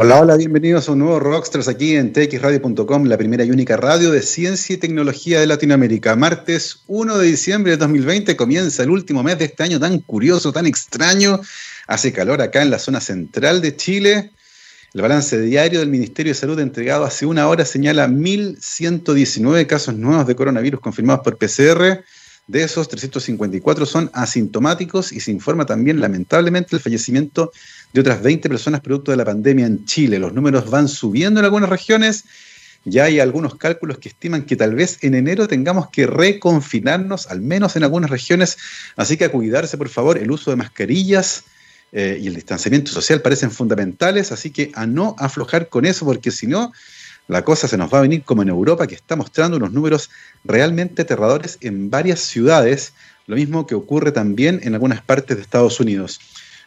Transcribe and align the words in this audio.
Hola, 0.00 0.20
hola, 0.20 0.36
bienvenidos 0.36 0.88
a 0.88 0.92
un 0.92 1.00
nuevo 1.00 1.18
Rockstars 1.18 1.66
aquí 1.66 1.96
en 1.96 2.12
txradio.com, 2.12 3.06
la 3.06 3.18
primera 3.18 3.42
y 3.42 3.50
única 3.50 3.76
radio 3.76 4.12
de 4.12 4.22
ciencia 4.22 4.74
y 4.74 4.76
tecnología 4.76 5.40
de 5.40 5.48
Latinoamérica. 5.48 6.14
Martes 6.14 6.84
1 6.86 7.18
de 7.18 7.26
diciembre 7.26 7.72
de 7.72 7.78
2020 7.78 8.36
comienza 8.36 8.84
el 8.84 8.90
último 8.90 9.24
mes 9.24 9.40
de 9.40 9.46
este 9.46 9.64
año 9.64 9.80
tan 9.80 9.98
curioso, 9.98 10.52
tan 10.52 10.66
extraño. 10.66 11.40
Hace 11.88 12.12
calor 12.12 12.40
acá 12.40 12.62
en 12.62 12.70
la 12.70 12.78
zona 12.78 13.00
central 13.00 13.60
de 13.60 13.74
Chile. 13.74 14.30
El 14.94 15.02
balance 15.02 15.40
diario 15.40 15.80
del 15.80 15.88
Ministerio 15.88 16.30
de 16.30 16.38
Salud 16.38 16.60
entregado 16.60 17.02
hace 17.02 17.26
una 17.26 17.48
hora 17.48 17.64
señala 17.64 18.06
1.119 18.06 19.66
casos 19.66 19.96
nuevos 19.96 20.28
de 20.28 20.36
coronavirus 20.36 20.80
confirmados 20.80 21.24
por 21.24 21.38
PCR. 21.38 22.04
De 22.46 22.62
esos, 22.62 22.88
354 22.88 23.84
son 23.84 24.10
asintomáticos 24.14 25.12
y 25.12 25.18
se 25.20 25.32
informa 25.32 25.66
también, 25.66 26.00
lamentablemente, 26.00 26.76
el 26.76 26.80
fallecimiento 26.80 27.52
otras 27.96 28.22
20 28.22 28.48
personas 28.48 28.80
producto 28.80 29.10
de 29.10 29.16
la 29.16 29.24
pandemia 29.24 29.66
en 29.66 29.84
Chile. 29.84 30.18
Los 30.18 30.32
números 30.32 30.70
van 30.70 30.88
subiendo 30.88 31.40
en 31.40 31.44
algunas 31.44 31.68
regiones. 31.68 32.24
Ya 32.84 33.04
hay 33.04 33.20
algunos 33.20 33.56
cálculos 33.56 33.98
que 33.98 34.08
estiman 34.08 34.42
que 34.42 34.56
tal 34.56 34.74
vez 34.74 34.98
en 35.02 35.14
enero 35.14 35.48
tengamos 35.48 35.90
que 35.90 36.06
reconfinarnos, 36.06 37.26
al 37.26 37.40
menos 37.40 37.76
en 37.76 37.84
algunas 37.84 38.10
regiones. 38.10 38.56
Así 38.96 39.16
que 39.16 39.24
a 39.24 39.32
cuidarse, 39.32 39.76
por 39.76 39.88
favor, 39.88 40.18
el 40.18 40.30
uso 40.30 40.50
de 40.50 40.56
mascarillas 40.56 41.44
eh, 41.92 42.18
y 42.20 42.28
el 42.28 42.34
distanciamiento 42.34 42.92
social 42.92 43.20
parecen 43.20 43.50
fundamentales. 43.50 44.32
Así 44.32 44.50
que 44.50 44.70
a 44.74 44.86
no 44.86 45.16
aflojar 45.18 45.68
con 45.68 45.84
eso, 45.84 46.04
porque 46.04 46.30
si 46.30 46.46
no, 46.46 46.72
la 47.26 47.44
cosa 47.44 47.68
se 47.68 47.76
nos 47.76 47.92
va 47.92 47.98
a 47.98 48.02
venir 48.02 48.22
como 48.22 48.42
en 48.42 48.48
Europa, 48.48 48.86
que 48.86 48.94
está 48.94 49.16
mostrando 49.16 49.56
unos 49.56 49.72
números 49.72 50.10
realmente 50.44 51.02
aterradores 51.02 51.58
en 51.60 51.90
varias 51.90 52.20
ciudades. 52.20 52.92
Lo 53.26 53.36
mismo 53.36 53.66
que 53.66 53.74
ocurre 53.74 54.12
también 54.12 54.60
en 54.62 54.74
algunas 54.74 55.02
partes 55.02 55.36
de 55.36 55.42
Estados 55.42 55.80
Unidos. 55.80 56.20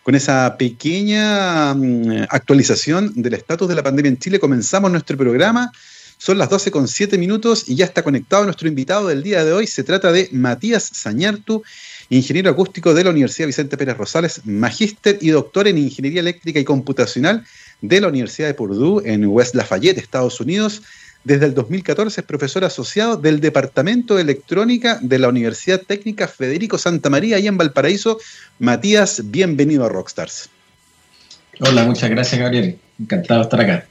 Con 0.04 0.16
esa 0.16 0.58
pequeña 0.58 1.76
mm, 1.76 2.26
actualización 2.30 3.14
del 3.16 3.36
estatus 3.36 3.70
de 3.70 3.76
la 3.76 3.84
pandemia 3.84 4.10
en 4.10 4.18
Chile, 4.18 4.40
comenzamos 4.40 4.92
nuestro 4.92 5.16
programa. 5.16 5.72
Son 6.18 6.38
las 6.38 6.50
12 6.50 6.72
con 6.72 6.88
7 6.88 7.18
minutos 7.20 7.68
y 7.68 7.76
ya 7.76 7.86
está 7.86 8.04
conectado 8.04 8.44
nuestro 8.44 8.68
invitado 8.68 9.08
del 9.08 9.22
día 9.22 9.46
de 9.46 9.54
hoy. 9.54 9.68
Se 9.68 9.84
trata 9.84 10.12
de 10.12 10.30
Matías 10.32 10.90
Sañartu, 10.94 11.64
ingeniero 12.10 12.50
acústico 12.50 12.94
de 12.94 13.04
la 13.04 13.12
Universidad 13.12 13.48
Vicente 13.48 13.78
Pérez 13.78 13.98
Rosales, 13.98 14.42
magíster 14.46 15.20
y 15.22 15.30
doctor 15.30 15.68
en 15.68 15.78
ingeniería 15.78 16.22
eléctrica 16.22 16.60
y 16.60 16.64
computacional 16.64 17.46
de 17.82 18.02
la 18.02 18.08
Universidad 18.08 18.48
de 18.48 18.54
Purdue 18.56 19.02
en 19.06 19.26
West 19.26 19.54
Lafayette, 19.56 20.00
Estados 20.00 20.40
Unidos. 20.40 20.82
Desde 21.24 21.46
el 21.46 21.54
2014 21.54 22.22
es 22.22 22.26
profesor 22.26 22.64
asociado 22.64 23.16
del 23.16 23.42
Departamento 23.42 24.16
de 24.16 24.24
Electrónica 24.24 24.98
de 25.02 25.20
la 25.20 25.30
Universidad 25.30 25.80
Técnica 25.80 26.28
Federico 26.28 26.80
Santa 26.80 27.12
María, 27.12 27.36
ahí 27.36 27.46
en 27.46 27.58
Valparaíso. 27.58 28.18
Matías, 28.58 29.22
bienvenido 29.26 29.86
a 29.86 29.90
Rockstars. 29.90 30.50
Hola, 31.60 31.84
muchas 31.84 32.10
gracias, 32.10 32.42
Gabriel. 32.42 32.80
Encantado 33.00 33.42
de 33.42 33.44
estar 33.44 33.62
acá. 33.62 33.88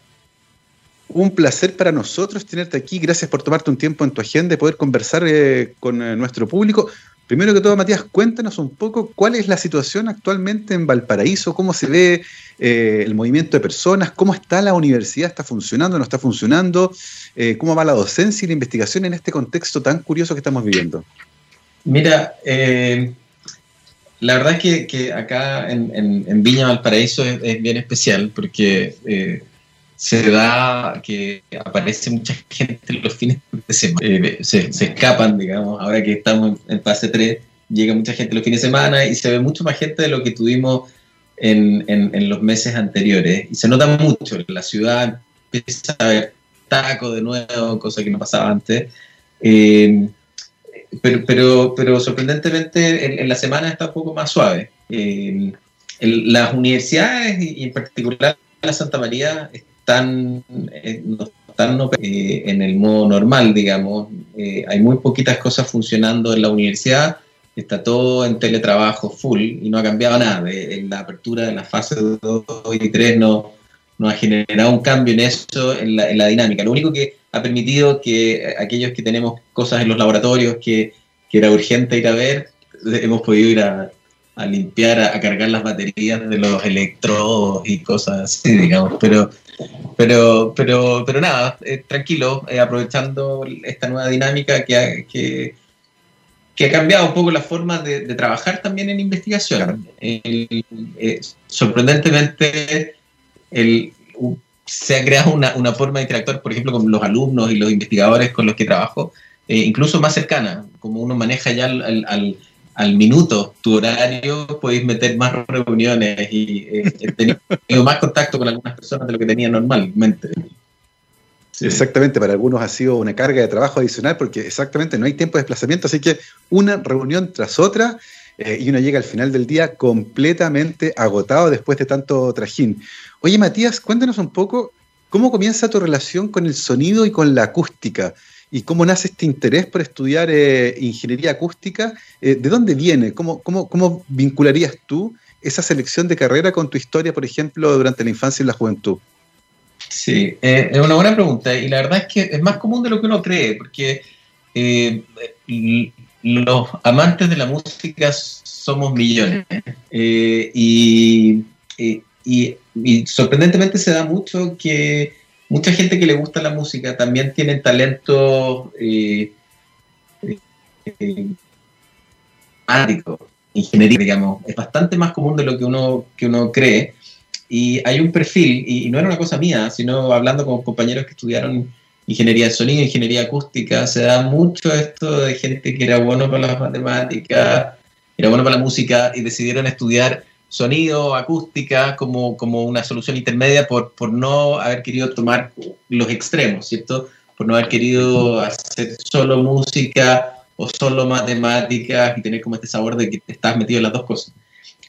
Un 1.08 1.30
placer 1.30 1.76
para 1.76 1.92
nosotros 1.92 2.44
tenerte 2.44 2.76
aquí. 2.76 2.98
Gracias 2.98 3.30
por 3.30 3.44
tomarte 3.44 3.70
un 3.70 3.76
tiempo 3.76 4.04
en 4.04 4.10
tu 4.10 4.20
agenda 4.20 4.54
y 4.54 4.56
poder 4.56 4.76
conversar 4.76 5.22
eh, 5.24 5.74
con 5.78 6.02
eh, 6.02 6.16
nuestro 6.16 6.48
público. 6.48 6.90
Primero 7.30 7.54
que 7.54 7.60
todo, 7.60 7.76
Matías, 7.76 8.02
cuéntanos 8.02 8.58
un 8.58 8.70
poco 8.70 9.12
cuál 9.14 9.36
es 9.36 9.46
la 9.46 9.56
situación 9.56 10.08
actualmente 10.08 10.74
en 10.74 10.84
Valparaíso, 10.84 11.54
cómo 11.54 11.72
se 11.72 11.86
ve 11.86 12.22
eh, 12.58 13.04
el 13.06 13.14
movimiento 13.14 13.56
de 13.56 13.60
personas, 13.60 14.10
cómo 14.10 14.34
está 14.34 14.60
la 14.60 14.74
universidad, 14.74 15.28
está 15.28 15.44
funcionando, 15.44 15.96
no 15.96 16.02
está 16.02 16.18
funcionando, 16.18 16.92
eh, 17.36 17.56
cómo 17.56 17.76
va 17.76 17.84
la 17.84 17.92
docencia 17.92 18.44
y 18.44 18.48
la 18.48 18.54
investigación 18.54 19.04
en 19.04 19.14
este 19.14 19.30
contexto 19.30 19.80
tan 19.80 20.00
curioso 20.00 20.34
que 20.34 20.40
estamos 20.40 20.64
viviendo. 20.64 21.04
Mira, 21.84 22.34
eh, 22.44 23.12
la 24.18 24.34
verdad 24.34 24.58
es 24.60 24.88
que, 24.88 25.12
acá 25.12 25.70
en, 25.70 26.42
Viña 26.42 26.66
Valparaíso 26.66 27.24
es, 27.24 27.62
bien 27.62 27.76
especial 27.76 28.32
porque 28.34 29.44
se 30.00 30.30
da 30.30 31.02
que 31.04 31.42
aparece 31.62 32.08
mucha 32.08 32.34
gente 32.48 32.94
los 32.94 33.14
fines 33.14 33.36
de 33.68 33.74
semana, 33.74 34.28
se, 34.40 34.70
escapan, 34.70 35.36
digamos, 35.36 35.78
ahora 35.78 36.02
que 36.02 36.12
estamos 36.12 36.58
en 36.68 36.80
fase 36.80 37.08
3, 37.08 37.36
llega 37.68 37.94
mucha 37.94 38.14
gente 38.14 38.34
los 38.34 38.42
fines 38.42 38.62
de 38.62 38.68
semana 38.68 39.04
y 39.04 39.14
se 39.14 39.30
ve 39.30 39.40
mucho 39.40 39.62
más 39.62 39.76
gente 39.76 40.00
de 40.00 40.08
lo 40.08 40.22
que 40.22 40.30
tuvimos 40.30 40.88
en, 41.36 42.30
los 42.30 42.40
meses 42.40 42.76
anteriores. 42.76 43.48
Y 43.50 43.54
se 43.54 43.68
nota 43.68 43.98
mucho, 43.98 44.38
la 44.48 44.62
ciudad 44.62 45.20
empieza 45.52 45.94
a 45.98 46.08
ver 46.08 46.32
taco 46.68 47.10
de 47.10 47.20
nuevo, 47.20 47.78
cosa 47.78 48.02
que 48.02 48.08
no 48.08 48.18
pasaba 48.18 48.48
antes. 48.48 48.90
Eh, 49.42 50.08
pero, 51.02 51.26
pero, 51.26 51.74
pero, 51.76 52.00
sorprendentemente 52.00 53.20
en, 53.20 53.28
la 53.28 53.34
semana 53.34 53.68
está 53.68 53.88
un 53.88 53.92
poco 53.92 54.14
más 54.14 54.30
suave. 54.30 54.70
Eh, 54.88 55.52
las 56.00 56.54
universidades 56.54 57.38
y 57.38 57.64
en 57.64 57.72
particular 57.74 58.38
la 58.62 58.72
Santa 58.72 58.96
María 58.96 59.50
están, 59.90 60.44
eh, 60.72 61.02
están 61.48 61.78
en 61.98 62.62
el 62.62 62.76
modo 62.76 63.08
normal, 63.08 63.52
digamos. 63.52 64.08
hay 64.68 64.80
muy 64.80 64.96
poquitas 64.98 65.38
cosas 65.38 65.70
funcionando 65.70 66.32
en 66.32 66.42
la 66.42 66.48
universidad 66.48 67.18
está 67.60 67.82
todo 67.82 68.24
en 68.24 68.38
teletrabajo 68.38 69.10
full 69.10 69.40
y 69.40 69.68
no 69.70 69.78
ha 69.78 69.82
cambiado 69.82 70.18
nada. 70.18 70.50
En 70.50 70.90
la 70.90 71.00
apertura 71.00 71.46
de 71.46 71.52
la 71.52 71.64
fase 71.64 71.96
2 72.20 72.44
y 72.80 72.88
3 72.88 73.18
no, 73.18 73.52
no 73.98 74.08
ha 74.08 74.12
generado 74.12 74.70
un 74.70 74.80
cambio 74.80 75.14
en 75.14 75.20
eso, 75.20 75.78
en 75.78 75.96
la, 75.96 76.10
en 76.10 76.18
la, 76.18 76.26
dinámica. 76.26 76.64
Lo 76.64 76.72
único 76.72 76.92
que 76.92 77.16
ha 77.32 77.42
permitido 77.42 78.00
que 78.00 78.54
aquellos 78.58 78.92
que 78.92 79.02
tenemos 79.02 79.40
cosas 79.52 79.82
en 79.82 79.88
los 79.88 79.98
laboratorios 79.98 80.56
que, 80.60 80.94
que 81.28 81.38
era 81.38 81.50
urgente 81.50 81.98
ir 81.98 82.08
a 82.08 82.12
ver, 82.12 82.48
hemos 82.84 83.22
podido 83.22 83.48
ir 83.48 83.60
a, 83.60 83.90
a 84.40 84.46
limpiar, 84.46 85.00
a, 85.00 85.20
cargar 85.20 85.50
las 85.50 85.62
baterías 85.62 86.28
de 86.28 86.38
los 86.38 86.64
electrodos 86.64 87.62
y 87.68 87.80
cosas 87.80 88.20
así, 88.20 88.52
digamos. 88.56 88.94
Pero, 89.00 89.30
pero, 89.96 90.54
pero, 90.56 91.04
pero 91.06 91.20
nada, 91.20 91.58
eh, 91.62 91.84
tranquilo, 91.86 92.44
eh, 92.48 92.60
aprovechando 92.60 93.44
esta 93.64 93.88
nueva 93.88 94.08
dinámica 94.08 94.64
que, 94.64 95.06
que 95.10 95.54
que 96.60 96.66
ha 96.66 96.72
cambiado 96.72 97.06
un 97.06 97.14
poco 97.14 97.30
la 97.30 97.40
forma 97.40 97.78
de, 97.78 98.14
trabajar 98.14 98.60
también 98.60 98.90
en 98.90 99.00
investigación. 99.00 99.88
Eh, 99.98 101.18
sorprendentemente, 101.46 102.96
se 104.66 104.96
ha 104.96 105.02
creado 105.02 105.32
una, 105.32 105.72
forma 105.72 106.00
de 106.00 106.02
interactuar, 106.02 106.42
por 106.42 106.52
ejemplo, 106.52 106.72
con 106.72 106.90
los 106.90 107.02
alumnos 107.02 107.50
y 107.50 107.54
los 107.54 107.72
investigadores 107.72 108.32
con 108.32 108.44
los 108.44 108.56
que 108.56 108.66
trabajo, 108.66 109.14
incluso 109.48 110.02
más 110.02 110.12
cercana, 110.12 110.66
como 110.80 111.00
uno 111.00 111.14
maneja 111.14 111.50
ya 111.50 111.64
al, 111.64 112.36
minuto 112.96 113.54
tu 113.60 113.76
horario, 113.76 114.58
podéis 114.60 114.84
meter 114.84 115.16
más 115.16 115.46
reuniones 115.46 116.32
y 116.32 116.66
eh, 116.70 116.94
he 117.00 117.12
tenido 117.12 117.38
más 117.84 117.98
contacto 117.98 118.38
con 118.38 118.48
algunas 118.48 118.74
personas 118.74 119.06
de 119.06 119.12
lo 119.12 119.18
que 119.18 119.26
tenía 119.26 119.48
normalmente. 119.48 120.28
Exactamente, 121.60 122.18
para 122.18 122.32
algunos 122.32 122.62
ha 122.62 122.68
sido 122.68 122.96
una 122.96 123.14
carga 123.14 123.42
de 123.42 123.48
trabajo 123.48 123.80
adicional 123.80 124.16
porque 124.16 124.40
exactamente 124.40 124.98
no 124.98 125.06
hay 125.06 125.12
tiempo 125.12 125.36
de 125.36 125.42
desplazamiento, 125.42 125.86
así 125.88 126.00
que 126.00 126.18
una 126.48 126.78
reunión 126.78 127.32
tras 127.32 127.58
otra 127.58 127.98
eh, 128.38 128.58
y 128.60 128.70
uno 128.70 128.78
llega 128.78 128.98
al 128.98 129.04
final 129.04 129.30
del 129.30 129.46
día 129.46 129.74
completamente 129.74 130.94
agotado 130.96 131.50
después 131.50 131.76
de 131.76 131.84
tanto 131.84 132.32
trajín. 132.32 132.82
Oye 133.20 133.36
Matías, 133.36 133.80
cuéntanos 133.80 134.16
un 134.16 134.30
poco 134.30 134.72
cómo 135.10 135.30
comienza 135.30 135.68
tu 135.68 135.78
relación 135.78 136.28
con 136.28 136.46
el 136.46 136.54
sonido 136.54 137.04
y 137.04 137.10
con 137.10 137.34
la 137.34 137.44
acústica 137.44 138.14
y 138.50 138.62
cómo 138.62 138.84
nace 138.84 139.08
este 139.08 139.26
interés 139.26 139.66
por 139.66 139.80
estudiar 139.80 140.28
eh, 140.30 140.74
ingeniería 140.80 141.32
acústica. 141.32 141.94
Eh, 142.20 142.34
¿De 142.34 142.48
dónde 142.48 142.74
viene? 142.74 143.12
¿Cómo, 143.14 143.40
cómo, 143.42 144.04
vincularías 144.08 144.76
tú 144.86 145.14
esa 145.40 145.62
selección 145.62 146.08
de 146.08 146.16
carrera 146.16 146.52
con 146.52 146.68
tu 146.68 146.76
historia, 146.76 147.14
por 147.14 147.24
ejemplo, 147.24 147.72
durante 147.76 148.02
la 148.04 148.10
infancia 148.10 148.42
y 148.42 148.46
la 148.46 148.52
juventud? 148.52 148.98
Sí, 149.88 150.36
eh, 150.42 150.70
es 150.72 150.78
una 150.78 150.94
buena 150.94 151.14
pregunta 151.14 151.54
y 151.54 151.68
la 151.68 151.82
verdad 151.82 151.98
es 151.98 152.12
que 152.12 152.20
es 152.32 152.42
más 152.42 152.58
común 152.58 152.82
de 152.82 152.90
lo 152.90 153.00
que 153.00 153.06
uno 153.06 153.22
cree, 153.22 153.54
porque 153.54 154.02
los 156.22 156.68
amantes 156.82 157.30
de 157.30 157.36
la 157.36 157.46
música 157.46 158.12
somos 158.12 158.92
millones 158.94 159.46
y, 159.92 161.44
sorprendentemente 163.06 163.78
se 163.78 163.92
da 163.92 164.04
mucho 164.04 164.56
que 164.58 165.19
mucha 165.50 165.72
gente 165.72 165.98
que 165.98 166.06
le 166.06 166.14
gusta 166.14 166.40
la 166.40 166.50
música 166.50 166.96
también 166.96 167.34
tiene 167.34 167.56
talento 167.56 168.72
ingeniería, 173.52 173.98
digamos, 173.98 174.42
es 174.46 174.54
bastante 174.54 174.96
más 174.96 175.12
común 175.12 175.36
de 175.36 175.42
lo 175.42 175.58
que 175.58 175.64
uno, 175.64 176.06
que 176.16 176.26
uno 176.26 176.52
cree. 176.52 176.94
Y 177.48 177.82
hay 177.84 177.98
un 177.98 178.12
perfil, 178.12 178.64
y, 178.66 178.88
no 178.90 178.98
era 179.00 179.08
una 179.08 179.18
cosa 179.18 179.38
mía, 179.38 179.70
sino 179.70 180.12
hablando 180.12 180.46
con 180.46 180.62
compañeros 180.62 181.04
que 181.04 181.10
estudiaron 181.10 181.72
ingeniería 182.06 182.46
de 182.46 182.52
sonido, 182.52 182.82
ingeniería 182.82 183.22
acústica, 183.22 183.88
se 183.88 184.02
da 184.02 184.22
mucho 184.22 184.72
esto 184.72 185.22
de 185.22 185.34
gente 185.34 185.76
que 185.76 185.84
era 185.84 185.98
bueno 185.98 186.30
para 186.30 186.46
las 186.46 186.60
matemáticas, 186.60 187.74
era 188.16 188.28
bueno 188.28 188.44
para 188.44 188.56
la 188.56 188.62
música 188.62 189.12
y 189.14 189.22
decidieron 189.22 189.66
estudiar 189.66 190.24
sonido, 190.50 191.14
acústica 191.14 191.96
como, 191.96 192.36
como 192.36 192.64
una 192.64 192.84
solución 192.84 193.16
intermedia 193.16 193.66
por, 193.66 193.92
por 193.92 194.12
no 194.12 194.58
haber 194.58 194.82
querido 194.82 195.14
tomar 195.14 195.52
los 195.88 196.10
extremos, 196.10 196.68
¿cierto? 196.68 197.08
Por 197.38 197.46
no 197.46 197.54
haber 197.54 197.68
querido 197.68 198.40
hacer 198.40 198.98
solo 199.02 199.38
música 199.38 200.34
o 200.56 200.68
solo 200.68 201.06
matemáticas 201.06 202.18
y 202.18 202.20
tener 202.20 202.42
como 202.42 202.56
este 202.56 202.66
sabor 202.66 202.96
de 202.96 203.08
que 203.08 203.22
estás 203.26 203.56
metido 203.56 203.78
en 203.78 203.84
las 203.84 203.94
dos 203.94 204.04
cosas 204.04 204.34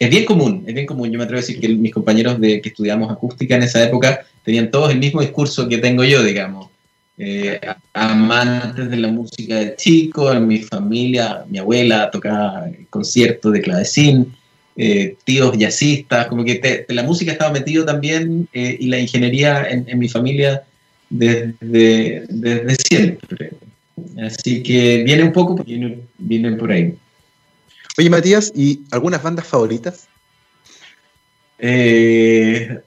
es 0.01 0.09
bien 0.09 0.25
común, 0.25 0.63
es 0.65 0.73
bien 0.73 0.87
común. 0.87 1.11
Yo 1.11 1.19
me 1.19 1.25
atrevo 1.25 1.37
a 1.37 1.41
decir 1.41 1.59
que 1.59 1.69
mis 1.69 1.93
compañeros 1.93 2.41
de, 2.41 2.59
que 2.59 2.69
estudiamos 2.69 3.11
acústica 3.11 3.55
en 3.55 3.61
esa 3.61 3.83
época 3.83 4.25
tenían 4.43 4.71
todos 4.71 4.89
el 4.89 4.97
mismo 4.97 5.21
discurso 5.21 5.69
que 5.69 5.77
tengo 5.77 6.03
yo, 6.03 6.23
digamos. 6.23 6.69
Eh, 7.19 7.59
amantes 7.93 8.89
de 8.89 8.97
la 8.97 9.09
música 9.09 9.57
de 9.57 9.75
chico, 9.75 10.33
en 10.33 10.47
mi 10.47 10.57
familia, 10.57 11.45
mi 11.47 11.59
abuela 11.59 12.09
tocaba 12.09 12.65
conciertos 12.89 13.53
de 13.53 13.61
clavecín, 13.61 14.35
eh, 14.77 15.15
tíos 15.23 15.57
jazzistas, 15.57 16.27
como 16.27 16.43
que 16.45 16.85
la 16.89 17.03
música 17.03 17.31
estaba 17.31 17.51
metido 17.51 17.85
también 17.85 18.47
eh, 18.53 18.77
y 18.79 18.87
la 18.87 18.99
ingeniería 18.99 19.67
en, 19.69 19.99
mi 19.99 20.07
familia 20.09 20.63
desde, 21.09 22.25
desde, 22.29 22.75
siempre. 22.75 23.51
Así 24.23 24.63
que 24.63 25.03
viene 25.03 25.23
un 25.23 25.33
poco, 25.33 25.55
viene, 25.63 25.99
viene 26.17 26.51
por 26.53 26.71
ahí. 26.71 26.95
Oye, 27.97 28.09
Matías, 28.09 28.51
¿y 28.55 28.81
algunas 28.91 29.21
bandas 29.21 29.45
favoritas? 29.45 30.07
Eh, 31.59 32.79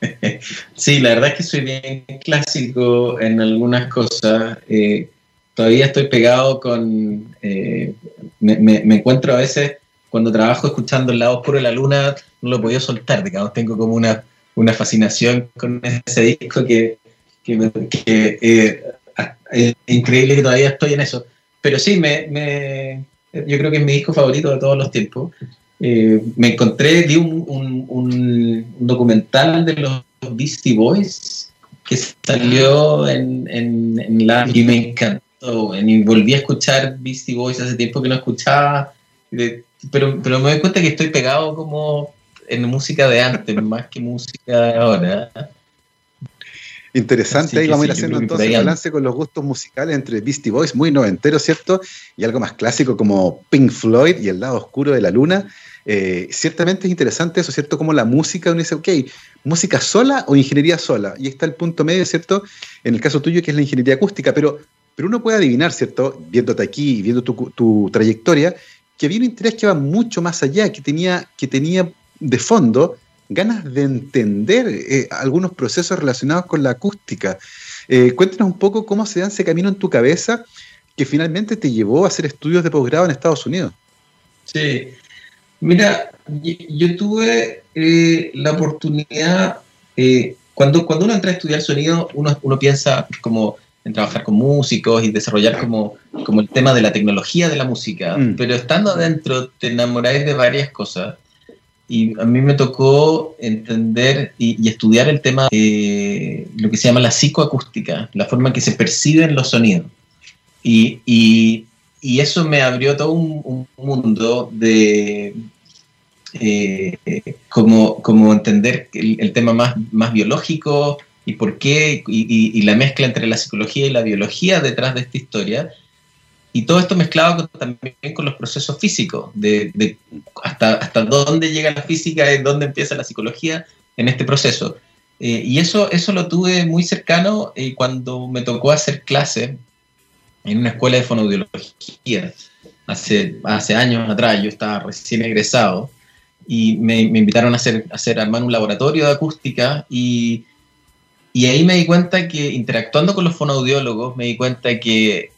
sí, 0.74 1.00
la 1.00 1.10
verdad 1.10 1.30
es 1.30 1.34
que 1.34 1.42
soy 1.42 1.60
bien 1.60 2.04
clásico 2.24 3.20
en 3.20 3.40
algunas 3.40 3.88
cosas. 3.92 4.58
Eh, 4.68 5.10
todavía 5.54 5.86
estoy 5.86 6.08
pegado 6.08 6.60
con... 6.60 7.34
Eh, 7.42 7.94
me, 8.40 8.94
encuentro 8.94 9.34
a 9.34 9.38
veces 9.38 9.76
cuando 10.10 10.32
trabajo 10.32 10.66
escuchando 10.66 11.12
El 11.12 11.18
lado 11.18 11.38
oscuro 11.38 11.58
de 11.58 11.62
la 11.62 11.70
luna, 11.70 12.14
no 12.40 12.50
lo 12.50 12.60
podido 12.60 12.80
soltar, 12.80 13.22
digamos, 13.24 13.52
tengo 13.52 13.76
como 13.76 13.94
una, 13.94 14.24
una 14.54 14.72
fascinación 14.72 15.48
con 15.56 15.80
ese 15.82 16.22
disco 16.22 16.64
que, 16.64 16.98
que, 17.42 18.82
es 19.50 19.74
increíble 19.86 20.36
que 20.36 20.42
todavía 20.42 20.70
estoy 20.70 20.94
en 20.94 21.00
eso. 21.00 21.24
Pero 21.60 21.78
sí, 21.78 21.98
me, 21.98 23.04
yo 23.32 23.58
creo 23.58 23.70
que 23.70 23.78
es 23.78 23.84
mi 23.84 23.92
disco 23.92 24.12
favorito 24.12 24.50
de 24.50 24.58
todos 24.58 24.76
los 24.76 24.90
tiempos. 24.90 25.32
Eh, 25.80 26.20
me 26.36 26.54
encontré, 26.54 27.02
vi 27.02 27.16
un, 27.16 27.44
un, 27.88 28.66
documental 28.80 29.64
de 29.64 29.74
los 29.74 30.02
Beastie 30.32 30.74
Boys 30.74 31.52
que 31.88 31.96
salió 32.26 33.08
en, 33.08 33.48
en, 33.48 34.26
la 34.26 34.48
y 34.52 34.64
me 34.64 34.90
encantó. 34.90 35.76
Y 35.76 36.02
volví 36.02 36.34
a 36.34 36.38
escuchar 36.38 36.96
Beastie 36.98 37.36
Boys 37.36 37.60
hace 37.60 37.76
tiempo 37.76 38.02
que 38.02 38.08
no 38.08 38.16
escuchaba, 38.16 38.92
pero, 39.90 40.20
pero 40.22 40.38
me 40.40 40.50
doy 40.50 40.60
cuenta 40.60 40.80
que 40.80 40.88
estoy 40.88 41.08
pegado 41.08 41.54
como 41.54 42.14
en 42.48 42.64
música 42.64 43.08
de 43.08 43.20
antes, 43.20 43.54
más 43.62 43.86
que 43.88 44.00
música 44.00 44.60
de 44.60 44.74
ahora. 44.74 45.30
Interesante, 46.94 47.58
ahí 47.58 47.68
vamos 47.68 47.82
a 47.82 47.86
ir 47.86 47.92
haciendo 47.92 48.18
entonces 48.18 48.46
el 48.46 48.56
balance 48.56 48.90
con 48.90 49.02
los 49.02 49.14
gustos 49.14 49.44
musicales 49.44 49.94
entre 49.94 50.20
Beastie 50.20 50.50
Boys, 50.50 50.74
muy 50.74 50.90
noventero, 50.90 51.38
¿cierto? 51.38 51.80
Y 52.16 52.24
algo 52.24 52.40
más 52.40 52.54
clásico 52.54 52.96
como 52.96 53.42
Pink 53.50 53.70
Floyd 53.70 54.18
y 54.20 54.28
El 54.28 54.40
lado 54.40 54.56
oscuro 54.56 54.92
de 54.92 55.00
la 55.00 55.10
luna. 55.10 55.48
Eh, 55.84 56.28
ciertamente 56.30 56.86
es 56.86 56.90
interesante 56.90 57.40
eso, 57.40 57.52
¿cierto? 57.52 57.78
Como 57.78 57.92
la 57.92 58.04
música, 58.04 58.50
uno 58.50 58.58
dice, 58.58 58.74
ok, 58.74 58.88
música 59.44 59.80
sola 59.80 60.24
o 60.28 60.36
ingeniería 60.36 60.78
sola. 60.78 61.14
Y 61.18 61.28
está 61.28 61.46
el 61.46 61.54
punto 61.54 61.84
medio, 61.84 62.04
¿cierto? 62.04 62.42
En 62.84 62.94
el 62.94 63.00
caso 63.00 63.22
tuyo, 63.22 63.42
que 63.42 63.50
es 63.50 63.54
la 63.54 63.62
ingeniería 63.62 63.94
acústica, 63.94 64.34
pero, 64.34 64.58
pero 64.94 65.08
uno 65.08 65.22
puede 65.22 65.38
adivinar, 65.38 65.72
¿cierto? 65.72 66.20
Viéndote 66.28 66.62
aquí 66.62 66.98
y 66.98 67.02
viendo 67.02 67.22
tu, 67.22 67.52
tu, 67.54 67.88
trayectoria, 67.92 68.54
que 68.98 69.06
había 69.06 69.18
un 69.18 69.24
interés 69.24 69.54
que 69.54 69.66
va 69.66 69.74
mucho 69.74 70.20
más 70.20 70.42
allá, 70.42 70.70
que 70.70 70.82
tenía, 70.82 71.26
que 71.36 71.46
tenía 71.46 71.90
de 72.18 72.38
fondo 72.38 72.96
ganas 73.28 73.62
de 73.72 73.82
entender 73.82 74.66
eh, 74.68 75.08
algunos 75.10 75.52
procesos 75.52 75.98
relacionados 75.98 76.46
con 76.46 76.62
la 76.62 76.70
acústica. 76.70 77.38
Eh, 77.86 78.12
cuéntanos 78.12 78.52
un 78.52 78.58
poco 78.58 78.84
cómo 78.84 79.06
se 79.06 79.20
da 79.20 79.28
ese 79.28 79.44
camino 79.44 79.68
en 79.68 79.76
tu 79.76 79.88
cabeza 79.88 80.44
que 80.96 81.04
finalmente 81.04 81.56
te 81.56 81.70
llevó 81.70 82.04
a 82.04 82.08
hacer 82.08 82.26
estudios 82.26 82.64
de 82.64 82.70
posgrado 82.70 83.04
en 83.04 83.12
Estados 83.12 83.46
Unidos. 83.46 83.72
Sí, 84.44 84.88
mira, 85.60 86.10
yo 86.26 86.96
tuve 86.96 87.62
eh, 87.74 88.32
la 88.34 88.52
oportunidad, 88.52 89.58
cuando, 90.54 90.86
cuando 90.86 91.04
uno 91.04 91.14
entra 91.14 91.30
a 91.30 91.34
estudiar 91.34 91.60
sonido, 91.60 92.08
uno 92.14 92.58
piensa 92.58 93.06
como 93.20 93.58
en 93.88 93.94
trabajar 93.94 94.22
con 94.22 94.34
músicos 94.34 95.02
y 95.02 95.10
desarrollar 95.10 95.58
como, 95.58 95.94
como 96.24 96.40
el 96.42 96.48
tema 96.48 96.74
de 96.74 96.82
la 96.82 96.92
tecnología 96.92 97.48
de 97.48 97.56
la 97.56 97.64
música, 97.64 98.16
mm. 98.16 98.36
pero 98.36 98.54
estando 98.54 98.90
adentro 98.90 99.48
te 99.48 99.68
enamoráis 99.68 100.26
de 100.26 100.34
varias 100.34 100.70
cosas 100.70 101.16
y 101.88 102.20
a 102.20 102.24
mí 102.26 102.42
me 102.42 102.52
tocó 102.52 103.34
entender 103.40 104.34
y, 104.36 104.68
estudiar 104.68 105.08
el 105.08 105.22
tema 105.22 105.48
de 105.50 106.46
lo 106.58 106.70
que 106.70 106.76
se 106.76 106.88
llama 106.88 107.00
la 107.00 107.10
psicoacústica, 107.10 108.10
la 108.12 108.26
forma 108.26 108.50
en 108.50 108.52
que 108.52 108.60
se 108.60 108.72
perciben 108.72 109.34
los 109.34 109.48
sonidos. 109.48 109.86
Y, 110.62 111.00
y, 111.06 111.64
y 112.02 112.20
eso 112.20 112.44
me 112.44 112.60
abrió 112.60 112.94
todo 112.94 113.12
un, 113.12 113.66
mundo 113.78 114.50
de 114.52 115.34
eh, 116.34 116.98
como, 117.48 118.02
como, 118.02 118.34
entender 118.34 118.90
el, 118.92 119.16
el, 119.18 119.32
tema 119.32 119.54
más, 119.54 119.74
más 119.90 120.12
biológico 120.12 120.98
y 121.28 121.34
por 121.34 121.58
qué, 121.58 122.02
y, 122.06 122.58
y 122.58 122.62
la 122.62 122.74
mezcla 122.74 123.04
entre 123.04 123.26
la 123.26 123.36
psicología 123.36 123.86
y 123.86 123.90
la 123.90 124.00
biología 124.00 124.60
detrás 124.60 124.94
de 124.94 125.02
esta 125.02 125.18
historia 125.18 125.70
y 126.52 126.62
todo 126.62 126.80
esto 126.80 126.96
mezclado 126.96 127.46
también 127.48 127.94
con 128.14 128.24
los 128.24 128.34
procesos 128.34 128.78
físicos, 128.78 129.30
de, 129.34 129.96
hasta, 130.42 130.74
hasta 130.74 131.04
dónde 131.04 131.52
llega 131.52 131.70
la 131.70 131.82
física 131.82 132.32
y 132.32 132.42
dónde 132.42 132.66
empieza 132.66 132.94
la 132.94 133.04
psicología 133.04 133.66
en 133.96 134.08
este 134.08 134.24
proceso. 134.24 134.76
Eh, 135.20 135.42
y 135.44 135.58
eso, 135.58 135.90
eso 135.90 136.12
lo 136.12 136.28
tuve 136.28 136.64
muy 136.64 136.82
cercano 136.82 137.52
eh, 137.56 137.74
cuando 137.74 138.26
me 138.28 138.42
tocó 138.42 138.70
hacer 138.70 139.02
clase 139.02 139.58
en 140.44 140.58
una 140.58 140.70
escuela 140.70 140.96
de 140.96 141.02
fonoaudiología. 141.02 142.32
Hace, 142.86 143.36
hace 143.44 143.74
años 143.74 144.08
atrás, 144.08 144.42
yo 144.42 144.48
estaba 144.48 144.80
recién 144.80 145.22
egresado 145.22 145.90
y 146.46 146.78
me, 146.78 147.06
me 147.10 147.18
invitaron 147.18 147.52
a 147.52 147.56
hacer, 147.56 147.84
a 147.90 147.96
hacer, 147.96 148.18
armar 148.18 148.42
un 148.42 148.50
laboratorio 148.50 149.04
de 149.04 149.12
acústica 149.12 149.84
y, 149.90 150.44
y 151.38 151.46
ahí 151.46 151.64
me 151.64 151.74
di 151.74 151.86
cuenta 151.86 152.26
que 152.26 152.50
interactuando 152.50 153.14
con 153.14 153.22
los 153.22 153.36
fonoaudiólogos, 153.36 154.16
me 154.16 154.24
di 154.24 154.36
cuenta 154.36 154.80
que 154.80 155.30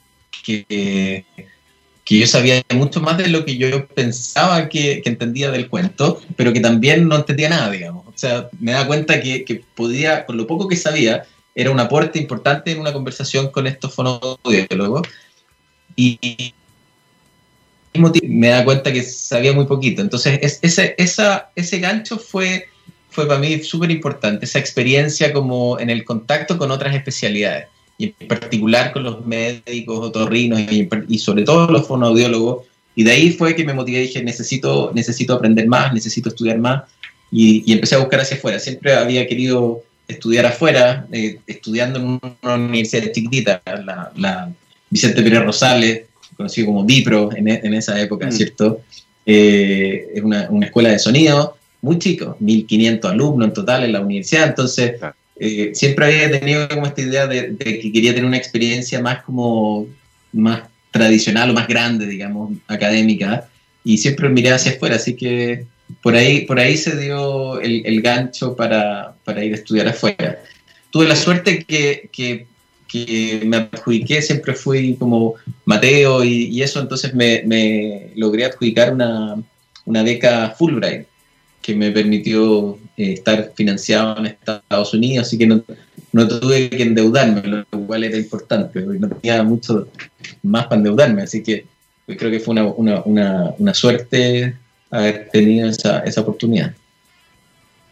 que, 0.42 1.24
que 2.04 2.18
yo 2.18 2.26
sabía 2.26 2.62
mucho 2.74 3.02
más 3.02 3.18
de 3.18 3.28
lo 3.28 3.44
que 3.44 3.58
yo 3.58 3.86
pensaba 3.86 4.70
que, 4.70 5.02
entendía 5.04 5.50
del 5.50 5.68
cuento, 5.68 6.22
pero 6.36 6.54
que 6.54 6.60
también 6.60 7.06
no 7.06 7.16
entendía 7.16 7.50
nada, 7.50 7.70
digamos. 7.70 8.06
O 8.08 8.12
sea, 8.16 8.48
me 8.58 8.72
da 8.72 8.86
cuenta 8.86 9.20
que, 9.20 9.44
que 9.44 9.62
podía, 9.74 10.24
con 10.24 10.38
lo 10.38 10.46
poco 10.46 10.68
que 10.68 10.76
sabía, 10.76 11.26
era 11.54 11.70
un 11.70 11.80
aporte 11.80 12.18
importante 12.18 12.72
en 12.72 12.80
una 12.80 12.94
conversación 12.94 13.50
con 13.50 13.66
estos 13.66 13.92
fonoaudiólogos. 13.94 15.06
Y, 15.96 16.54
me 18.22 18.48
da 18.48 18.64
cuenta 18.64 18.90
que 18.90 19.02
sabía 19.02 19.52
muy 19.52 19.66
poquito. 19.66 20.00
Entonces, 20.00 20.58
ese, 20.62 20.94
esa, 20.96 21.50
ese 21.56 21.78
gancho 21.80 22.18
fue, 22.18 22.68
fue 23.10 23.26
para 23.26 23.40
mí 23.40 23.62
súper 23.62 23.90
importante, 23.90 24.44
esa 24.44 24.58
experiencia 24.58 25.32
como 25.32 25.78
en 25.78 25.90
el 25.90 26.04
contacto 26.04 26.56
con 26.56 26.70
otras 26.70 26.94
especialidades 26.94 27.66
y 27.98 28.14
en 28.18 28.28
particular 28.28 28.92
con 28.92 29.02
los 29.02 29.26
médicos, 29.26 29.98
otorrinos 29.98 30.60
y, 30.60 30.88
y 31.08 31.18
sobre 31.18 31.42
todo 31.42 31.70
los 31.70 31.86
fonoaudiólogos. 31.86 32.66
Y 32.94 33.04
de 33.04 33.12
ahí 33.12 33.32
fue 33.32 33.54
que 33.54 33.64
me 33.64 33.74
motivé 33.74 33.98
y 33.98 34.02
dije, 34.02 34.22
necesito, 34.22 34.90
necesito 34.94 35.34
aprender 35.34 35.66
más, 35.66 35.92
necesito 35.92 36.30
estudiar 36.30 36.58
más. 36.58 36.84
Y, 37.30 37.70
empecé 37.70 37.96
a 37.96 37.98
buscar 37.98 38.20
hacia 38.20 38.38
afuera. 38.38 38.58
Siempre 38.58 38.94
había 38.94 39.26
querido 39.26 39.82
estudiar 40.08 40.46
afuera, 40.46 41.06
eh, 41.12 41.40
estudiando 41.46 41.98
en 41.98 42.20
una 42.42 42.54
universidad 42.54 43.12
chiquitita, 43.12 43.62
la, 43.66 44.10
la 44.16 44.50
Vicente 44.88 45.22
Pérez 45.22 45.44
Rosales, 45.44 46.02
conocido 46.36 46.68
como 46.68 46.84
DIPRO 46.84 47.30
en, 47.36 47.48
en 47.48 47.74
esa 47.74 48.00
época, 48.00 48.26
mm. 48.26 48.32
¿cierto? 48.32 48.80
Eh, 49.26 50.08
es 50.14 50.22
una, 50.22 50.48
una, 50.50 50.66
escuela 50.66 50.88
de 50.88 50.98
sonido 50.98 51.58
muy 51.82 51.98
chico, 51.98 52.36
1500 52.40 53.10
alumnos 53.10 53.48
en 53.48 53.54
total 53.54 53.84
en 53.84 53.92
la 53.92 54.00
universidad, 54.00 54.48
entonces 54.48 54.94
eh, 55.38 55.70
siempre 55.74 56.06
había 56.06 56.38
tenido 56.38 56.68
como 56.68 56.86
esta 56.86 57.00
idea 57.00 57.26
de, 57.26 57.56
que 57.56 57.92
quería 57.92 58.12
tener 58.12 58.26
una 58.26 58.36
experiencia 58.36 59.00
más 59.00 59.22
como 59.22 59.86
más 60.32 60.62
tradicional 60.90 61.50
o 61.50 61.54
más 61.54 61.66
grande, 61.66 62.06
digamos, 62.06 62.52
académica, 62.66 63.48
y 63.82 63.98
siempre 63.98 64.28
miré 64.28 64.52
hacia 64.52 64.72
afuera, 64.72 64.96
así 64.96 65.16
que 65.16 65.64
por 66.02 66.14
ahí, 66.14 66.42
por 66.42 66.60
ahí 66.60 66.76
se 66.76 66.96
dio 66.96 67.60
el, 67.60 68.02
gancho 68.02 68.54
para, 68.54 69.14
para, 69.24 69.42
ir 69.44 69.52
a 69.52 69.56
estudiar 69.56 69.88
afuera. 69.88 70.38
Tuve 70.90 71.08
la 71.08 71.16
suerte 71.16 71.64
que, 71.64 72.10
que, 72.12 72.46
que 72.86 73.40
me 73.46 73.56
adjudiqué, 73.56 74.20
siempre 74.20 74.54
fui 74.54 74.94
como 74.96 75.34
Mateo 75.64 76.22
y, 76.22 76.48
y 76.48 76.62
eso, 76.62 76.80
entonces 76.80 77.14
me, 77.14 77.42
me, 77.46 78.10
logré 78.16 78.44
adjudicar 78.44 78.92
una, 78.92 79.36
una 79.86 80.02
beca 80.02 80.54
Fulbright 80.56 81.09
que 81.62 81.74
me 81.74 81.90
permitió 81.90 82.78
eh, 82.96 83.12
estar 83.14 83.52
financiado 83.54 84.18
en 84.18 84.26
Estados 84.26 84.94
Unidos, 84.94 85.26
así 85.26 85.38
que 85.38 85.46
no, 85.46 85.62
no, 86.12 86.28
tuve 86.28 86.70
que 86.70 86.82
endeudarme, 86.82 87.42
lo 87.42 87.64
cual 87.86 88.04
era 88.04 88.16
importante, 88.16 88.80
no 88.80 89.08
tenía 89.08 89.42
mucho 89.42 89.88
más 90.42 90.64
para 90.64 90.76
endeudarme, 90.76 91.22
así 91.22 91.42
que 91.42 91.66
creo 92.06 92.30
que 92.30 92.40
fue 92.40 92.52
una, 92.52 92.64
una, 92.64 93.02
una, 93.02 93.54
una 93.58 93.74
suerte 93.74 94.56
haber 94.90 95.28
tenido 95.30 95.68
esa, 95.68 96.00
esa 96.00 96.22
oportunidad. 96.22 96.74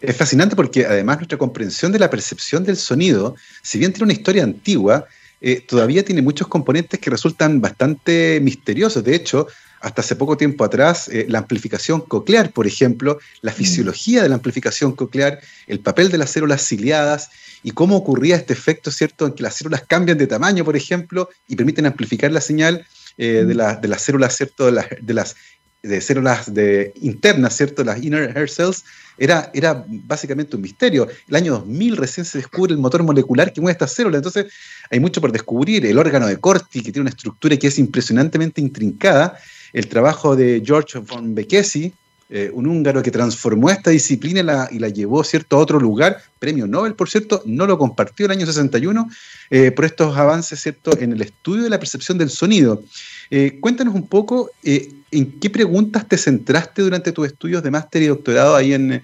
Es 0.00 0.16
fascinante 0.16 0.54
porque 0.54 0.86
además 0.86 1.18
nuestra 1.18 1.38
comprensión 1.38 1.90
de 1.92 1.98
la 1.98 2.10
percepción 2.10 2.64
del 2.64 2.76
sonido, 2.76 3.34
si 3.62 3.78
bien 3.78 3.92
tiene 3.92 4.04
una 4.04 4.12
historia 4.12 4.44
antigua, 4.44 5.06
eh, 5.40 5.60
todavía 5.60 6.04
tiene 6.04 6.22
muchos 6.22 6.48
componentes 6.48 6.98
que 6.98 7.10
resultan 7.10 7.60
bastante 7.60 8.40
misteriosos. 8.40 9.04
De 9.04 9.14
hecho, 9.14 9.48
hasta 9.80 10.02
hace 10.02 10.16
poco 10.16 10.36
tiempo 10.36 10.64
atrás, 10.64 11.08
eh, 11.08 11.26
la 11.28 11.38
amplificación 11.38 12.00
coclear, 12.00 12.52
por 12.52 12.66
ejemplo, 12.66 13.18
la 13.42 13.52
mm. 13.52 13.54
fisiología 13.54 14.22
de 14.22 14.28
la 14.28 14.36
amplificación 14.36 14.92
coclear, 14.92 15.40
el 15.66 15.80
papel 15.80 16.10
de 16.10 16.18
las 16.18 16.30
células 16.30 16.66
ciliadas 16.66 17.30
y 17.62 17.72
cómo 17.72 17.96
ocurría 17.96 18.36
este 18.36 18.52
efecto, 18.52 18.90
¿cierto?, 18.90 19.26
en 19.26 19.32
que 19.32 19.42
las 19.42 19.54
células 19.54 19.84
cambian 19.86 20.18
de 20.18 20.26
tamaño, 20.26 20.64
por 20.64 20.76
ejemplo, 20.76 21.28
y 21.48 21.56
permiten 21.56 21.86
amplificar 21.86 22.32
la 22.32 22.40
señal 22.40 22.86
eh, 23.16 23.44
de, 23.46 23.54
mm. 23.54 23.80
de, 23.80 23.88
las 23.88 24.02
células, 24.02 24.36
¿cierto?, 24.36 24.66
de 24.66 24.72
las, 24.72 24.86
de 25.00 25.14
las 25.14 25.36
de 25.82 26.00
células 26.00 26.52
de, 26.52 26.92
internas, 27.00 27.56
¿cierto?, 27.56 27.84
las 27.84 28.02
inner 28.02 28.36
hair 28.36 28.48
cells, 28.48 28.84
era, 29.16 29.50
era 29.54 29.84
básicamente 29.86 30.56
un 30.56 30.62
misterio. 30.62 31.08
El 31.28 31.36
año 31.36 31.52
2000 31.52 31.96
recién 31.96 32.24
se 32.24 32.38
descubre 32.38 32.72
el 32.72 32.78
motor 32.78 33.02
molecular 33.02 33.52
que 33.52 33.60
mueve 33.60 33.72
estas 33.72 33.92
células, 33.92 34.18
entonces 34.18 34.52
hay 34.90 35.00
mucho 35.00 35.20
por 35.20 35.32
descubrir. 35.32 35.86
El 35.86 35.98
órgano 35.98 36.26
de 36.26 36.38
Corti, 36.38 36.82
que 36.82 36.92
tiene 36.92 37.02
una 37.02 37.10
estructura 37.10 37.56
que 37.56 37.68
es 37.68 37.78
impresionantemente 37.78 38.60
intrincada, 38.60 39.38
el 39.78 39.86
trabajo 39.86 40.34
de 40.34 40.60
George 40.64 40.98
von 40.98 41.36
Bekesi, 41.36 41.92
eh, 42.30 42.50
un 42.52 42.66
húngaro 42.66 43.00
que 43.00 43.12
transformó 43.12 43.70
esta 43.70 43.90
disciplina 43.90 44.68
y 44.72 44.78
la, 44.80 44.88
llevó 44.88 45.22
¿cierto? 45.22 45.56
a 45.56 45.60
otro 45.60 45.78
lugar, 45.78 46.20
premio 46.40 46.66
Nobel, 46.66 46.94
por 46.94 47.08
cierto, 47.08 47.42
no 47.46 47.64
lo 47.64 47.78
compartió 47.78 48.26
el 48.26 48.32
año 48.32 48.44
61 48.44 49.08
eh, 49.50 49.70
por 49.70 49.84
estos 49.84 50.16
avances 50.16 50.60
¿cierto? 50.60 50.98
en 50.98 51.12
el 51.12 51.22
estudio 51.22 51.62
de 51.62 51.70
la 51.70 51.78
percepción 51.78 52.18
del 52.18 52.28
sonido. 52.28 52.82
Eh, 53.30 53.58
cuéntanos 53.60 53.94
un 53.94 54.08
poco 54.08 54.50
en 54.64 55.38
qué 55.40 55.48
preguntas 55.48 56.08
te 56.08 56.18
centraste 56.18 56.82
durante 56.82 57.12
tus 57.12 57.28
estudios 57.28 57.62
de 57.62 57.70
máster 57.70 58.02
y 58.02 58.06
doctorado 58.06 58.56
ahí 58.56 58.72
en, 58.72 59.00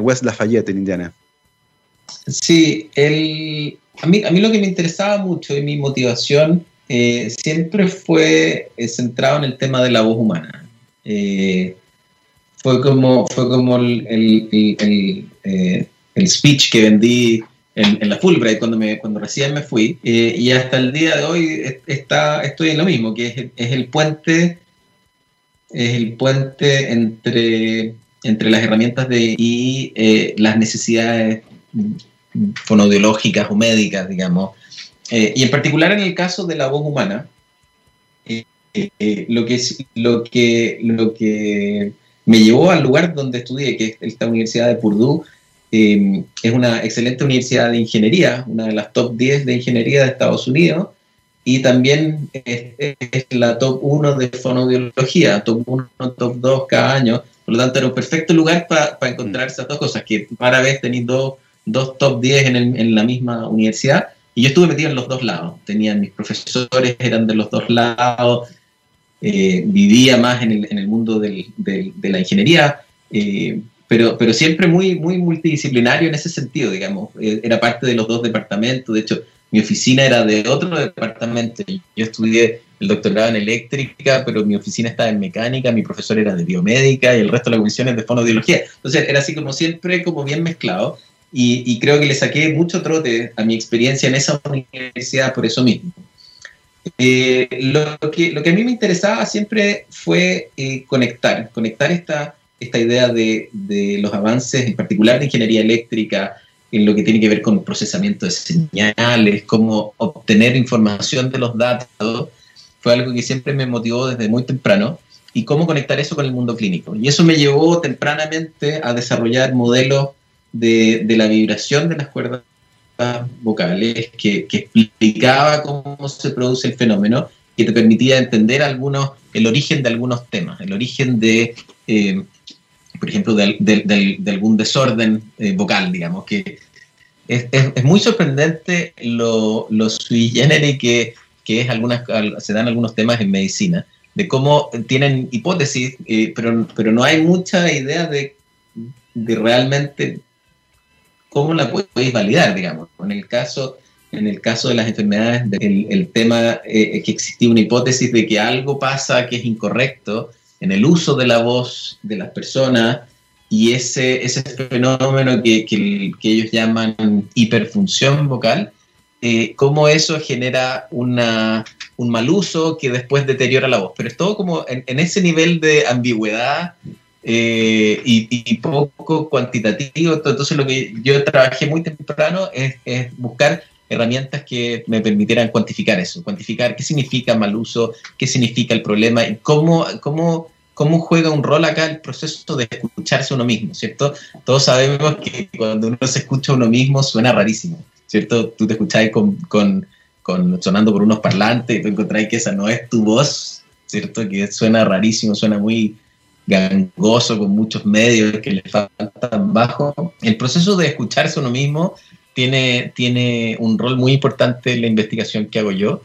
West 0.00 0.22
Lafayette, 0.22 0.70
en 0.70 0.78
Indiana. 0.78 1.12
Sí, 2.26 2.88
a, 2.96 4.06
mí, 4.06 4.24
a 4.24 4.30
mí 4.30 4.40
lo 4.40 4.50
que 4.50 4.60
me 4.60 4.66
interesaba 4.66 5.18
mucho 5.18 5.54
y 5.54 5.60
mi 5.60 5.76
motivación 5.76 6.64
siempre 6.88 7.88
fue 7.88 8.70
centrado 8.88 9.38
en 9.38 9.44
el 9.44 9.58
tema 9.58 9.82
de 9.82 9.90
la 9.90 10.02
voz 10.02 10.16
humana 10.16 10.68
fue 12.62 12.80
como, 12.80 13.26
fue 13.28 13.48
como 13.48 13.76
el, 13.76 14.06
el, 14.08 15.28
eh, 15.44 15.86
el, 16.14 16.28
speech 16.28 16.70
que 16.70 16.82
vendí 16.82 17.42
en, 17.74 18.08
la 18.08 18.18
Fulbright 18.18 18.58
cuando, 18.58 18.76
me, 18.76 18.98
cuando 18.98 19.20
recién 19.20 19.54
me 19.54 19.62
fui. 19.62 19.98
Eh, 20.02 20.34
y 20.36 20.50
hasta 20.50 20.78
el 20.78 20.92
día 20.92 21.16
de 21.16 21.24
hoy 21.24 21.76
está, 21.86 22.42
estoy 22.42 22.70
en 22.70 22.78
lo 22.78 22.84
mismo, 22.84 23.14
que 23.14 23.52
es, 23.56 23.72
el 23.72 23.86
puente 23.86 24.58
es 25.70 25.94
el 25.94 26.14
puente 26.14 26.90
entre, 26.90 27.94
entre 28.22 28.50
las 28.50 28.62
herramientas 28.62 29.08
de 29.08 29.34
y 29.36 29.92
eh, 29.94 30.34
las 30.38 30.56
necesidades 30.56 31.42
fonodiológicas 32.64 33.50
o 33.50 33.54
médicas, 33.54 34.08
digamos. 34.08 34.50
Y 35.10 35.42
en 35.42 35.50
particular 35.50 35.92
en 35.92 36.00
el 36.00 36.14
caso 36.14 36.46
de 36.46 36.56
la 36.56 36.68
voz 36.68 36.82
humana, 36.84 37.26
lo 39.28 39.46
que, 39.46 39.60
lo 39.94 40.24
que, 40.24 40.78
lo 40.82 41.14
que 41.14 41.92
me 42.28 42.40
llevó 42.40 42.70
al 42.70 42.82
lugar 42.82 43.14
donde 43.14 43.38
estudié, 43.38 43.76
que 43.76 43.84
es 43.86 43.96
esta 44.00 44.26
Universidad 44.26 44.68
de 44.68 44.76
Purdue. 44.76 45.22
Em, 45.70 46.24
es 46.42 46.52
una 46.52 46.82
excelente 46.82 47.24
universidad 47.24 47.70
de 47.70 47.78
ingeniería, 47.78 48.44
una 48.46 48.66
de 48.66 48.72
las 48.72 48.92
top 48.92 49.16
10 49.16 49.46
de 49.46 49.54
ingeniería 49.54 50.02
de 50.02 50.10
Estados 50.10 50.46
Unidos, 50.46 50.88
y 51.44 51.60
también 51.62 52.28
es, 52.32 52.74
la 53.30 53.58
top 53.58 53.78
1 53.82 54.16
de 54.16 54.28
fonoaudiología, 54.28 55.42
top 55.44 55.62
1, 55.66 55.90
top 56.18 56.36
2 56.36 56.62
cada 56.68 56.94
año. 56.94 57.22
Por 57.44 57.54
lo 57.54 57.60
tanto, 57.60 57.78
era 57.78 57.88
un 57.88 57.94
perfecto 57.94 58.34
lugar 58.34 58.66
para 58.68 58.98
encontrar 59.10 59.48
esas 59.48 59.66
dos 59.66 59.78
cosas, 59.78 60.02
que 60.04 60.28
para 60.36 60.60
vez 60.60 60.82
tenéis 60.82 61.06
dos, 61.06 61.34
dos 61.64 61.96
top 61.96 62.20
10 62.20 62.46
en, 62.46 62.56
en 62.76 62.94
la 62.94 63.04
misma 63.04 63.48
universidad. 63.48 64.08
Y 64.38 64.42
yo 64.42 64.48
estuve 64.50 64.68
metido 64.68 64.90
en 64.90 64.94
los 64.94 65.08
dos 65.08 65.24
lados. 65.24 65.54
Tenían 65.64 66.00
mis 66.00 66.12
profesores, 66.12 66.94
eran 67.00 67.26
de 67.26 67.34
los 67.34 67.50
dos 67.50 67.68
lados, 67.68 68.48
eh, 69.20 69.64
vivía 69.66 70.16
más 70.16 70.44
en 70.44 70.52
el, 70.52 70.68
en 70.70 70.78
el 70.78 70.86
mundo 70.86 71.18
del, 71.18 71.46
de 71.56 72.08
la 72.08 72.20
ingeniería, 72.20 72.82
eh, 73.10 73.60
pero, 73.88 74.16
pero 74.16 74.32
siempre 74.32 74.68
muy, 74.68 74.94
muy 74.94 75.18
multidisciplinario 75.18 76.08
en 76.08 76.14
ese 76.14 76.28
sentido, 76.28 76.70
digamos. 76.70 77.08
Eh, 77.20 77.40
era 77.42 77.58
parte 77.58 77.84
de 77.84 77.96
los 77.96 78.06
dos 78.06 78.22
departamentos, 78.22 78.94
de 78.94 79.00
hecho, 79.00 79.22
mi 79.50 79.58
oficina 79.58 80.04
era 80.04 80.24
de 80.24 80.48
otro 80.48 80.68
departamento. 80.78 81.64
Yo 81.66 82.04
estudié 82.04 82.60
el 82.78 82.86
doctorado 82.86 83.30
en 83.30 83.36
eléctrica, 83.36 84.22
pero 84.24 84.46
mi 84.46 84.54
oficina 84.54 84.88
estaba 84.88 85.08
en 85.08 85.18
mecánica, 85.18 85.72
mi 85.72 85.82
profesor 85.82 86.16
era 86.16 86.36
de 86.36 86.44
biomédica 86.44 87.16
y 87.16 87.22
el 87.22 87.28
resto 87.28 87.50
de 87.50 87.56
la 87.56 87.60
comisión 87.60 87.88
es 87.88 87.96
de 87.96 88.04
fonodiología. 88.04 88.60
Entonces 88.76 89.08
era 89.08 89.18
así 89.18 89.34
como 89.34 89.52
siempre, 89.52 90.04
como 90.04 90.22
bien 90.22 90.44
mezclado. 90.44 90.96
Y, 91.32 91.62
y, 91.66 91.78
creo 91.78 92.00
que 92.00 92.06
le 92.06 92.14
saqué 92.14 92.54
mucho 92.54 92.80
trote 92.80 93.32
a 93.36 93.44
mi 93.44 93.54
experiencia 93.54 94.08
en 94.08 94.14
esa 94.14 94.40
universidad 94.44 95.34
por 95.34 95.44
eso 95.44 95.62
mismo. 95.62 95.92
Eh, 96.96 97.48
lo, 97.60 97.98
que, 98.10 98.32
lo 98.32 98.42
que 98.42 98.50
a 98.50 98.54
mí 98.54 98.64
me 98.64 98.70
interesaba 98.70 99.26
siempre 99.26 99.84
fue 99.90 100.50
eh, 100.56 100.84
conectar, 100.86 101.50
conectar 101.50 101.92
esta, 101.92 102.34
esta 102.58 102.78
idea 102.78 103.08
de, 103.08 103.50
de, 103.52 103.98
los 104.00 104.14
avances, 104.14 104.66
en 104.66 104.74
particular 104.74 105.18
de 105.18 105.26
ingeniería 105.26 105.60
eléctrica, 105.60 106.36
en 106.72 106.86
lo 106.86 106.94
que 106.94 107.02
tiene 107.02 107.20
que 107.20 107.28
ver 107.28 107.42
con 107.42 107.62
procesamiento 107.62 108.24
de 108.24 108.32
señales, 108.32 109.42
cómo 109.44 109.92
obtener 109.98 110.56
información 110.56 111.30
de 111.30 111.38
los 111.38 111.56
datos, 111.58 112.28
fue 112.80 112.94
algo 112.94 113.12
que 113.12 113.22
siempre 113.22 113.52
me 113.52 113.66
motivó 113.66 114.08
desde 114.08 114.28
muy 114.28 114.44
temprano, 114.44 114.98
y 115.32 115.44
cómo 115.44 115.66
conectar 115.66 116.00
eso 116.00 116.16
con 116.16 116.24
el 116.24 116.32
mundo 116.32 116.56
clínico. 116.56 116.96
Y 116.96 117.06
eso 117.06 117.22
me 117.22 117.36
llevó 117.36 117.80
tempranamente 117.80 118.80
a 118.82 118.92
desarrollar 118.92 119.54
modelos 119.54 120.10
de, 120.52 121.02
de 121.04 121.16
la 121.16 121.26
vibración 121.26 121.88
de 121.88 121.96
las 121.96 122.08
cuerdas 122.08 122.42
vocales 123.42 124.10
que, 124.16 124.46
explicaba 124.50 125.62
cómo 125.62 126.08
se 126.08 126.30
produce 126.30 126.68
el 126.68 126.74
fenómeno, 126.74 127.28
que 127.56 127.64
te 127.64 127.72
permitía 127.72 128.18
entender 128.18 128.62
algunos, 128.62 129.12
el 129.32 129.46
origen 129.46 129.82
de 129.82 129.88
algunos 129.90 130.26
temas, 130.28 130.60
el 130.60 130.72
origen 130.72 131.20
de, 131.20 131.54
eh, 131.86 132.22
por 132.98 133.08
ejemplo, 133.08 133.34
de, 133.34 133.56
de, 133.60 134.30
algún 134.30 134.56
desorden 134.56 135.22
eh, 135.38 135.52
vocal, 135.52 135.92
digamos, 135.92 136.24
que 136.24 136.58
es, 137.28 137.46
es, 137.52 137.84
muy 137.84 138.00
sorprendente 138.00 138.94
lo, 139.02 139.66
lo 139.70 139.90
sui 139.90 140.30
generis 140.30 140.78
que, 140.78 141.14
que 141.44 141.60
es 141.60 141.70
algunas, 141.70 142.02
se 142.38 142.52
dan 142.52 142.68
algunos 142.68 142.94
temas 142.94 143.20
en 143.20 143.30
medicina, 143.30 143.86
de 144.14 144.26
cómo 144.26 144.70
tienen 144.88 145.28
hipótesis, 145.30 145.96
eh, 146.06 146.32
pero, 146.34 146.66
pero 146.74 146.90
no 146.90 147.04
hay 147.04 147.22
mucha 147.22 147.72
idea 147.72 148.06
de, 148.06 148.34
de 149.14 149.34
realmente 149.36 150.20
¿cómo 151.28 151.54
la 151.54 151.70
podéis 151.70 152.12
validar, 152.12 152.54
digamos? 152.54 152.88
En 153.02 153.12
el 153.12 153.26
caso, 153.26 153.78
en 154.12 154.26
el 154.26 154.40
caso 154.40 154.68
de 154.68 154.74
las 154.74 154.88
enfermedades, 154.88 155.42
el, 155.60 156.08
tema 156.08 156.60
eh, 156.64 157.02
que 157.02 157.12
existía 157.12 157.50
una 157.50 157.60
hipótesis 157.60 158.12
de 158.12 158.26
que 158.26 158.38
algo 158.38 158.78
pasa 158.78 159.26
que 159.26 159.36
es 159.36 159.44
incorrecto 159.44 160.30
en 160.60 160.72
el 160.72 160.84
uso 160.84 161.14
de 161.14 161.26
la 161.26 161.38
voz 161.38 161.98
de 162.02 162.16
las 162.16 162.30
personas 162.30 163.00
y 163.50 163.72
ese, 163.72 164.24
ese 164.24 164.42
fenómeno 164.42 165.42
que, 165.42 165.64
que, 165.64 166.12
ellos 166.22 166.50
llaman 166.50 166.96
hiperfunción 167.34 168.28
vocal, 168.28 168.72
eh, 169.22 169.54
cómo 169.56 169.88
eso 169.88 170.20
genera 170.20 170.86
una, 170.90 171.64
un 171.96 172.10
mal 172.10 172.28
uso 172.28 172.76
que 172.76 172.90
después 172.90 173.26
deteriora 173.26 173.68
la 173.68 173.78
voz. 173.78 173.92
Pero 173.96 174.08
es 174.08 174.16
todo 174.16 174.36
como 174.36 174.66
en, 174.68 174.84
en 174.86 174.98
ese 175.00 175.22
nivel 175.22 175.60
de 175.60 175.86
ambigüedad 175.86 176.74
eh, 177.22 178.00
y, 178.04 178.56
poco 178.58 179.28
cuantitativo. 179.28 180.14
Entonces 180.14 180.56
lo 180.56 180.66
que 180.66 180.94
yo 181.02 181.22
trabajé 181.24 181.66
muy 181.66 181.82
temprano 181.82 182.48
es, 182.52 182.76
buscar 183.16 183.62
herramientas 183.88 184.44
que 184.44 184.84
me 184.86 185.00
permitieran 185.00 185.48
cuantificar 185.48 185.98
eso, 185.98 186.22
cuantificar 186.22 186.76
qué 186.76 186.82
significa 186.82 187.34
mal 187.34 187.56
uso, 187.56 187.94
qué 188.18 188.26
significa 188.26 188.74
el 188.74 188.82
problema 188.82 189.26
y 189.26 189.36
cómo, 189.36 189.86
cómo, 190.00 190.50
cómo 190.74 191.00
juega 191.00 191.30
un 191.30 191.42
rol 191.42 191.64
acá 191.64 191.86
el 191.86 192.00
proceso 192.00 192.54
de 192.56 192.68
escucharse 192.70 193.32
uno 193.32 193.44
mismo, 193.44 193.74
¿cierto? 193.74 194.14
Todos 194.44 194.64
sabemos 194.64 195.16
que 195.16 195.48
cuando 195.56 195.88
uno 195.88 195.98
se 196.02 196.20
escucha 196.20 196.52
a 196.52 196.56
uno 196.56 196.66
mismo 196.68 197.02
suena 197.02 197.32
rarísimo, 197.32 197.82
¿cierto? 198.06 198.50
Tú 198.50 198.66
te 198.66 198.74
escuchás 198.74 199.08
con, 199.10 199.36
con, 199.48 199.86
con 200.22 200.62
sonando 200.62 200.92
por 200.92 201.02
unos 201.02 201.20
parlantes 201.20 201.78
y 201.78 201.82
tú 201.82 201.88
encontrás 201.88 202.26
que 202.28 202.36
esa 202.36 202.52
no 202.52 202.68
es 202.68 202.88
tu 202.90 203.02
voz, 203.02 203.62
¿cierto? 203.86 204.28
Que 204.28 204.52
suena 204.52 204.84
rarísimo, 204.84 205.34
suena 205.34 205.58
muy, 205.58 205.96
gangoso, 206.48 207.38
con 207.38 207.50
muchos 207.50 207.84
medios 207.84 208.38
que 208.38 208.52
le 208.52 208.62
faltan 208.62 209.52
bajo. 209.52 210.14
El 210.22 210.36
proceso 210.36 210.76
de 210.76 210.86
escucharse 210.86 211.38
uno 211.38 211.50
mismo 211.50 211.94
tiene, 212.32 212.92
tiene 212.96 213.56
un 213.60 213.78
rol 213.78 213.96
muy 213.96 214.12
importante 214.12 214.72
en 214.72 214.80
la 214.80 214.86
investigación 214.86 215.46
que 215.46 215.58
hago 215.58 215.72
yo, 215.72 216.02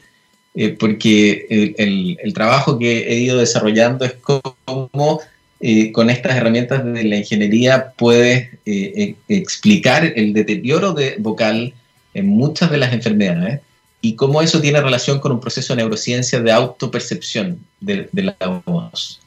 eh, 0.55 0.75
porque 0.77 1.47
el, 1.49 2.17
el, 2.21 2.33
trabajo 2.33 2.77
que 2.77 3.07
he 3.07 3.15
ido 3.19 3.37
desarrollando 3.37 4.03
es 4.03 4.15
cómo 4.15 5.21
eh, 5.61 5.91
con 5.93 6.09
estas 6.09 6.35
herramientas 6.35 6.83
de 6.83 7.05
la 7.05 7.17
ingeniería 7.17 7.93
puedes 7.97 8.49
eh, 8.65 9.15
explicar 9.29 10.11
el 10.15 10.33
deterioro 10.33 10.91
de 10.91 11.15
vocal 11.19 11.73
en 12.13 12.27
muchas 12.27 12.69
de 12.69 12.77
las 12.77 12.93
enfermedades 12.93 13.61
y 14.01 14.15
cómo 14.15 14.41
eso 14.41 14.59
tiene 14.59 14.81
relación 14.81 15.19
con 15.19 15.31
un 15.31 15.39
proceso 15.39 15.73
de 15.73 15.77
neurociencia 15.77 16.41
de 16.41 16.51
autopercepción 16.51 17.59
de, 17.79 18.09
de 18.11 18.23
la 18.23 18.61
voz. 18.65 19.22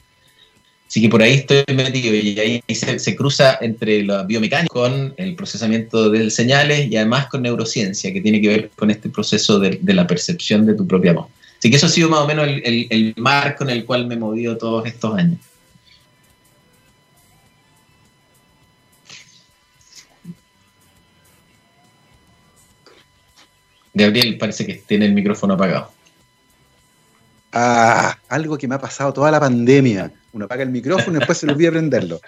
Así 0.88 1.02
que 1.02 1.08
por 1.08 1.20
ahí 1.20 1.34
estoy 1.34 1.64
metido 1.74 2.14
y 2.14 2.38
ahí 2.38 2.62
se, 2.74 3.16
cruza 3.16 3.58
entre 3.60 4.04
la 4.04 4.22
biomecánica 4.22 4.72
con 4.72 5.14
el 5.16 5.34
procesamiento 5.34 6.10
de 6.10 6.30
señales 6.30 6.90
y 6.90 6.96
además 6.96 7.26
con 7.26 7.42
neurociencia, 7.42 8.12
que 8.12 8.20
tiene 8.20 8.40
que 8.40 8.48
ver 8.48 8.70
con 8.76 8.90
este 8.90 9.10
proceso 9.10 9.58
de, 9.58 9.80
la 9.82 10.06
percepción 10.06 10.64
de 10.64 10.74
tu 10.74 10.86
propia 10.86 11.12
voz. 11.12 11.26
Así 11.58 11.70
que 11.70 11.76
eso 11.76 11.86
ha 11.86 11.90
sido 11.90 12.08
más 12.08 12.20
o 12.20 12.26
menos 12.26 12.46
el, 12.46 13.14
marco 13.16 13.64
en 13.64 13.70
el 13.70 13.84
cual 13.84 14.06
me 14.06 14.14
he 14.14 14.18
movido 14.18 14.56
todos 14.56 14.86
estos 14.86 15.18
años. 15.18 15.40
Gabriel 23.92 24.36
parece 24.38 24.66
que 24.66 24.74
tiene 24.74 25.06
el 25.06 25.12
micrófono 25.12 25.54
apagado. 25.54 25.90
Ah, 27.58 28.18
algo 28.28 28.58
que 28.58 28.68
me 28.68 28.74
ha 28.74 28.78
pasado 28.78 29.14
toda 29.14 29.30
la 29.30 29.40
pandemia. 29.40 30.12
Uno 30.34 30.44
apaga 30.44 30.62
el 30.62 30.68
micrófono 30.68 31.16
y 31.16 31.20
después 31.20 31.38
se 31.38 31.46
le 31.46 31.52
olvida 31.52 31.70
prenderlo. 31.70 32.20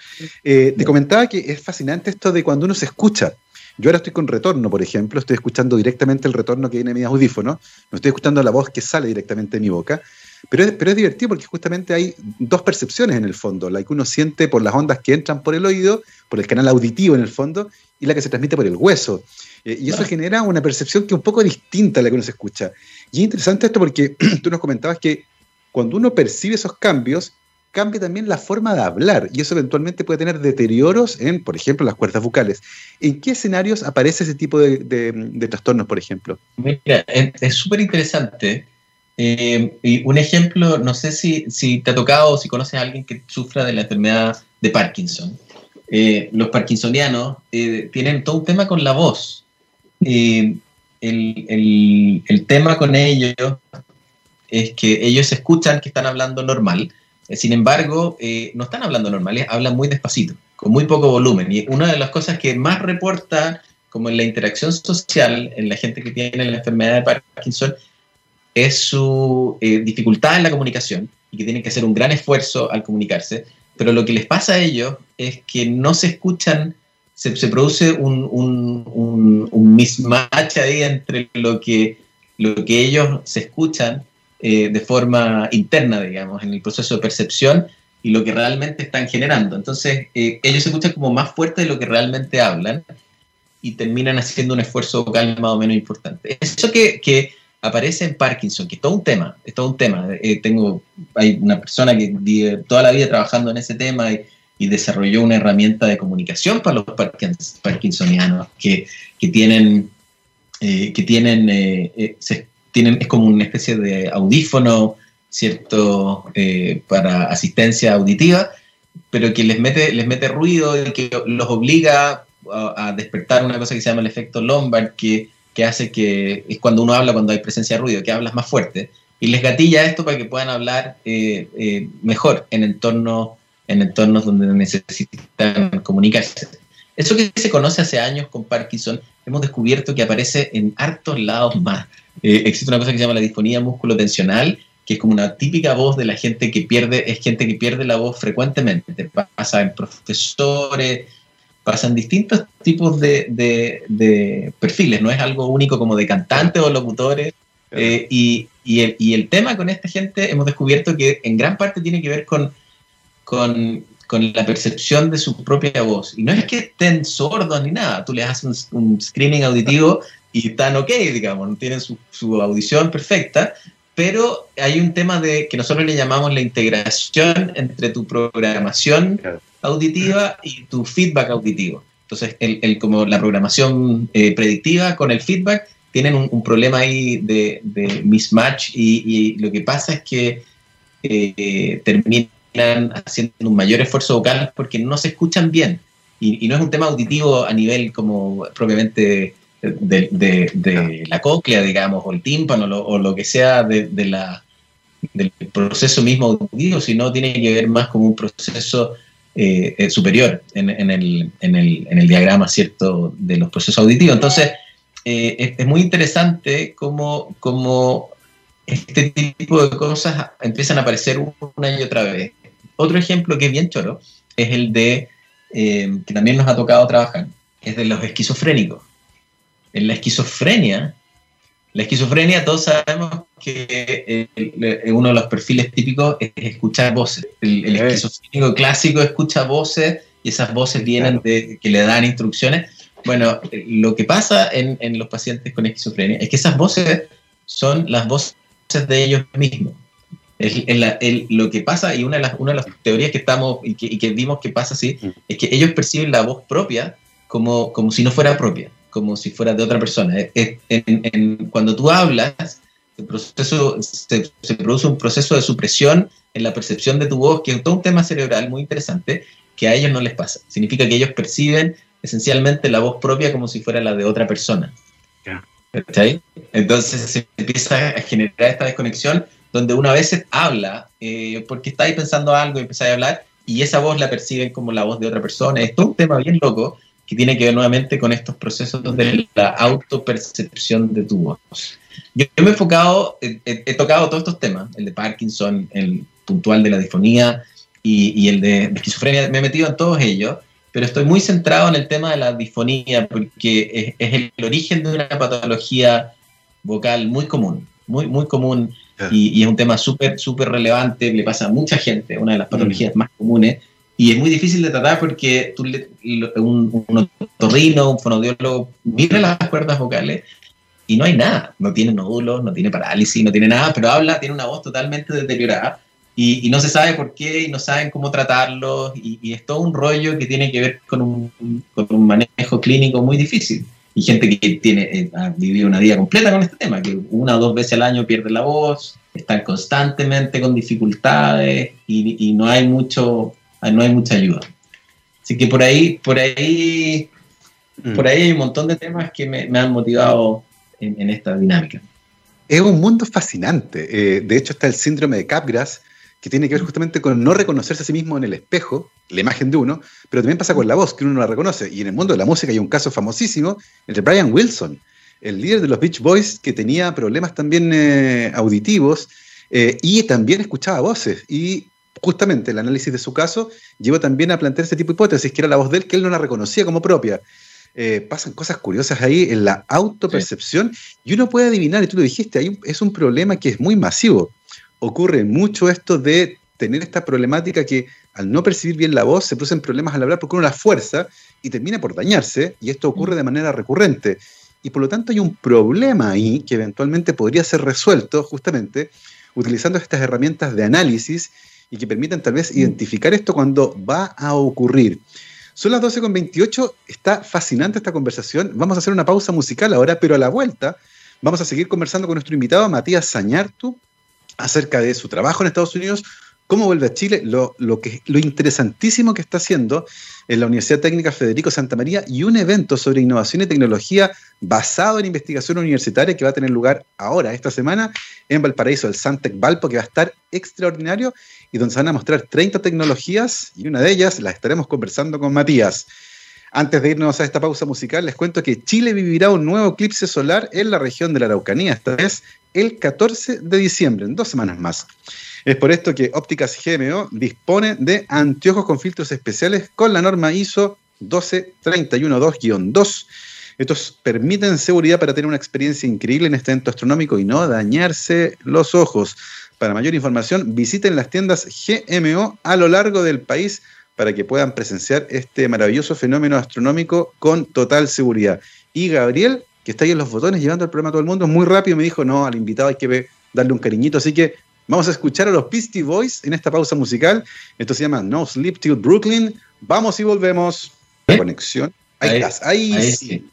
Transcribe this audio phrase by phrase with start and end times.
[0.43, 3.33] Eh, te comentaba que es fascinante esto de cuando uno se escucha.
[3.77, 6.99] Yo ahora estoy con retorno, por ejemplo, estoy escuchando directamente el retorno que viene de
[6.99, 7.59] mi audífono,
[7.91, 10.01] no estoy escuchando la voz que sale directamente de mi boca,
[10.49, 13.93] pero es, pero es divertido porque justamente hay dos percepciones en el fondo, la que
[13.93, 17.21] uno siente por las ondas que entran por el oído, por el canal auditivo en
[17.21, 17.69] el fondo,
[17.99, 19.23] y la que se transmite por el hueso.
[19.65, 22.23] Eh, y eso genera una percepción que es un poco distinta a la que uno
[22.23, 22.71] se escucha.
[23.11, 25.25] Y es interesante esto porque tú nos comentabas que
[25.71, 27.33] cuando uno percibe esos cambios,
[27.71, 31.85] cambia también la forma de hablar y eso eventualmente puede tener deterioros en, por ejemplo,
[31.85, 32.61] las cuerdas vocales.
[32.99, 36.39] ¿En qué escenarios aparece ese tipo de, trastornos, por ejemplo?
[36.57, 38.65] Mira, es súper interesante.
[39.17, 42.81] Eh, y un ejemplo, no sé si, si te ha tocado o si conoces a
[42.81, 45.37] alguien que sufra de la enfermedad de Parkinson.
[45.91, 49.43] Eh, los parkinsonianos eh, tienen todo un tema con la voz.
[51.01, 53.35] El, el, el tema con ellos
[54.49, 56.91] es que ellos escuchan que están hablando normal,
[57.29, 61.51] eh, sin embargo, eh, no están hablando normal, hablan muy despacito, con muy poco volumen.
[61.51, 65.75] Y una de las cosas que más reporta, como en la interacción social, en la
[65.75, 67.75] gente que tiene la enfermedad de Parkinson,
[68.55, 72.71] es su eh, dificultad en la comunicación y que tienen que hacer un gran esfuerzo
[72.71, 73.45] al comunicarse.
[73.77, 76.75] Pero lo que les pasa a ellos es que no se escuchan,
[77.19, 81.97] se, produce un, mismatch ahí entre lo que,
[82.37, 84.03] lo que ellos se escuchan
[84.39, 87.67] eh, de forma interna, digamos, en el proceso de percepción
[88.01, 89.57] y lo que realmente están generando.
[89.57, 92.85] Entonces, eh, ellos se escuchan como más fuerte de lo que realmente hablan
[93.61, 96.37] y terminan haciendo un esfuerzo vocal más o menos importante.
[96.39, 100.07] Eso que, que aparece en Parkinson, que es todo un tema, es todo un tema.
[100.21, 100.81] Eh, tengo,
[101.15, 104.25] hay una persona que vive toda la vida trabajando en ese tema y,
[104.67, 106.85] desarrolló una herramienta de comunicación para los
[107.61, 108.87] parkinsonianos que,
[109.17, 109.89] que tienen,
[110.59, 114.95] que tienen se, tienen, es como una especie de audífono,
[115.29, 118.49] ¿cierto?, eh, para asistencia auditiva,
[119.09, 123.75] pero que les mete, les mete ruido y que los obliga a, despertar una cosa
[123.75, 127.31] que se llama el efecto Lombard, que, que, hace que es cuando uno habla cuando
[127.31, 130.49] hay presencia de ruido, que hablas más fuerte, y les gatilla esto para que puedan
[130.49, 133.31] hablar eh, eh, mejor en entornos,
[133.69, 136.47] en entornos donde necesitan comunicarse.
[136.97, 141.55] Eso que se conoce hace años con Parkinson, hemos descubierto que aparece en hartos lados
[141.61, 141.87] más.
[142.21, 145.75] Eh, existe una cosa que se llama la disfonía musculotensional, que es como una típica
[145.75, 149.09] voz de la gente que pierde, es gente que pierde la voz frecuentemente.
[149.35, 151.05] Pasa en profesores,
[151.63, 157.33] pasan distintos tipos de, perfiles, no es algo único como de cantantes o locutores.
[157.71, 162.09] Eh, y, el, tema con esta gente hemos descubierto que en gran parte tiene que
[162.09, 162.51] ver con,
[163.29, 163.85] con,
[164.33, 166.17] la percepción de su propia voz.
[166.17, 170.01] Y no es que estén sordos ni nada, tú le haces un screening auditivo
[170.33, 173.53] y están ok, digamos, tienen su, su, audición perfecta,
[173.93, 179.21] pero hay un tema de que nosotros le llamamos la integración entre tu programación
[179.61, 181.83] auditiva y tu feedback auditivo.
[182.05, 187.17] Entonces, el, el como la programación eh, predictiva con el feedback tienen un, problema ahí
[187.17, 190.41] de, de mismatch y, y, lo que pasa es que
[191.03, 195.79] eh, terminan haciendo un mayor esfuerzo vocal porque no se escuchan bien.
[196.19, 202.03] Y, y, no es un tema auditivo a nivel como propiamente de, la cóclea, digamos,
[202.05, 204.43] o el tímpano, o lo que sea de, la,
[205.13, 208.95] del proceso mismo auditivo, sino tiene que ver más como un proceso
[209.35, 214.15] eh, eh, superior en, el, en, el, en, el, diagrama, ¿cierto?, de los procesos auditivos.
[214.15, 214.51] Entonces,
[215.05, 218.09] eh, es, muy interesante cómo, cómo
[218.65, 221.19] este tipo de cosas empiezan a aparecer
[221.55, 222.31] una y otra vez.
[222.81, 223.99] Otro ejemplo que es bien choro
[224.37, 225.09] es el de,
[225.51, 227.27] que también nos ha tocado trabajar,
[227.61, 228.81] es de los esquizofrénicos
[229.73, 230.95] en la esquizofrenia,
[231.73, 234.27] la esquizofrenia todos sabemos que
[234.87, 237.27] uno de los perfiles típicos es escuchar voces.
[237.41, 242.71] El, esquizofrénico clásico escucha voces y esas voces vienen de que le dan instrucciones.
[243.05, 247.03] Bueno, lo que pasa en, los pacientes con esquizofrenia es que esas voces
[247.45, 248.35] son las voces
[248.87, 249.73] de ellos mismos.
[250.39, 253.85] Lo que pasa, y una de, las, una de las teorías que estamos y que,
[253.87, 255.07] y que vimos que pasa así, mm.
[255.27, 256.95] es que ellos perciben la voz propia
[257.27, 260.15] como, como si no fuera propia como si fuera de otra persona.
[261.51, 262.61] cuando tú hablas,
[262.97, 267.51] el proceso, se, produce un proceso de supresión en la percepción de tu voz, que
[267.51, 269.25] es todo un tema cerebral muy interesante,
[269.55, 270.39] que a ellos no les pasa.
[270.47, 274.73] Significa que ellos perciben esencialmente la voz propia como si fuera la de otra persona.
[276.51, 281.93] Entonces se empieza a generar esta desconexión donde una vez habla eh, porque está ahí
[281.93, 285.07] pensando algo y empieza a hablar y esa voz la perciben como la voz de
[285.07, 285.61] otra persona.
[285.61, 289.27] Esto es un tema bien loco que tiene que ver nuevamente con estos procesos de
[289.33, 291.39] la autopercepción de tu voz.
[292.13, 296.69] Yo, me he enfocado, he, tocado todos estos temas, el de Parkinson, el puntual de
[296.69, 297.43] la disfonía
[297.81, 300.37] y, el de esquizofrenia, me he metido en todos ellos,
[300.71, 304.83] pero estoy muy centrado en el tema de la disfonía porque es, es el origen
[304.83, 306.13] de una patología
[306.61, 308.73] vocal muy común, muy, muy común
[309.11, 312.47] y, es un tema súper, súper relevante, le pasa a mucha gente, una de las
[312.47, 312.51] mm.
[312.51, 313.59] patologías más comunes,
[313.97, 315.63] y es muy difícil de tratar porque tú,
[316.37, 320.23] un, un otorrino, un fonodiólogo, mira las cuerdas vocales
[320.87, 324.19] y no hay nada, no tiene nódulos, no tiene parálisis, no tiene nada, pero habla,
[324.19, 325.81] tiene una voz totalmente deteriorada
[326.15, 329.73] y, no se sabe por qué y no saben cómo tratarlo y, es todo un
[329.73, 333.65] rollo que tiene que ver con un, con un manejo clínico muy difícil
[333.99, 337.35] y gente que tiene, eh, ha vivido una vida completa con este tema, que una
[337.35, 342.65] o dos veces al año pierde la voz, están constantemente con dificultades y, no hay
[342.65, 344.39] mucho, no hay mucha ayuda.
[345.21, 347.09] Así que por ahí, por ahí,
[347.83, 347.93] mm.
[347.93, 350.43] por ahí hay un montón de temas que me, han motivado
[350.79, 351.81] en, esta dinámica.
[352.47, 353.85] Es un mundo fascinante.
[353.91, 355.81] Eh, de hecho, está el síndrome de Capgras,
[356.21, 359.21] que tiene que ver justamente con no reconocerse a sí mismo en el espejo, la
[359.21, 361.69] imagen de uno, pero también pasa con la voz, que uno no la reconoce.
[361.69, 364.79] Y en el mundo de la música hay un caso famosísimo entre Brian Wilson,
[365.21, 369.07] el líder de los Beach Boys, que tenía problemas también eh, auditivos
[369.49, 371.23] eh, y también escuchaba voces.
[371.29, 371.67] Y
[372.01, 375.41] justamente el análisis de su caso llevó también a plantear ese tipo de hipótesis, que
[375.41, 377.21] era la voz de él, que él no la reconocía como propia.
[377.75, 380.71] Eh, pasan cosas curiosas ahí en la autopercepción
[381.05, 384.31] y uno puede adivinar, y tú lo dijiste, es un problema que es muy masivo
[384.79, 389.35] ocurre mucho esto de tener esta problemática que al no percibir bien la voz se
[389.35, 391.07] producen problemas al hablar porque uno la fuerza
[391.41, 394.17] y termina por dañarse y esto ocurre de manera recurrente.
[394.61, 398.89] Y por lo tanto hay un problema ahí que eventualmente podría ser resuelto justamente
[399.35, 401.31] utilizando estas herramientas de análisis
[401.71, 404.99] y que permitan tal vez identificar esto cuando va a ocurrir.
[405.53, 408.51] Son las 12.28, está fascinante esta conversación.
[408.55, 410.77] Vamos a hacer una pausa musical ahora, pero a la vuelta
[411.21, 413.77] vamos a seguir conversando con nuestro invitado Matías Sañartu,
[414.39, 416.03] acerca de su trabajo en Estados Unidos,
[416.47, 419.85] cómo vuelve a Chile, lo, que, lo interesantísimo que está haciendo
[420.27, 424.09] en la Universidad Técnica Federico Santa María y un evento sobre innovación y tecnología
[424.41, 427.91] basado en investigación universitaria que va a tener lugar ahora, esta semana,
[428.29, 431.13] en Valparaíso, el Santec Valpo, que va a estar extraordinario
[431.51, 435.19] y donde se van a mostrar 30 tecnologías y una de ellas la estaremos conversando
[435.19, 435.85] con Matías.
[436.51, 440.07] Antes de irnos a esta pausa musical, les cuento que Chile vivirá un nuevo eclipse
[440.07, 444.29] solar en la región de la Araucanía, esta vez el 14 de diciembre, en dos
[444.29, 444.87] semanas más.
[445.45, 450.33] Es por esto que Ópticas GMO dispone de anteojos con filtros especiales con la norma
[450.33, 453.05] ISO 12312-2.
[453.59, 458.37] Estos permiten seguridad para tener una experiencia increíble en este evento astronómico y no dañarse
[458.43, 459.17] los ojos.
[459.57, 463.61] Para mayor información, visiten las tiendas GMO a lo largo del país
[463.99, 468.39] para que puedan presenciar este maravilloso fenómeno astronómico con total seguridad.
[468.71, 471.27] Y Gabriel, que está ahí en los botones llevando el programa a todo el mundo,
[471.27, 474.35] muy rápido me dijo, no, al invitado hay que darle un cariñito, así que
[474.67, 477.25] vamos a escuchar a los Beastie Boys en esta pausa musical.
[477.57, 479.37] Esto se llama No Sleep Till Brooklyn.
[479.59, 480.71] Vamos y volvemos.
[481.07, 481.17] ¿Eh?
[481.17, 481.73] Conexión.
[481.99, 483.29] Ahí, estás, ahí, sí.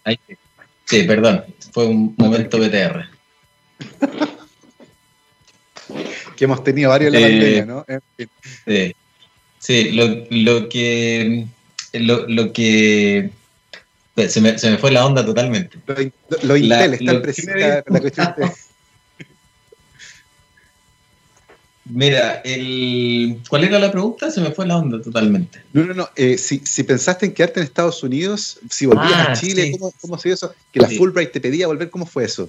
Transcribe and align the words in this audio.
sí. 0.84 1.02
perdón, 1.04 1.44
fue 1.72 1.86
un 1.86 2.12
momento 2.18 2.58
BTR. 2.58 3.04
que 6.36 6.44
hemos 6.44 6.64
tenido 6.64 6.90
varios 6.90 7.14
en 7.14 7.20
la 7.20 7.28
eh, 7.28 7.30
pandemia, 7.30 7.66
¿no? 7.66 7.86
Sí. 8.66 8.96
Sí, 9.66 9.90
lo, 9.90 10.06
lo 10.30 10.68
que. 10.68 11.44
Lo, 11.94 12.52
que. 12.52 13.30
Se 14.28 14.40
me, 14.40 14.56
se 14.60 14.70
me, 14.70 14.78
fue 14.78 14.92
la 14.92 15.04
onda 15.04 15.26
totalmente. 15.26 15.76
Lo, 16.42 16.56
Intel 16.56 16.94
está 16.94 17.20
presente 17.20 17.82
la 17.84 18.00
cuestión 18.00 18.32
Mira, 21.84 22.42
el... 22.44 23.40
¿cuál 23.48 23.64
era 23.64 23.80
la 23.80 23.90
pregunta? 23.90 24.30
Se 24.30 24.40
me 24.40 24.52
fue 24.52 24.66
la 24.66 24.76
onda 24.76 25.02
totalmente. 25.02 25.60
No, 25.72 25.84
no, 25.84 25.94
no. 25.94 26.10
Eh, 26.14 26.38
si, 26.38 26.60
si, 26.64 26.84
pensaste 26.84 27.26
en 27.26 27.32
quedarte 27.32 27.58
en 27.58 27.64
Estados 27.64 28.04
Unidos, 28.04 28.60
si 28.70 28.86
volvías 28.86 29.14
a 29.14 29.32
ah, 29.32 29.34
Chile, 29.34 29.72
¿cómo, 29.72 29.92
¿cómo, 30.00 30.16
se 30.16 30.28
dio 30.28 30.34
eso? 30.34 30.54
Que 30.72 30.78
la 30.80 30.88
Fulbright 30.88 31.32
te 31.32 31.40
pedía 31.40 31.66
volver, 31.66 31.90
¿cómo 31.90 32.06
fue 32.06 32.24
eso? 32.24 32.48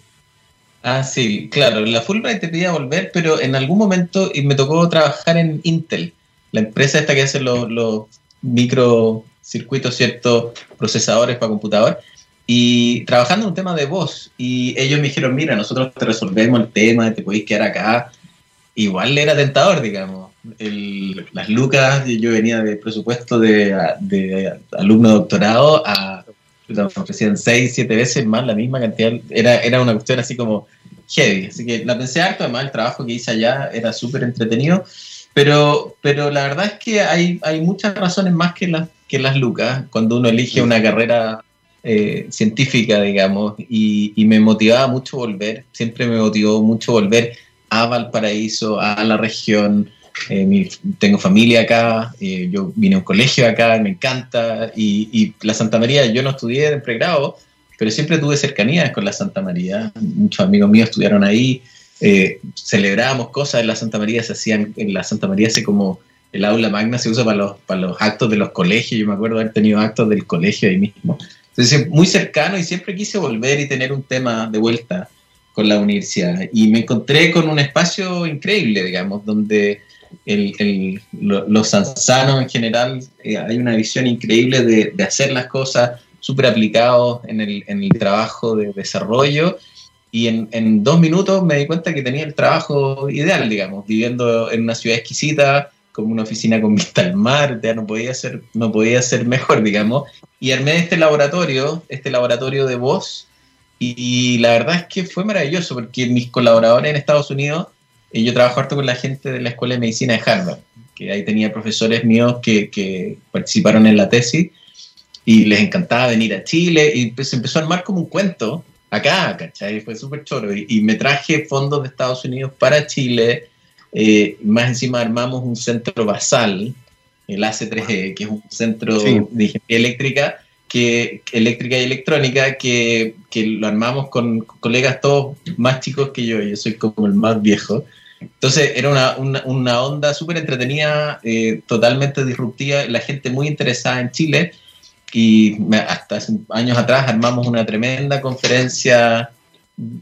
Ah, 0.83 1.03
sí, 1.03 1.49
claro. 1.49 1.83
La 1.83 2.01
Fulbright 2.01 2.41
te 2.41 2.47
pedía 2.47 2.71
volver, 2.71 3.09
pero 3.11 3.41
en 3.41 3.55
algún 3.55 3.79
momento 3.79 4.31
me 4.43 4.53
tocó 4.53 4.87
trabajar 4.87 5.37
en 5.37 5.61
Intel 5.63 6.13
la 6.51 6.61
empresa 6.61 6.99
esta 6.99 7.15
que 7.15 7.23
hace 7.23 7.39
los, 7.39 7.69
los 7.69 8.05
microcircuitos, 8.41 9.95
¿cierto? 9.95 10.53
Procesadores 10.77 11.37
para 11.37 11.49
computador. 11.49 11.99
Y 12.45 13.03
trabajando 13.05 13.45
en 13.45 13.49
un 13.49 13.55
tema 13.55 13.75
de 13.75 13.85
voz. 13.85 14.31
Y 14.37 14.73
ellos 14.79 14.99
me 14.99 15.07
dijeron, 15.07 15.35
mira, 15.35 15.55
nosotros 15.55 15.93
te 15.93 16.05
resolvemos 16.05 16.61
el 16.61 16.67
tema, 16.69 17.13
te 17.13 17.21
podéis 17.21 17.45
quedar 17.45 17.63
acá. 17.63 18.11
Igual 18.75 19.17
era 19.17 19.35
tentador, 19.35 19.81
digamos. 19.81 20.31
las 21.33 21.49
lucas, 21.49 22.05
yo 22.07 22.31
venía 22.31 22.61
de 22.61 22.77
presupuesto 22.77 23.37
de, 23.37 23.75
de 23.99 24.53
alumno 24.71 25.09
doctorado 25.09 25.83
a 25.85 26.23
me 26.67 26.83
ofrecían 26.83 27.37
seis, 27.37 27.73
siete 27.75 27.95
veces 27.95 28.25
más 28.25 28.45
la 28.45 28.55
misma 28.55 28.79
cantidad. 28.79 29.13
Era, 29.29 29.61
era 29.61 29.81
una 29.81 29.93
cuestión 29.93 30.19
así 30.19 30.35
como 30.35 30.67
heavy. 31.09 31.47
Así 31.47 31.65
que 31.65 31.85
la 31.85 31.97
pensé 31.97 32.21
harto, 32.21 32.43
además 32.43 32.65
el 32.65 32.71
trabajo 32.71 33.05
que 33.05 33.13
hice 33.13 33.31
allá 33.31 33.69
era 33.73 33.93
súper 33.93 34.23
entretenido. 34.23 34.83
Pero, 35.37 35.95
pero 36.01 36.31
la 36.31 36.47
verdad 36.47 36.65
es 36.65 36.79
que 36.83 36.99
hay, 36.99 37.39
hay 37.43 37.61
muchas 37.61 37.93
razones 37.93 38.33
más 38.33 38.55
que 38.55 38.67
las, 38.67 38.89
que 39.07 39.19
las 39.19 39.37
lucas 39.37 39.83
cuando 39.91 40.17
uno 40.17 40.29
elige 40.29 40.63
una 40.63 40.81
carrera 40.81 41.43
eh, 41.83 42.25
científica, 42.31 42.99
digamos, 43.03 43.53
y, 43.59 44.15
me 44.25 44.39
motivaba 44.39 44.87
mucho 44.87 45.17
volver, 45.17 45.63
siempre 45.71 46.07
me 46.07 46.17
motivó 46.17 46.63
mucho 46.63 46.93
volver 46.93 47.37
a 47.69 47.85
Valparaíso, 47.85 48.79
a 48.79 49.03
la 49.03 49.15
región. 49.15 49.91
Eh, 50.31 50.69
tengo 50.97 51.19
familia 51.19 51.61
acá, 51.61 52.15
eh, 52.19 52.49
yo 52.51 52.71
vine 52.75 52.95
a 52.95 52.97
un 52.97 53.03
colegio 53.03 53.47
acá, 53.47 53.77
me 53.79 53.91
encanta, 53.91 54.71
y, 54.75 55.07
y, 55.11 55.35
la 55.45 55.53
Santa 55.53 55.77
María, 55.77 56.07
yo 56.07 56.23
no 56.23 56.31
estudié 56.31 56.69
en 56.69 56.81
pregrado, 56.81 57.37
pero 57.77 57.91
siempre 57.91 58.17
tuve 58.17 58.37
cercanías 58.37 58.89
con 58.89 59.05
la 59.05 59.13
Santa 59.13 59.43
María. 59.43 59.91
Muchos 60.01 60.43
amigos 60.43 60.71
míos 60.71 60.89
estudiaron 60.89 61.23
ahí, 61.23 61.61
eh, 62.01 62.39
celebrábamos 62.55 63.29
cosas 63.29 63.61
en 63.61 63.67
la 63.67 63.75
Santa 63.75 63.97
María, 63.97 64.23
se 64.23 64.33
hacían 64.33 64.73
en 64.77 64.93
la 64.93 65.03
Santa 65.03 65.27
María, 65.27 65.47
hace 65.47 65.63
como 65.63 65.99
el 66.31 66.45
aula 66.45 66.69
magna 66.69 66.97
se 66.97 67.09
usa 67.09 67.23
para 67.23 67.37
los, 67.37 67.57
para 67.65 67.81
los 67.81 67.97
actos 67.99 68.29
de 68.29 68.37
los 68.37 68.51
colegios, 68.51 68.99
yo 68.99 69.07
me 69.07 69.13
acuerdo 69.13 69.39
haber 69.39 69.53
tenido 69.53 69.79
actos 69.79 70.09
del 70.09 70.25
colegio 70.25 70.69
ahí 70.69 70.77
mismo. 70.77 71.17
Entonces, 71.49 71.89
muy 71.89 72.05
cercano 72.05 72.57
y 72.57 72.63
siempre 72.63 72.95
quise 72.95 73.17
volver 73.17 73.59
y 73.59 73.67
tener 73.67 73.91
un 73.91 74.03
tema 74.03 74.47
de 74.47 74.59
vuelta 74.59 75.09
con 75.53 75.67
la 75.67 75.79
universidad. 75.79 76.39
Y 76.53 76.67
me 76.67 76.79
encontré 76.79 77.31
con 77.31 77.49
un 77.49 77.57
espacio 77.57 78.27
increíble, 78.27 78.83
digamos, 78.83 79.25
donde 79.25 79.81
el, 80.25 80.53
el, 80.59 81.01
los 81.19 81.69
sanzanos 81.69 82.41
en 82.41 82.49
general 82.49 82.99
eh, 83.23 83.37
hay 83.37 83.57
una 83.57 83.75
visión 83.75 84.05
increíble 84.05 84.61
de, 84.61 84.91
de 84.93 85.03
hacer 85.03 85.31
las 85.31 85.47
cosas 85.47 85.99
súper 86.19 86.45
aplicados 86.45 87.21
en 87.27 87.41
el, 87.41 87.63
en 87.67 87.83
el 87.83 87.89
trabajo 87.89 88.55
de 88.55 88.71
desarrollo 88.73 89.57
y 90.17 90.27
en, 90.27 90.49
en, 90.51 90.83
dos 90.83 90.99
minutos 90.99 91.43
me 91.43 91.57
di 91.57 91.67
cuenta 91.67 91.93
que 91.93 92.01
tenía 92.01 92.23
el 92.23 92.33
trabajo 92.33 93.07
ideal, 93.07 93.47
digamos, 93.47 93.85
viviendo 93.85 94.51
en 94.51 94.63
una 94.63 94.73
ciudad 94.73 94.97
exquisita, 94.97 95.69
como 95.91 96.11
una 96.11 96.23
oficina 96.23 96.59
con 96.59 96.73
vista 96.73 97.01
al 97.01 97.15
mar, 97.15 97.59
ya 97.61 97.75
no 97.75 97.85
podía 97.85 98.15
ser, 98.15 98.41
no 98.55 98.71
podía 98.71 98.99
ser 99.03 99.25
mejor, 99.25 99.61
digamos. 99.61 100.09
Y 100.39 100.51
armé 100.53 100.77
este 100.77 100.97
laboratorio, 100.97 101.83
este 101.87 102.09
laboratorio 102.09 102.65
de 102.65 102.77
voz, 102.77 103.27
y, 103.77 104.39
la 104.39 104.53
verdad 104.53 104.75
es 104.75 104.85
que 104.85 105.03
fue 105.05 105.23
maravilloso, 105.23 105.75
porque 105.75 106.07
mis 106.07 106.31
colaboradores 106.31 106.89
en 106.89 106.95
Estados 106.95 107.29
Unidos, 107.29 107.67
eh, 108.11 108.23
yo 108.23 108.33
trabajo 108.33 108.59
harto 108.59 108.75
con 108.75 108.87
la 108.87 108.95
gente 108.95 109.31
de 109.31 109.39
la 109.39 109.49
Escuela 109.49 109.75
de 109.75 109.81
Medicina 109.81 110.13
de 110.13 110.23
Harvard, 110.25 110.57
que 110.95 111.11
ahí 111.11 111.23
tenía 111.23 111.53
profesores 111.53 112.03
míos 112.03 112.37
que, 112.41 112.71
que 112.71 113.19
participaron 113.31 113.85
en 113.85 113.97
la 113.97 114.09
tesis, 114.09 114.49
y 115.25 115.45
les 115.45 115.59
encantaba 115.59 116.07
venir 116.07 116.33
a 116.33 116.43
Chile, 116.43 116.91
y 116.95 117.11
pues 117.11 117.31
empezó 117.33 117.59
a 117.59 117.61
armar 117.61 117.83
como 117.83 117.99
un 117.99 118.07
cuento 118.07 118.63
acá, 118.89 119.35
¿cachai? 119.37 119.81
Fue 119.81 119.95
súper 119.95 120.23
choro, 120.23 120.53
y, 120.55 120.65
y 120.69 120.81
me 120.81 120.95
traje 120.95 121.45
fondos 121.45 121.83
de 121.83 121.89
Estados 121.89 122.23
Unidos 122.25 122.51
para 122.57 122.87
Chile, 122.87 123.49
eh, 123.93 124.37
más 124.43 124.67
encima 124.69 125.01
armamos 125.01 125.43
un 125.43 125.55
centro 125.55 126.05
basal, 126.05 126.73
el 127.27 127.43
AC3E, 127.43 128.15
que 128.15 128.23
es 128.23 128.29
un 128.29 128.43
centro 128.49 128.99
de 128.99 129.11
ingeniería 129.11 129.59
eléctrica, 129.67 130.39
que, 130.67 131.21
eléctrica 131.31 131.77
y 131.77 131.83
electrónica, 131.83 132.57
que, 132.57 133.15
que, 133.29 133.45
lo 133.45 133.67
armamos 133.67 134.09
con 134.09 134.41
colegas 134.41 135.01
todos 135.01 135.37
más 135.57 135.79
chicos 135.79 136.11
que 136.11 136.25
yo, 136.25 136.41
yo 136.41 136.55
soy 136.55 136.75
como 136.75 137.07
el 137.07 137.13
más 137.13 137.41
viejo. 137.41 137.85
Entonces 138.19 138.73
era 138.75 138.89
una, 138.89 139.17
una, 139.17 139.43
una 139.45 139.81
onda 139.81 140.13
súper 140.13 140.37
entretenida, 140.37 141.19
eh, 141.23 141.61
totalmente 141.67 142.25
disruptiva, 142.25 142.85
la 142.85 142.99
gente 142.99 143.29
muy 143.29 143.47
interesada 143.47 143.99
en 144.01 144.11
Chile 144.11 144.53
y 145.13 145.57
hasta 145.73 146.17
hace 146.17 146.33
años 146.49 146.77
atrás 146.77 147.07
armamos 147.07 147.47
una 147.47 147.65
tremenda 147.65 148.21
conferencia 148.21 149.29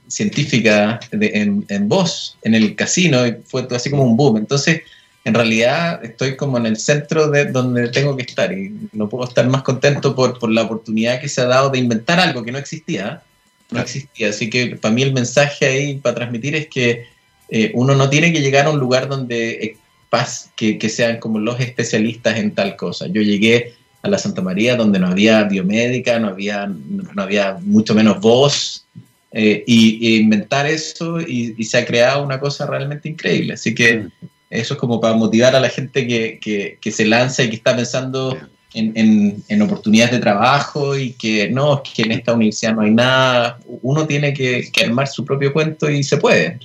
científica 0.07 0.99
en, 1.11 1.65
en, 1.67 1.89
voz 1.89 2.37
en 2.43 2.55
el 2.55 2.75
casino 2.75 3.27
y 3.27 3.35
fue 3.45 3.67
así 3.71 3.89
como 3.89 4.03
un 4.03 4.15
boom. 4.15 4.37
Entonces, 4.37 4.81
en 5.25 5.33
realidad 5.33 6.03
estoy 6.03 6.35
como 6.35 6.57
en 6.57 6.65
el 6.65 6.77
centro 6.77 7.29
de 7.29 7.45
donde 7.45 7.89
tengo 7.89 8.15
que 8.15 8.23
estar 8.23 8.51
y 8.53 8.73
no 8.93 9.09
puedo 9.09 9.27
estar 9.27 9.47
más 9.47 9.63
contento 9.63 10.15
por, 10.15 10.39
por 10.39 10.51
la 10.51 10.63
oportunidad 10.63 11.19
que 11.19 11.29
se 11.29 11.41
ha 11.41 11.45
dado 11.45 11.69
de 11.69 11.79
inventar 11.79 12.19
algo 12.19 12.43
que 12.43 12.51
no 12.51 12.57
existía. 12.57 13.21
No 13.71 13.81
existía. 13.81 14.29
Así 14.29 14.49
que 14.49 14.75
para 14.75 14.93
mí 14.93 15.01
el 15.01 15.13
mensaje 15.13 15.65
ahí 15.65 15.95
para 15.97 16.15
transmitir 16.15 16.55
es 16.55 16.67
que 16.67 17.07
eh, 17.49 17.71
uno 17.73 17.95
no 17.95 18.09
tiene 18.09 18.31
que 18.31 18.41
llegar 18.41 18.67
a 18.67 18.69
un 18.69 18.79
lugar 18.79 19.07
donde 19.07 19.49
eh, 19.49 19.77
que, 20.55 20.77
que 20.77 20.89
sean 20.89 21.19
como 21.19 21.39
los 21.39 21.59
especialistas 21.59 22.37
en 22.37 22.51
tal 22.51 22.75
cosa. 22.75 23.07
Yo 23.07 23.21
llegué 23.21 23.73
a 24.05 24.09
la 24.09 24.17
Santa 24.17 24.41
María 24.41 24.75
donde 24.75 24.99
no 24.99 25.07
había 25.07 25.43
biomédica, 25.43 26.19
no 26.19 26.29
había, 26.29 26.67
no 26.67 27.21
había 27.21 27.57
mucho 27.61 27.95
menos 27.95 28.21
voz, 28.21 28.85
eh, 29.31 29.63
y, 29.67 30.15
inventar 30.15 30.65
eso 30.65 31.19
y, 31.19 31.61
se 31.65 31.77
ha 31.77 31.85
creado 31.85 32.23
una 32.23 32.39
cosa 32.39 32.65
realmente 32.65 33.09
increíble. 33.09 33.55
Así 33.55 33.75
que 33.75 34.07
eso 34.49 34.73
es 34.75 34.79
como 34.79 35.01
para 35.01 35.15
motivar 35.15 35.53
a 35.55 35.59
la 35.59 35.67
gente 35.67 36.07
que, 36.07 36.39
que, 36.79 36.91
se 36.91 37.05
lanza 37.05 37.43
y 37.43 37.49
que 37.49 37.57
está 37.57 37.75
pensando 37.75 38.37
en, 38.73 39.43
en, 39.47 39.61
oportunidades 39.61 40.13
de 40.13 40.19
trabajo 40.19 40.95
y 40.97 41.11
que 41.13 41.49
no, 41.49 41.83
que 41.83 42.03
en 42.03 42.13
esta 42.13 42.33
universidad 42.33 42.75
no 42.75 42.83
hay 42.83 42.91
nada. 42.91 43.59
Uno 43.81 44.07
tiene 44.07 44.33
que, 44.33 44.69
que 44.71 44.85
armar 44.85 45.09
su 45.09 45.25
propio 45.25 45.51
cuento 45.51 45.89
y 45.89 46.03
se 46.03 46.15
puede. 46.15 46.59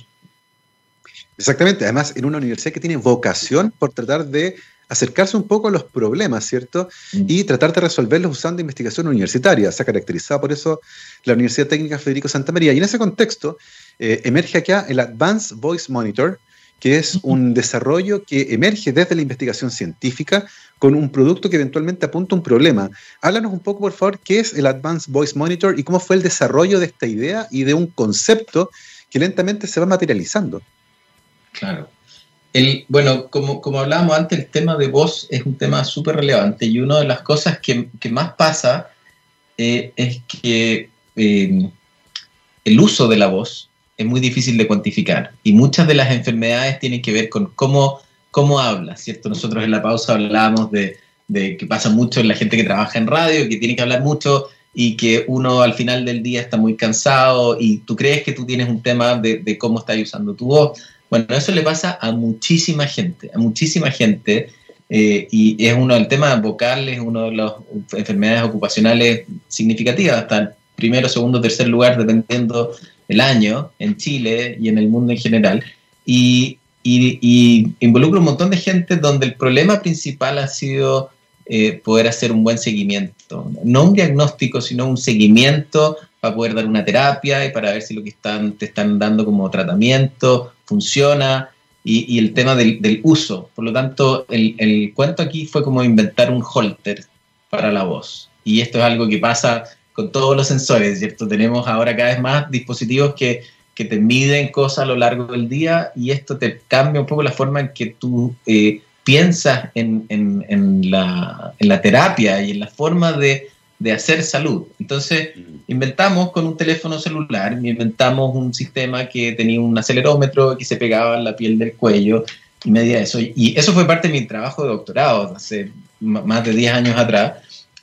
Exactamente, 1.37 1.83
además 1.83 2.13
en 2.15 2.23
una 2.23 2.37
universidad 2.37 2.71
que 2.71 2.79
tiene 2.79 2.95
vocación 2.95 3.73
por 3.77 3.91
tratar 3.91 4.27
de 4.27 4.55
acercarse 4.91 5.37
un 5.37 5.47
poco 5.47 5.69
a 5.69 5.71
los 5.71 5.85
problemas, 5.85 6.45
¿cierto? 6.45 6.89
Mm. 7.13 7.25
Y 7.27 7.43
tratar 7.45 7.71
de 7.71 7.79
resolverlos 7.79 8.37
usando 8.37 8.59
investigación 8.59 9.07
universitaria. 9.07 9.71
Se 9.71 9.81
ha 9.81 9.85
caracterizado 9.85 10.41
por 10.41 10.51
eso 10.51 10.81
la 11.23 11.33
Universidad 11.33 11.67
Técnica 11.67 11.97
Federico 11.97 12.27
Santa 12.27 12.51
María. 12.51 12.73
Y 12.73 12.77
en 12.77 12.83
ese 12.83 12.99
contexto 12.99 13.57
eh, 13.99 14.21
emerge 14.25 14.57
acá 14.57 14.85
el 14.89 14.99
Advanced 14.99 15.55
Voice 15.55 15.89
Monitor, 15.89 16.39
que 16.81 16.97
es 16.97 17.19
un 17.23 17.53
desarrollo 17.53 18.23
que 18.25 18.53
emerge 18.53 18.91
desde 18.91 19.15
la 19.15 19.21
investigación 19.21 19.71
científica 19.71 20.45
con 20.77 20.93
un 20.93 21.09
producto 21.09 21.49
que 21.49 21.55
eventualmente 21.55 22.07
apunta 22.07 22.35
a 22.35 22.39
un 22.39 22.43
problema. 22.43 22.89
Háblanos 23.21 23.53
un 23.53 23.61
poco, 23.61 23.79
por 23.79 23.93
favor, 23.93 24.19
qué 24.19 24.41
es 24.41 24.53
el 24.55 24.65
Advanced 24.65 25.09
Voice 25.13 25.37
Monitor 25.37 25.79
y 25.79 25.83
cómo 25.83 26.01
fue 26.01 26.17
el 26.17 26.21
desarrollo 26.21 26.79
de 26.79 26.87
esta 26.87 27.07
idea 27.07 27.47
y 27.49 27.63
de 27.63 27.73
un 27.73 27.87
concepto 27.87 28.71
que 29.09 29.19
lentamente 29.19 29.67
se 29.67 29.79
va 29.79 29.85
materializando. 29.85 30.61
Claro. 31.53 31.87
El, 32.53 32.85
bueno, 32.89 33.27
como, 33.29 33.61
como 33.61 33.79
hablábamos 33.79 34.17
antes, 34.17 34.39
el 34.39 34.47
tema 34.47 34.75
de 34.75 34.87
voz 34.87 35.27
es 35.29 35.45
un 35.45 35.55
tema 35.55 35.85
súper 35.85 36.17
relevante 36.17 36.65
y 36.65 36.79
una 36.79 36.99
de 36.99 37.05
las 37.05 37.21
cosas 37.21 37.59
que, 37.59 37.89
que 37.99 38.09
más 38.09 38.33
pasa 38.33 38.89
eh, 39.57 39.93
es 39.95 40.21
que 40.27 40.89
eh, 41.15 41.69
el 42.65 42.79
uso 42.79 43.07
de 43.07 43.17
la 43.17 43.27
voz 43.27 43.69
es 43.97 44.05
muy 44.05 44.19
difícil 44.19 44.57
de 44.57 44.67
cuantificar 44.67 45.31
y 45.43 45.53
muchas 45.53 45.87
de 45.87 45.93
las 45.93 46.11
enfermedades 46.11 46.79
tienen 46.79 47.01
que 47.01 47.13
ver 47.13 47.29
con 47.29 47.51
cómo, 47.55 48.01
cómo 48.31 48.59
habla, 48.59 48.97
¿cierto? 48.97 49.29
Nosotros 49.29 49.63
en 49.63 49.71
la 49.71 49.81
pausa 49.81 50.13
hablábamos 50.13 50.71
de, 50.71 50.97
de 51.27 51.55
que 51.55 51.65
pasa 51.67 51.89
mucho 51.89 52.19
en 52.19 52.27
la 52.27 52.35
gente 52.35 52.57
que 52.57 52.63
trabaja 52.63 52.97
en 52.97 53.07
radio, 53.07 53.47
que 53.47 53.57
tiene 53.57 53.75
que 53.75 53.81
hablar 53.81 54.01
mucho 54.01 54.47
y 54.73 54.97
que 54.97 55.23
uno 55.27 55.61
al 55.61 55.73
final 55.73 56.03
del 56.05 56.23
día 56.23 56.41
está 56.41 56.57
muy 56.57 56.75
cansado 56.75 57.57
y 57.59 57.77
tú 57.79 57.95
crees 57.95 58.23
que 58.23 58.31
tú 58.33 58.45
tienes 58.45 58.67
un 58.67 58.81
tema 58.81 59.15
de, 59.15 59.37
de 59.37 59.57
cómo 59.57 59.79
estás 59.79 59.97
usando 59.97 60.33
tu 60.33 60.47
voz 60.47 60.81
bueno, 61.11 61.25
eso 61.29 61.51
le 61.51 61.61
pasa 61.61 61.99
a 62.01 62.13
muchísima 62.13 62.87
gente, 62.87 63.29
a 63.35 63.37
muchísima 63.37 63.91
gente, 63.91 64.47
eh, 64.89 65.27
y 65.29 65.65
es 65.65 65.73
uno 65.73 65.93
del 65.93 66.07
tema 66.07 66.33
vocal, 66.37 66.87
es 66.87 67.01
uno 67.01 67.25
de 67.25 67.35
las 67.35 67.51
enfermedades 67.91 68.43
ocupacionales 68.43 69.25
significativas, 69.49 70.15
hasta 70.15 70.37
el 70.37 70.49
primero, 70.77 71.09
segundo, 71.09 71.41
tercer 71.41 71.67
lugar, 71.67 71.97
dependiendo 71.97 72.71
el 73.09 73.19
año, 73.19 73.71
en 73.77 73.97
Chile 73.97 74.57
y 74.59 74.69
en 74.69 74.77
el 74.77 74.87
mundo 74.87 75.11
en 75.11 75.19
general. 75.19 75.63
Y, 76.05 76.57
involucra 76.83 78.19
un 78.19 78.25
montón 78.25 78.49
de 78.49 78.57
gente 78.57 78.95
donde 78.95 79.27
el 79.27 79.35
problema 79.35 79.81
principal 79.81 80.39
ha 80.39 80.47
sido 80.47 81.11
eh, 81.45 81.73
poder 81.73 82.07
hacer 82.07 82.31
un 82.31 82.43
buen 82.43 82.57
seguimiento. 82.57 83.51
No 83.63 83.83
un 83.83 83.93
diagnóstico, 83.93 84.61
sino 84.61 84.87
un 84.87 84.97
seguimiento 84.97 85.97
para 86.21 86.33
poder 86.33 86.55
dar 86.55 86.65
una 86.65 86.85
terapia 86.85 87.45
y 87.45 87.51
para 87.51 87.71
ver 87.71 87.81
si 87.81 87.93
lo 87.93 88.01
que 88.01 88.09
están, 88.09 88.53
te 88.53 88.65
están 88.65 88.97
dando 88.97 89.25
como 89.25 89.49
tratamiento 89.51 90.53
funciona 90.71 91.49
y, 91.83 92.17
el 92.17 92.33
tema 92.33 92.55
del, 92.55 93.01
uso. 93.03 93.49
Por 93.53 93.65
lo 93.65 93.73
tanto, 93.73 94.25
el, 94.29 94.91
cuento 94.95 95.21
aquí 95.21 95.45
fue 95.45 95.63
como 95.63 95.83
inventar 95.83 96.31
un 96.31 96.41
holter 96.41 97.05
para 97.49 97.71
la 97.71 97.83
voz. 97.83 98.29
Y 98.45 98.61
esto 98.61 98.77
es 98.77 98.85
algo 98.85 99.09
que 99.09 99.17
pasa 99.17 99.65
con 99.91 100.11
todos 100.11 100.35
los 100.37 100.47
sensores, 100.47 100.99
¿cierto? 100.99 101.27
Tenemos 101.27 101.67
ahora 101.67 101.95
cada 101.95 102.11
vez 102.11 102.21
más 102.21 102.49
dispositivos 102.49 103.13
que, 103.15 103.43
que 103.75 103.83
te 103.85 103.99
miden 103.99 104.49
cosas 104.51 104.79
a 104.79 104.85
lo 104.85 104.95
largo 104.95 105.25
del 105.25 105.49
día 105.49 105.91
y 105.95 106.11
esto 106.11 106.37
te 106.37 106.61
cambia 106.69 107.01
un 107.01 107.07
poco 107.07 107.23
la 107.23 107.31
forma 107.31 107.59
en 107.59 107.73
que 107.73 107.87
tú 107.87 108.33
eh, 108.45 108.81
piensas 109.03 109.69
en, 109.75 110.05
en, 110.07 110.89
la, 110.89 111.53
en 111.59 111.67
la 111.67 111.81
terapia 111.81 112.41
y 112.41 112.51
en 112.51 112.61
la 112.61 112.67
forma 112.67 113.11
de 113.11 113.49
de 113.81 113.91
hacer 113.91 114.21
salud. 114.21 114.67
Entonces, 114.79 115.29
inventamos 115.67 116.31
con 116.31 116.45
un 116.45 116.55
teléfono 116.55 116.99
celular, 116.99 117.53
inventamos 117.53 118.35
un 118.35 118.53
sistema 118.53 119.09
que 119.09 119.31
tenía 119.31 119.59
un 119.59 119.75
acelerómetro 119.75 120.55
que 120.55 120.65
se 120.65 120.75
pegaba 120.75 121.17
en 121.17 121.23
la 121.23 121.35
piel 121.35 121.57
del 121.57 121.73
cuello 121.73 122.23
y 122.63 122.69
medía 122.69 122.99
eso. 122.99 123.19
Y 123.19 123.55
eso 123.57 123.73
fue 123.73 123.87
parte 123.87 124.07
de 124.07 124.13
mi 124.13 124.27
trabajo 124.27 124.61
de 124.61 124.69
doctorado 124.69 125.35
hace 125.35 125.71
más 125.99 126.45
de 126.45 126.53
10 126.53 126.73
años 126.73 126.95
atrás. 126.95 127.33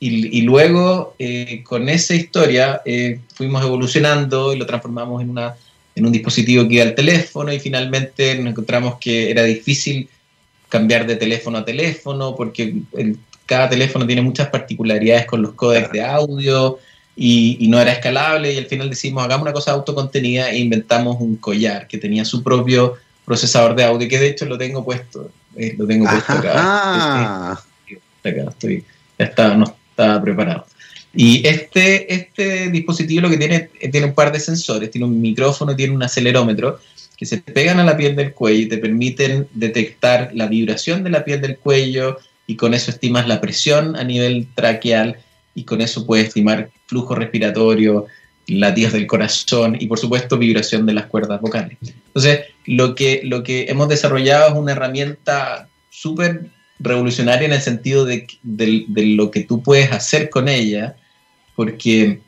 Y, 0.00 0.42
luego, 0.42 1.16
eh, 1.18 1.64
con 1.64 1.88
esa 1.88 2.14
historia, 2.14 2.80
eh, 2.84 3.18
fuimos 3.34 3.64
evolucionando 3.64 4.54
y 4.54 4.56
lo 4.56 4.64
transformamos 4.64 5.20
en, 5.20 5.30
una, 5.30 5.56
en 5.96 6.06
un 6.06 6.12
dispositivo 6.12 6.68
que 6.68 6.74
iba 6.74 6.84
al 6.84 6.94
teléfono 6.94 7.52
y 7.52 7.58
finalmente 7.58 8.36
nos 8.36 8.52
encontramos 8.52 8.98
que 9.00 9.28
era 9.32 9.42
difícil 9.42 10.08
cambiar 10.68 11.08
de 11.08 11.16
teléfono 11.16 11.58
a 11.58 11.64
teléfono 11.64 12.36
porque 12.36 12.74
el 12.96 13.18
cada 13.48 13.68
teléfono 13.68 14.06
tiene 14.06 14.20
muchas 14.20 14.48
particularidades 14.48 15.24
con 15.24 15.40
los 15.40 15.54
códecs 15.54 15.90
de 15.90 16.04
audio 16.04 16.78
y, 17.16 17.66
no 17.68 17.80
era 17.80 17.92
escalable 17.92 18.52
y 18.52 18.58
al 18.58 18.66
final 18.66 18.90
decimos 18.90 19.24
hagamos 19.24 19.42
una 19.42 19.52
cosa 19.52 19.72
autocontenida 19.72 20.50
e 20.50 20.58
inventamos 20.58 21.16
un 21.18 21.36
collar 21.36 21.88
que 21.88 21.98
tenía 21.98 22.24
su 22.24 22.42
propio 22.42 22.94
procesador 23.24 23.74
de 23.74 23.84
audio 23.84 24.08
que 24.08 24.18
de 24.18 24.28
hecho 24.28 24.44
lo 24.44 24.58
tengo 24.58 24.84
puesto 24.84 25.30
eh, 25.56 25.74
lo 25.76 25.86
tengo 25.86 26.08
puesto 26.08 26.32
acá, 26.32 27.52
acá 27.52 27.64
estoy, 28.50 28.84
ya 29.18 29.24
está, 29.24 29.54
no 29.56 29.74
estaba 29.90 30.22
preparado. 30.22 30.66
Y 31.14 31.44
este, 31.48 32.12
este 32.12 32.70
dispositivo 32.70 33.22
lo 33.22 33.30
que 33.30 33.38
tiene, 33.38 33.70
tiene 33.90 34.06
un 34.06 34.14
par 34.14 34.30
de 34.30 34.38
sensores, 34.38 34.90
tiene 34.90 35.06
un 35.06 35.20
micrófono, 35.20 35.74
tiene 35.74 35.94
un 35.94 36.02
acelerómetro, 36.02 36.78
que 37.16 37.26
se 37.26 37.38
pegan 37.38 37.80
a 37.80 37.84
la 37.84 37.96
piel 37.96 38.14
del 38.14 38.32
cuello 38.32 38.60
y 38.60 38.68
te 38.68 38.78
permiten 38.78 39.48
detectar 39.52 40.30
la 40.34 40.46
vibración 40.46 41.02
de 41.02 41.10
la 41.10 41.24
piel 41.24 41.40
del 41.40 41.56
cuello 41.56 42.18
y 42.48 42.56
con 42.56 42.74
eso 42.74 42.90
estimas 42.90 43.28
la 43.28 43.40
presión 43.40 43.94
a 43.94 44.02
nivel 44.02 44.48
traqueal 44.54 45.18
y 45.54 45.64
con 45.64 45.82
eso 45.82 46.06
puedes 46.06 46.28
estimar 46.28 46.70
flujo 46.86 47.14
respiratorio, 47.14 48.06
latidos 48.46 48.94
del 48.94 49.06
corazón 49.06 49.76
y 49.78 49.86
por 49.86 49.98
supuesto 49.98 50.38
vibración 50.38 50.86
de 50.86 50.94
las 50.94 51.06
cuerdas 51.06 51.42
vocales. 51.42 51.76
Entonces, 51.82 52.46
lo 52.64 52.94
que, 52.94 53.20
lo 53.22 53.42
que 53.42 53.66
hemos 53.68 53.88
desarrollado 53.88 54.48
es 54.48 54.54
una 54.54 54.72
herramienta 54.72 55.68
súper 55.90 56.46
revolucionaria 56.78 57.46
en 57.46 57.52
el 57.52 57.60
sentido 57.60 58.06
de, 58.06 58.26
lo 58.42 59.30
que 59.30 59.42
tú 59.42 59.62
puedes 59.62 59.92
hacer 59.92 60.30
con 60.30 60.48
ella, 60.48 60.96
porque 61.54 62.20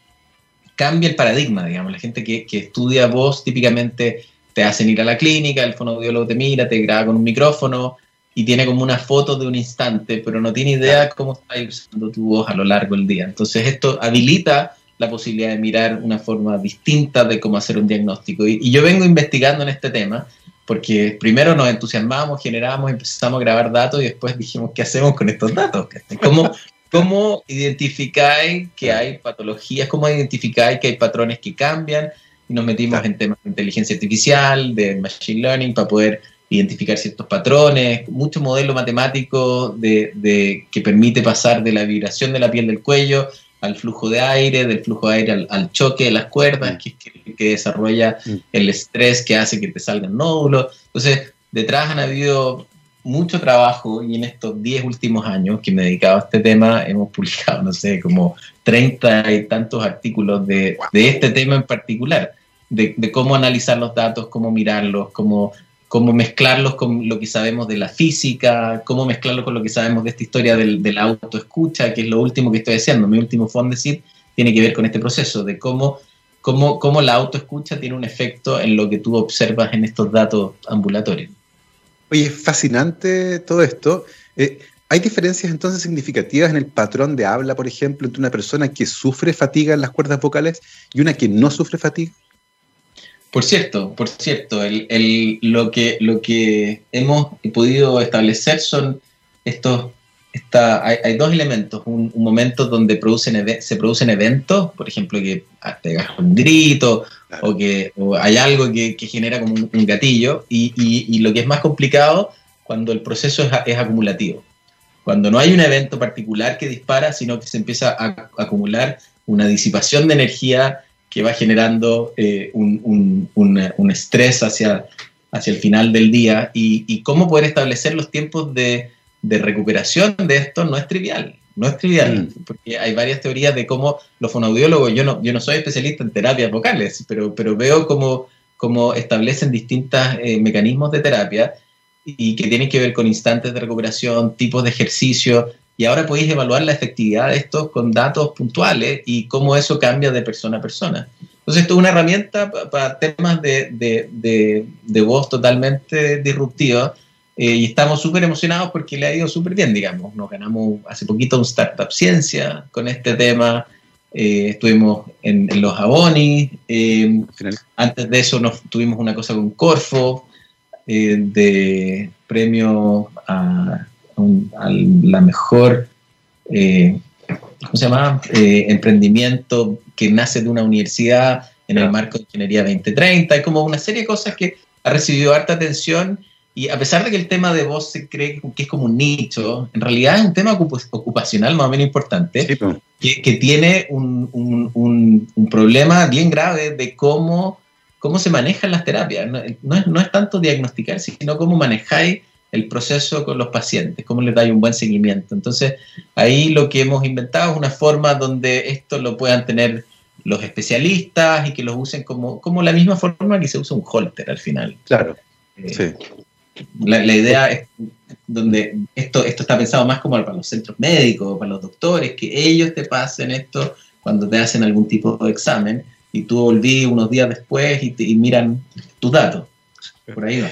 cambia 0.76 1.08
el 1.08 1.16
paradigma, 1.16 1.64
digamos, 1.64 1.92
la 1.92 1.98
gente 1.98 2.22
que, 2.22 2.44
que 2.44 2.58
estudia 2.58 3.06
voz 3.06 3.42
típicamente 3.42 4.26
te 4.52 4.64
hacen 4.64 4.90
ir 4.90 5.00
a 5.00 5.04
la 5.04 5.16
clínica, 5.16 5.64
el 5.64 5.72
fonoaudiólogo 5.72 6.26
te 6.26 6.34
mira, 6.34 6.68
te 6.68 6.78
graba 6.80 7.06
con 7.06 7.16
un 7.16 7.22
micrófono 7.22 7.96
y 8.34 8.44
tiene 8.44 8.64
como 8.64 8.82
una 8.82 8.98
foto 8.98 9.36
de 9.36 9.46
un 9.46 9.54
instante, 9.54 10.22
pero 10.24 10.40
no 10.40 10.52
tiene 10.52 10.72
idea 10.72 11.08
cómo 11.08 11.32
está 11.32 11.56
usando 11.68 12.10
tu 12.10 12.26
voz 12.26 12.48
a 12.48 12.54
lo 12.54 12.64
largo 12.64 12.94
del 12.94 13.06
día. 13.06 13.24
Entonces 13.24 13.66
esto 13.66 13.98
habilita 14.00 14.76
la 14.98 15.10
posibilidad 15.10 15.48
de 15.48 15.58
mirar 15.58 15.98
una 16.02 16.18
forma 16.18 16.58
distinta 16.58 17.24
de 17.24 17.40
cómo 17.40 17.56
hacer 17.56 17.78
un 17.78 17.86
diagnóstico. 17.86 18.46
Y, 18.46 18.70
yo 18.70 18.82
vengo 18.82 19.04
investigando 19.04 19.62
en 19.62 19.70
este 19.70 19.90
tema 19.90 20.26
porque 20.66 21.16
primero 21.18 21.56
nos 21.56 21.68
entusiasmamos, 21.68 22.40
generamos, 22.40 22.90
empezamos 22.90 23.38
a 23.38 23.40
grabar 23.40 23.72
datos 23.72 24.00
y 24.00 24.04
después 24.04 24.38
dijimos, 24.38 24.70
¿qué 24.74 24.82
hacemos 24.82 25.14
con 25.14 25.28
estos 25.28 25.52
datos? 25.54 25.88
¿Cómo, 26.22 26.52
cómo 26.92 27.42
identificáis 27.48 28.68
que 28.76 28.92
hay 28.92 29.18
patologías? 29.18 29.88
¿Cómo 29.88 30.08
identificáis 30.08 30.78
que 30.78 30.88
hay 30.88 30.96
patrones 30.96 31.40
que 31.40 31.54
cambian? 31.54 32.10
Y 32.48 32.52
nos 32.52 32.64
metimos 32.64 33.04
en 33.04 33.16
temas 33.16 33.38
de 33.42 33.50
inteligencia 33.50 33.94
artificial, 33.94 34.74
de 34.74 34.96
machine 34.96 35.40
learning, 35.40 35.74
para 35.74 35.88
poder 35.88 36.20
identificar 36.50 36.98
ciertos 36.98 37.26
patrones, 37.26 38.08
mucho 38.08 38.40
modelo 38.40 38.74
matemático 38.74 39.68
de, 39.70 40.10
de, 40.14 40.66
que 40.70 40.80
permite 40.80 41.22
pasar 41.22 41.62
de 41.62 41.72
la 41.72 41.84
vibración 41.84 42.32
de 42.32 42.40
la 42.40 42.50
piel 42.50 42.66
del 42.66 42.82
cuello 42.82 43.28
al 43.60 43.76
flujo 43.76 44.08
de 44.08 44.20
aire, 44.20 44.66
del 44.66 44.80
flujo 44.80 45.08
de 45.08 45.16
aire 45.16 45.46
al, 45.48 45.70
choque 45.70 46.04
de 46.04 46.10
las 46.10 46.26
cuerdas, 46.26 46.74
mm. 46.74 46.78
que, 46.78 47.34
que, 47.36 47.50
desarrolla 47.50 48.18
mm. 48.24 48.34
el 48.52 48.68
estrés 48.68 49.22
que 49.22 49.36
hace 49.36 49.60
que 49.60 49.68
te 49.68 49.78
salgan 49.78 50.16
nódulos. 50.16 50.66
Entonces, 50.86 51.32
detrás 51.52 51.90
han 51.90 52.00
habido 52.00 52.66
mucho 53.04 53.40
trabajo 53.40 54.02
y 54.02 54.16
en 54.16 54.24
estos 54.24 54.60
10 54.60 54.84
últimos 54.84 55.26
años 55.26 55.60
que 55.62 55.72
me 55.72 55.82
he 55.82 55.84
dedicado 55.86 56.16
a 56.16 56.20
este 56.20 56.40
tema 56.40 56.84
hemos 56.84 57.10
publicado, 57.12 57.62
no 57.62 57.72
sé, 57.72 58.00
como 58.00 58.34
30 58.64 59.32
y 59.32 59.44
tantos 59.44 59.84
artículos 59.84 60.46
de, 60.46 60.76
de 60.92 61.08
este 61.08 61.30
tema 61.30 61.54
en 61.54 61.62
particular, 61.62 62.32
de, 62.68 62.94
de, 62.96 63.12
cómo 63.12 63.34
analizar 63.34 63.78
los 63.78 63.94
datos, 63.94 64.28
cómo 64.28 64.50
mirarlos, 64.50 65.10
cómo 65.10 65.52
cómo 65.90 66.12
mezclarlos 66.12 66.76
con 66.76 67.08
lo 67.08 67.18
que 67.18 67.26
sabemos 67.26 67.66
de 67.66 67.76
la 67.76 67.88
física, 67.88 68.80
cómo 68.86 69.04
mezclarlo 69.04 69.44
con 69.44 69.54
lo 69.54 69.60
que 69.60 69.68
sabemos 69.68 70.04
de 70.04 70.10
esta 70.10 70.22
historia 70.22 70.56
del, 70.56 70.84
de 70.84 70.92
la 70.92 71.02
autoescucha, 71.02 71.92
que 71.92 72.02
es 72.02 72.06
lo 72.06 72.20
último 72.20 72.52
que 72.52 72.58
estoy 72.58 72.76
haciendo. 72.76 73.08
Mi 73.08 73.18
último 73.18 73.50
decir 73.68 74.00
tiene 74.36 74.54
que 74.54 74.60
ver 74.60 74.72
con 74.72 74.84
este 74.86 75.00
proceso 75.00 75.42
de 75.42 75.58
cómo, 75.58 75.98
cómo, 76.40 76.78
cómo 76.78 77.02
la 77.02 77.14
autoescucha 77.14 77.80
tiene 77.80 77.96
un 77.96 78.04
efecto 78.04 78.60
en 78.60 78.76
lo 78.76 78.88
que 78.88 78.98
tú 78.98 79.16
observas 79.16 79.74
en 79.74 79.84
estos 79.84 80.12
datos 80.12 80.52
ambulatorios. 80.68 81.32
Oye, 82.12 82.26
es 82.26 82.40
fascinante 82.40 83.40
todo 83.40 83.60
esto. 83.60 84.06
Eh, 84.36 84.60
¿Hay 84.90 85.00
diferencias 85.00 85.50
entonces 85.50 85.82
significativas 85.82 86.50
en 86.50 86.56
el 86.56 86.66
patrón 86.66 87.16
de 87.16 87.26
habla, 87.26 87.56
por 87.56 87.66
ejemplo, 87.66 88.06
entre 88.06 88.20
una 88.20 88.30
persona 88.30 88.68
que 88.68 88.86
sufre 88.86 89.32
fatiga 89.32 89.74
en 89.74 89.80
las 89.80 89.90
cuerdas 89.90 90.20
vocales 90.20 90.62
y 90.94 91.00
una 91.00 91.14
que 91.14 91.28
no 91.28 91.50
sufre 91.50 91.78
fatiga? 91.78 92.12
Por 93.30 93.44
cierto, 93.44 93.94
por 93.94 94.08
cierto, 94.08 94.62
el, 94.64 95.38
lo, 95.42 95.70
que, 95.70 95.98
lo 96.00 96.20
que 96.20 96.82
hemos 96.90 97.28
podido 97.54 98.00
establecer 98.00 98.58
son 98.58 99.00
estos, 99.44 99.92
esta, 100.32 100.84
hay, 100.84 101.16
dos 101.16 101.32
elementos, 101.32 101.82
un, 101.84 102.12
momento 102.16 102.66
donde 102.66 102.96
producen, 102.96 103.46
se 103.60 103.76
producen 103.76 104.10
eventos, 104.10 104.72
por 104.72 104.88
ejemplo, 104.88 105.20
que 105.20 105.44
pegas 105.80 106.08
un 106.18 106.34
grito 106.34 107.04
o 107.42 107.56
que 107.56 107.92
hay 108.18 108.36
algo 108.36 108.72
que, 108.72 108.96
genera 108.98 109.38
como 109.38 109.54
un, 109.54 109.86
gatillo, 109.86 110.44
y, 110.48 110.72
y, 110.76 111.18
lo 111.20 111.32
que 111.32 111.40
es 111.40 111.46
más 111.46 111.60
complicado 111.60 112.32
cuando 112.64 112.90
el 112.90 113.00
proceso 113.00 113.44
es, 113.44 113.52
es, 113.66 113.78
acumulativo. 113.78 114.42
Cuando 115.04 115.30
no 115.30 115.38
hay 115.38 115.52
un 115.52 115.60
evento 115.60 116.00
particular 116.00 116.58
que 116.58 116.68
dispara, 116.68 117.12
sino 117.12 117.38
que 117.38 117.46
se 117.46 117.58
empieza 117.58 117.96
a 117.96 118.28
acumular 118.38 118.98
una 119.26 119.46
disipación 119.46 120.08
de 120.08 120.14
energía 120.14 120.80
que 121.10 121.22
va 121.22 121.32
generando 121.32 122.14
eh, 122.16 122.50
un, 122.54 123.28
un, 123.34 123.90
estrés 123.90 124.42
hacia, 124.44 124.86
hacia 125.32 125.52
el 125.52 125.58
final 125.58 125.92
del 125.92 126.10
día 126.12 126.52
y, 126.54 127.02
cómo 127.02 127.28
poder 127.28 127.46
establecer 127.46 127.94
los 127.94 128.10
tiempos 128.12 128.54
de, 128.54 128.90
de, 129.20 129.38
recuperación 129.38 130.14
de 130.16 130.36
esto 130.36 130.64
no 130.64 130.76
es 130.76 130.86
trivial. 130.86 131.36
No 131.56 131.66
es 131.66 131.76
trivial, 131.76 132.28
mm. 132.28 132.44
porque 132.44 132.78
hay 132.78 132.94
varias 132.94 133.20
teorías 133.20 133.54
de 133.56 133.66
cómo 133.66 133.98
los 134.20 134.30
fonoaudiólogos, 134.30 134.94
yo 134.94 135.02
no, 135.02 135.20
yo 135.20 135.32
no 135.32 135.40
soy 135.40 135.56
especialista 135.56 136.04
en 136.04 136.12
terapias 136.12 136.50
vocales, 136.52 137.04
pero, 137.08 137.34
pero 137.34 137.56
veo 137.56 137.88
cómo, 137.88 138.28
cómo 138.56 138.94
establecen 138.94 139.50
distintos 139.50 140.00
eh, 140.22 140.40
mecanismos 140.40 140.92
de 140.92 141.00
terapia 141.00 141.54
y 142.04 142.36
que 142.36 142.46
tienen 142.46 142.68
que 142.68 142.78
ver 142.78 142.92
con 142.92 143.08
instantes 143.08 143.52
de 143.52 143.60
recuperación, 143.60 144.36
tipos 144.36 144.62
de 144.62 144.70
ejercicio, 144.70 145.48
y 145.80 145.86
ahora 145.86 146.06
podéis 146.06 146.30
evaluar 146.30 146.60
la 146.62 146.72
efectividad 146.72 147.30
de 147.30 147.38
esto 147.38 147.72
con 147.72 147.90
datos 147.90 148.32
puntuales 148.36 149.00
y 149.06 149.26
cómo 149.28 149.56
eso 149.56 149.78
cambia 149.78 150.10
de 150.10 150.20
persona 150.20 150.58
a 150.58 150.60
persona. 150.60 151.08
Entonces, 151.38 151.62
esto 151.62 151.72
es 151.72 151.78
una 151.78 151.88
herramienta 151.88 152.50
para 152.70 152.98
temas 152.98 153.40
de, 153.40 153.70
de, 153.72 154.66
de, 154.82 155.00
voz 155.00 155.30
totalmente 155.30 156.20
disruptiva 156.20 156.92
eh, 157.34 157.54
y 157.54 157.64
estamos 157.64 158.02
súper 158.02 158.24
emocionados 158.24 158.70
porque 158.72 158.98
le 158.98 159.06
ha 159.06 159.14
ido 159.14 159.26
súper 159.26 159.54
bien, 159.54 159.72
digamos. 159.72 160.14
Nos 160.14 160.28
ganamos 160.28 160.80
hace 160.86 161.06
poquito 161.06 161.38
un 161.38 161.44
Startup 161.44 161.90
Ciencia 161.90 162.66
con 162.72 162.86
este 162.86 163.14
tema. 163.14 163.66
Eh, 164.12 164.48
estuvimos 164.50 165.06
en, 165.22 165.48
los 165.62 165.80
Aboni. 165.80 166.50
Eh, 166.68 167.22
antes 167.76 168.10
de 168.10 168.20
eso 168.20 168.38
nos 168.38 168.60
tuvimos 168.64 168.98
una 168.98 169.14
cosa 169.14 169.32
con 169.32 169.48
Corfo 169.52 170.28
de 170.86 172.10
premio 172.26 173.10
a 173.26 173.86
a 174.58 174.68
la 174.70 175.20
mejor, 175.20 175.88
eh, 176.50 176.98
¿cómo 177.28 177.74
se 177.74 177.84
llama? 177.84 178.20
Eh, 178.32 178.66
emprendimiento 178.68 179.78
que 179.96 180.10
nace 180.10 180.42
de 180.42 180.48
una 180.48 180.62
universidad 180.62 181.50
en 181.68 181.78
el 181.78 181.90
marco 181.90 182.18
de 182.18 182.24
Ingeniería 182.24 182.62
2030. 182.62 183.34
Hay 183.34 183.42
como 183.42 183.62
una 183.62 183.78
serie 183.78 184.02
de 184.02 184.06
cosas 184.06 184.34
que 184.34 184.56
ha 184.82 184.90
recibido 184.90 185.34
harta 185.34 185.54
atención 185.54 186.18
y 186.54 186.68
a 186.68 186.78
pesar 186.78 187.04
de 187.04 187.10
que 187.10 187.16
el 187.16 187.28
tema 187.28 187.54
de 187.54 187.62
voz 187.62 187.92
se 187.92 188.08
cree 188.08 188.40
que 188.54 188.62
es 188.64 188.68
como 188.68 188.84
un 188.84 188.96
nicho, 188.96 189.70
en 189.72 189.80
realidad 189.80 190.16
es 190.16 190.24
un 190.26 190.34
tema 190.34 190.52
ocupacional 190.52 191.54
más 191.54 191.68
o 191.68 191.70
menos 191.70 191.86
importante, 191.86 192.58
que, 192.98 193.32
tiene 193.34 193.86
un, 193.88 194.28
un, 194.74 195.48
problema 195.48 196.06
bien 196.06 196.28
grave 196.28 196.72
de 196.72 196.96
cómo, 196.96 197.60
cómo 197.98 198.18
se 198.18 198.30
manejan 198.30 198.72
las 198.72 198.84
terapias. 198.84 199.28
No, 199.28 199.40
no, 199.62 199.76
es, 199.76 199.86
no 199.86 200.00
es 200.00 200.10
tanto 200.10 200.40
diagnosticar, 200.40 200.98
sino 200.98 201.38
cómo 201.38 201.56
manejáis 201.56 202.22
el 202.52 202.68
proceso 202.68 203.24
con 203.24 203.38
los 203.38 203.48
pacientes, 203.48 204.04
cómo 204.04 204.22
les 204.22 204.34
dais 204.34 204.50
un 204.50 204.60
buen 204.60 204.74
seguimiento. 204.74 205.34
Entonces, 205.34 205.74
ahí 206.14 206.48
lo 206.48 206.68
que 206.68 206.80
hemos 206.80 207.04
inventado 207.04 207.52
es 207.52 207.58
una 207.58 207.70
forma 207.70 208.14
donde 208.14 208.70
esto 208.70 208.98
lo 208.98 209.16
puedan 209.16 209.46
tener 209.46 209.84
los 210.24 210.42
especialistas 210.42 211.48
y 211.48 211.52
que 211.52 211.62
los 211.62 211.76
usen 211.76 212.02
como, 212.02 212.40
como 212.40 212.62
la 212.62 212.72
misma 212.72 212.96
forma 212.96 213.40
que 213.40 213.48
se 213.48 213.58
usa 213.58 213.76
un 213.76 213.84
holter 213.86 214.30
al 214.30 214.38
final. 214.38 214.76
Claro. 214.84 215.16
Eh, 215.56 215.72
sí. 215.72 216.64
La, 216.80 217.04
idea 217.04 217.50
es 217.50 217.68
donde 218.26 218.76
esto, 218.94 219.24
esto 219.24 219.42
está 219.44 219.56
pensado 219.56 219.86
más 219.86 220.00
como 220.00 220.16
para 220.22 220.36
los 220.36 220.46
centros 220.46 220.78
médicos, 220.78 221.38
para 221.38 221.50
los 221.50 221.62
doctores, 221.62 222.12
que 222.12 222.26
ellos 222.26 222.74
te 222.74 222.84
pasen 222.84 223.30
esto 223.30 223.76
cuando 224.00 224.28
te 224.28 224.38
hacen 224.38 224.62
algún 224.62 224.86
tipo 224.86 225.16
de 225.16 225.30
examen 225.30 225.84
y 226.12 226.22
tú 226.22 226.40
volví 226.40 226.84
unos 226.84 227.08
días 227.08 227.28
después 227.28 227.82
y, 227.82 227.94
y 227.98 228.16
miran 228.16 228.62
tus 228.98 229.12
datos. 229.12 229.44
Por 230.12 230.24
ahí 230.24 230.40
va. 230.40 230.50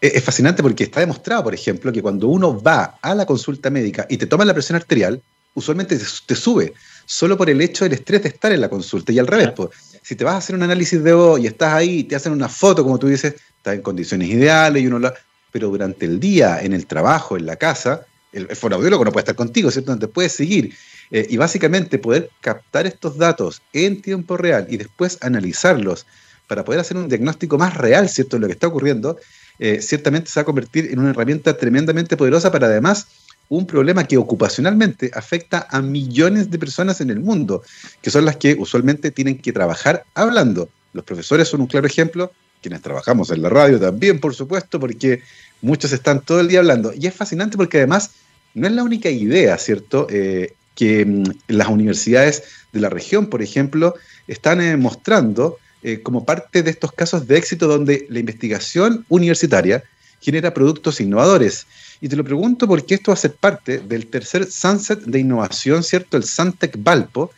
Es 0.00 0.22
fascinante 0.22 0.62
porque 0.62 0.84
está 0.84 1.00
demostrado, 1.00 1.44
por 1.44 1.54
ejemplo, 1.54 1.92
que 1.92 2.02
cuando 2.02 2.28
uno 2.28 2.60
va 2.60 2.98
a 3.02 3.14
la 3.14 3.26
consulta 3.26 3.68
médica 3.68 4.06
y 4.08 4.16
te 4.16 4.26
toman 4.26 4.46
la 4.46 4.54
presión 4.54 4.76
arterial, 4.76 5.20
usualmente 5.54 5.98
te, 6.26 6.34
sube, 6.36 6.72
solo 7.04 7.36
por 7.36 7.50
el 7.50 7.60
hecho 7.60 7.84
del 7.84 7.94
estrés 7.94 8.22
de 8.22 8.28
estar 8.28 8.52
en 8.52 8.60
la 8.60 8.68
consulta. 8.68 9.12
Y 9.12 9.18
al 9.18 9.26
revés, 9.26 9.50
pues, 9.56 9.70
si 10.02 10.14
te 10.14 10.22
vas 10.22 10.34
a 10.34 10.38
hacer 10.38 10.54
un 10.54 10.62
análisis 10.62 11.02
de 11.02 11.12
voz 11.12 11.40
y 11.40 11.48
estás 11.48 11.74
ahí 11.74 11.98
y 12.00 12.04
te 12.04 12.14
hacen 12.14 12.32
una 12.32 12.48
foto, 12.48 12.84
como 12.84 12.98
tú 12.98 13.08
dices, 13.08 13.34
estás 13.56 13.74
en 13.74 13.82
condiciones 13.82 14.28
ideales 14.28 14.82
y 14.82 14.86
uno 14.86 14.98
la... 15.00 15.14
Pero 15.50 15.68
durante 15.68 16.04
el 16.04 16.20
día, 16.20 16.60
en 16.62 16.74
el 16.74 16.86
trabajo, 16.86 17.36
en 17.36 17.46
la 17.46 17.56
casa, 17.56 18.02
el, 18.32 18.46
el 18.50 18.56
fonoaudiólogo 18.56 19.04
no 19.04 19.12
puede 19.12 19.22
estar 19.22 19.34
contigo, 19.34 19.70
¿cierto? 19.70 19.92
No 19.92 19.98
te 19.98 20.06
puede 20.06 20.28
seguir. 20.28 20.74
Eh, 21.10 21.26
y 21.30 21.38
básicamente 21.38 21.98
poder 21.98 22.30
captar 22.40 22.86
estos 22.86 23.16
datos 23.16 23.62
en 23.72 24.02
tiempo 24.02 24.36
real 24.36 24.66
y 24.68 24.76
después 24.76 25.18
analizarlos 25.22 26.06
para 26.46 26.64
poder 26.64 26.80
hacer 26.80 26.96
un 26.96 27.08
diagnóstico 27.08 27.56
más 27.58 27.76
real, 27.76 28.08
¿cierto?, 28.08 28.36
de 28.36 28.40
lo 28.40 28.46
que 28.46 28.52
está 28.52 28.66
ocurriendo, 28.66 29.18
eh, 29.58 29.80
ciertamente 29.82 30.30
se 30.30 30.40
va 30.40 30.42
a 30.42 30.46
convertir 30.46 30.88
en 30.90 30.98
una 30.98 31.10
herramienta 31.10 31.56
tremendamente 31.56 32.16
poderosa 32.16 32.52
para 32.52 32.66
además 32.66 33.08
un 33.48 33.66
problema 33.66 34.04
que 34.04 34.16
ocupacionalmente 34.16 35.10
afecta 35.14 35.66
a 35.70 35.80
millones 35.80 36.50
de 36.50 36.58
personas 36.58 37.00
en 37.00 37.10
el 37.10 37.20
mundo, 37.20 37.62
que 38.02 38.10
son 38.10 38.24
las 38.24 38.36
que 38.36 38.54
usualmente 38.58 39.10
tienen 39.10 39.38
que 39.38 39.52
trabajar 39.52 40.04
hablando. 40.14 40.68
Los 40.92 41.04
profesores 41.04 41.48
son 41.48 41.62
un 41.62 41.66
claro 41.66 41.86
ejemplo, 41.86 42.30
quienes 42.60 42.82
trabajamos 42.82 43.30
en 43.30 43.42
la 43.42 43.48
radio 43.48 43.80
también, 43.80 44.20
por 44.20 44.34
supuesto, 44.34 44.78
porque 44.78 45.22
muchos 45.62 45.92
están 45.92 46.20
todo 46.20 46.40
el 46.40 46.48
día 46.48 46.58
hablando. 46.58 46.92
Y 46.94 47.06
es 47.06 47.14
fascinante 47.14 47.56
porque 47.56 47.78
además 47.78 48.10
no 48.54 48.66
es 48.66 48.72
la 48.72 48.82
única 48.82 49.08
idea, 49.08 49.56
¿cierto? 49.58 50.06
Eh, 50.10 50.54
que 50.74 51.04
mm, 51.04 51.24
las 51.48 51.68
universidades 51.68 52.42
de 52.72 52.80
la 52.80 52.90
región, 52.90 53.28
por 53.28 53.42
ejemplo, 53.42 53.94
están 54.26 54.60
eh, 54.60 54.76
mostrando 54.76 55.58
eh, 55.82 56.02
como 56.02 56.24
parte 56.24 56.62
de 56.62 56.70
estos 56.70 56.92
casos 56.92 57.26
de 57.26 57.38
éxito 57.38 57.68
donde 57.68 58.06
la 58.10 58.18
investigación 58.18 59.04
universitaria 59.08 59.84
genera 60.20 60.52
productos 60.52 61.00
innovadores. 61.00 61.66
Y 62.00 62.08
te 62.08 62.16
lo 62.16 62.24
pregunto 62.24 62.66
porque 62.66 62.94
esto 62.94 63.10
va 63.10 63.14
a 63.14 63.18
ser 63.18 63.34
parte 63.34 63.78
del 63.78 64.06
tercer 64.06 64.50
Sunset 64.50 65.00
de 65.00 65.18
innovación, 65.18 65.82
¿cierto? 65.82 66.16
El 66.16 66.24
Suntec 66.24 66.76
Valpo, 66.78 67.30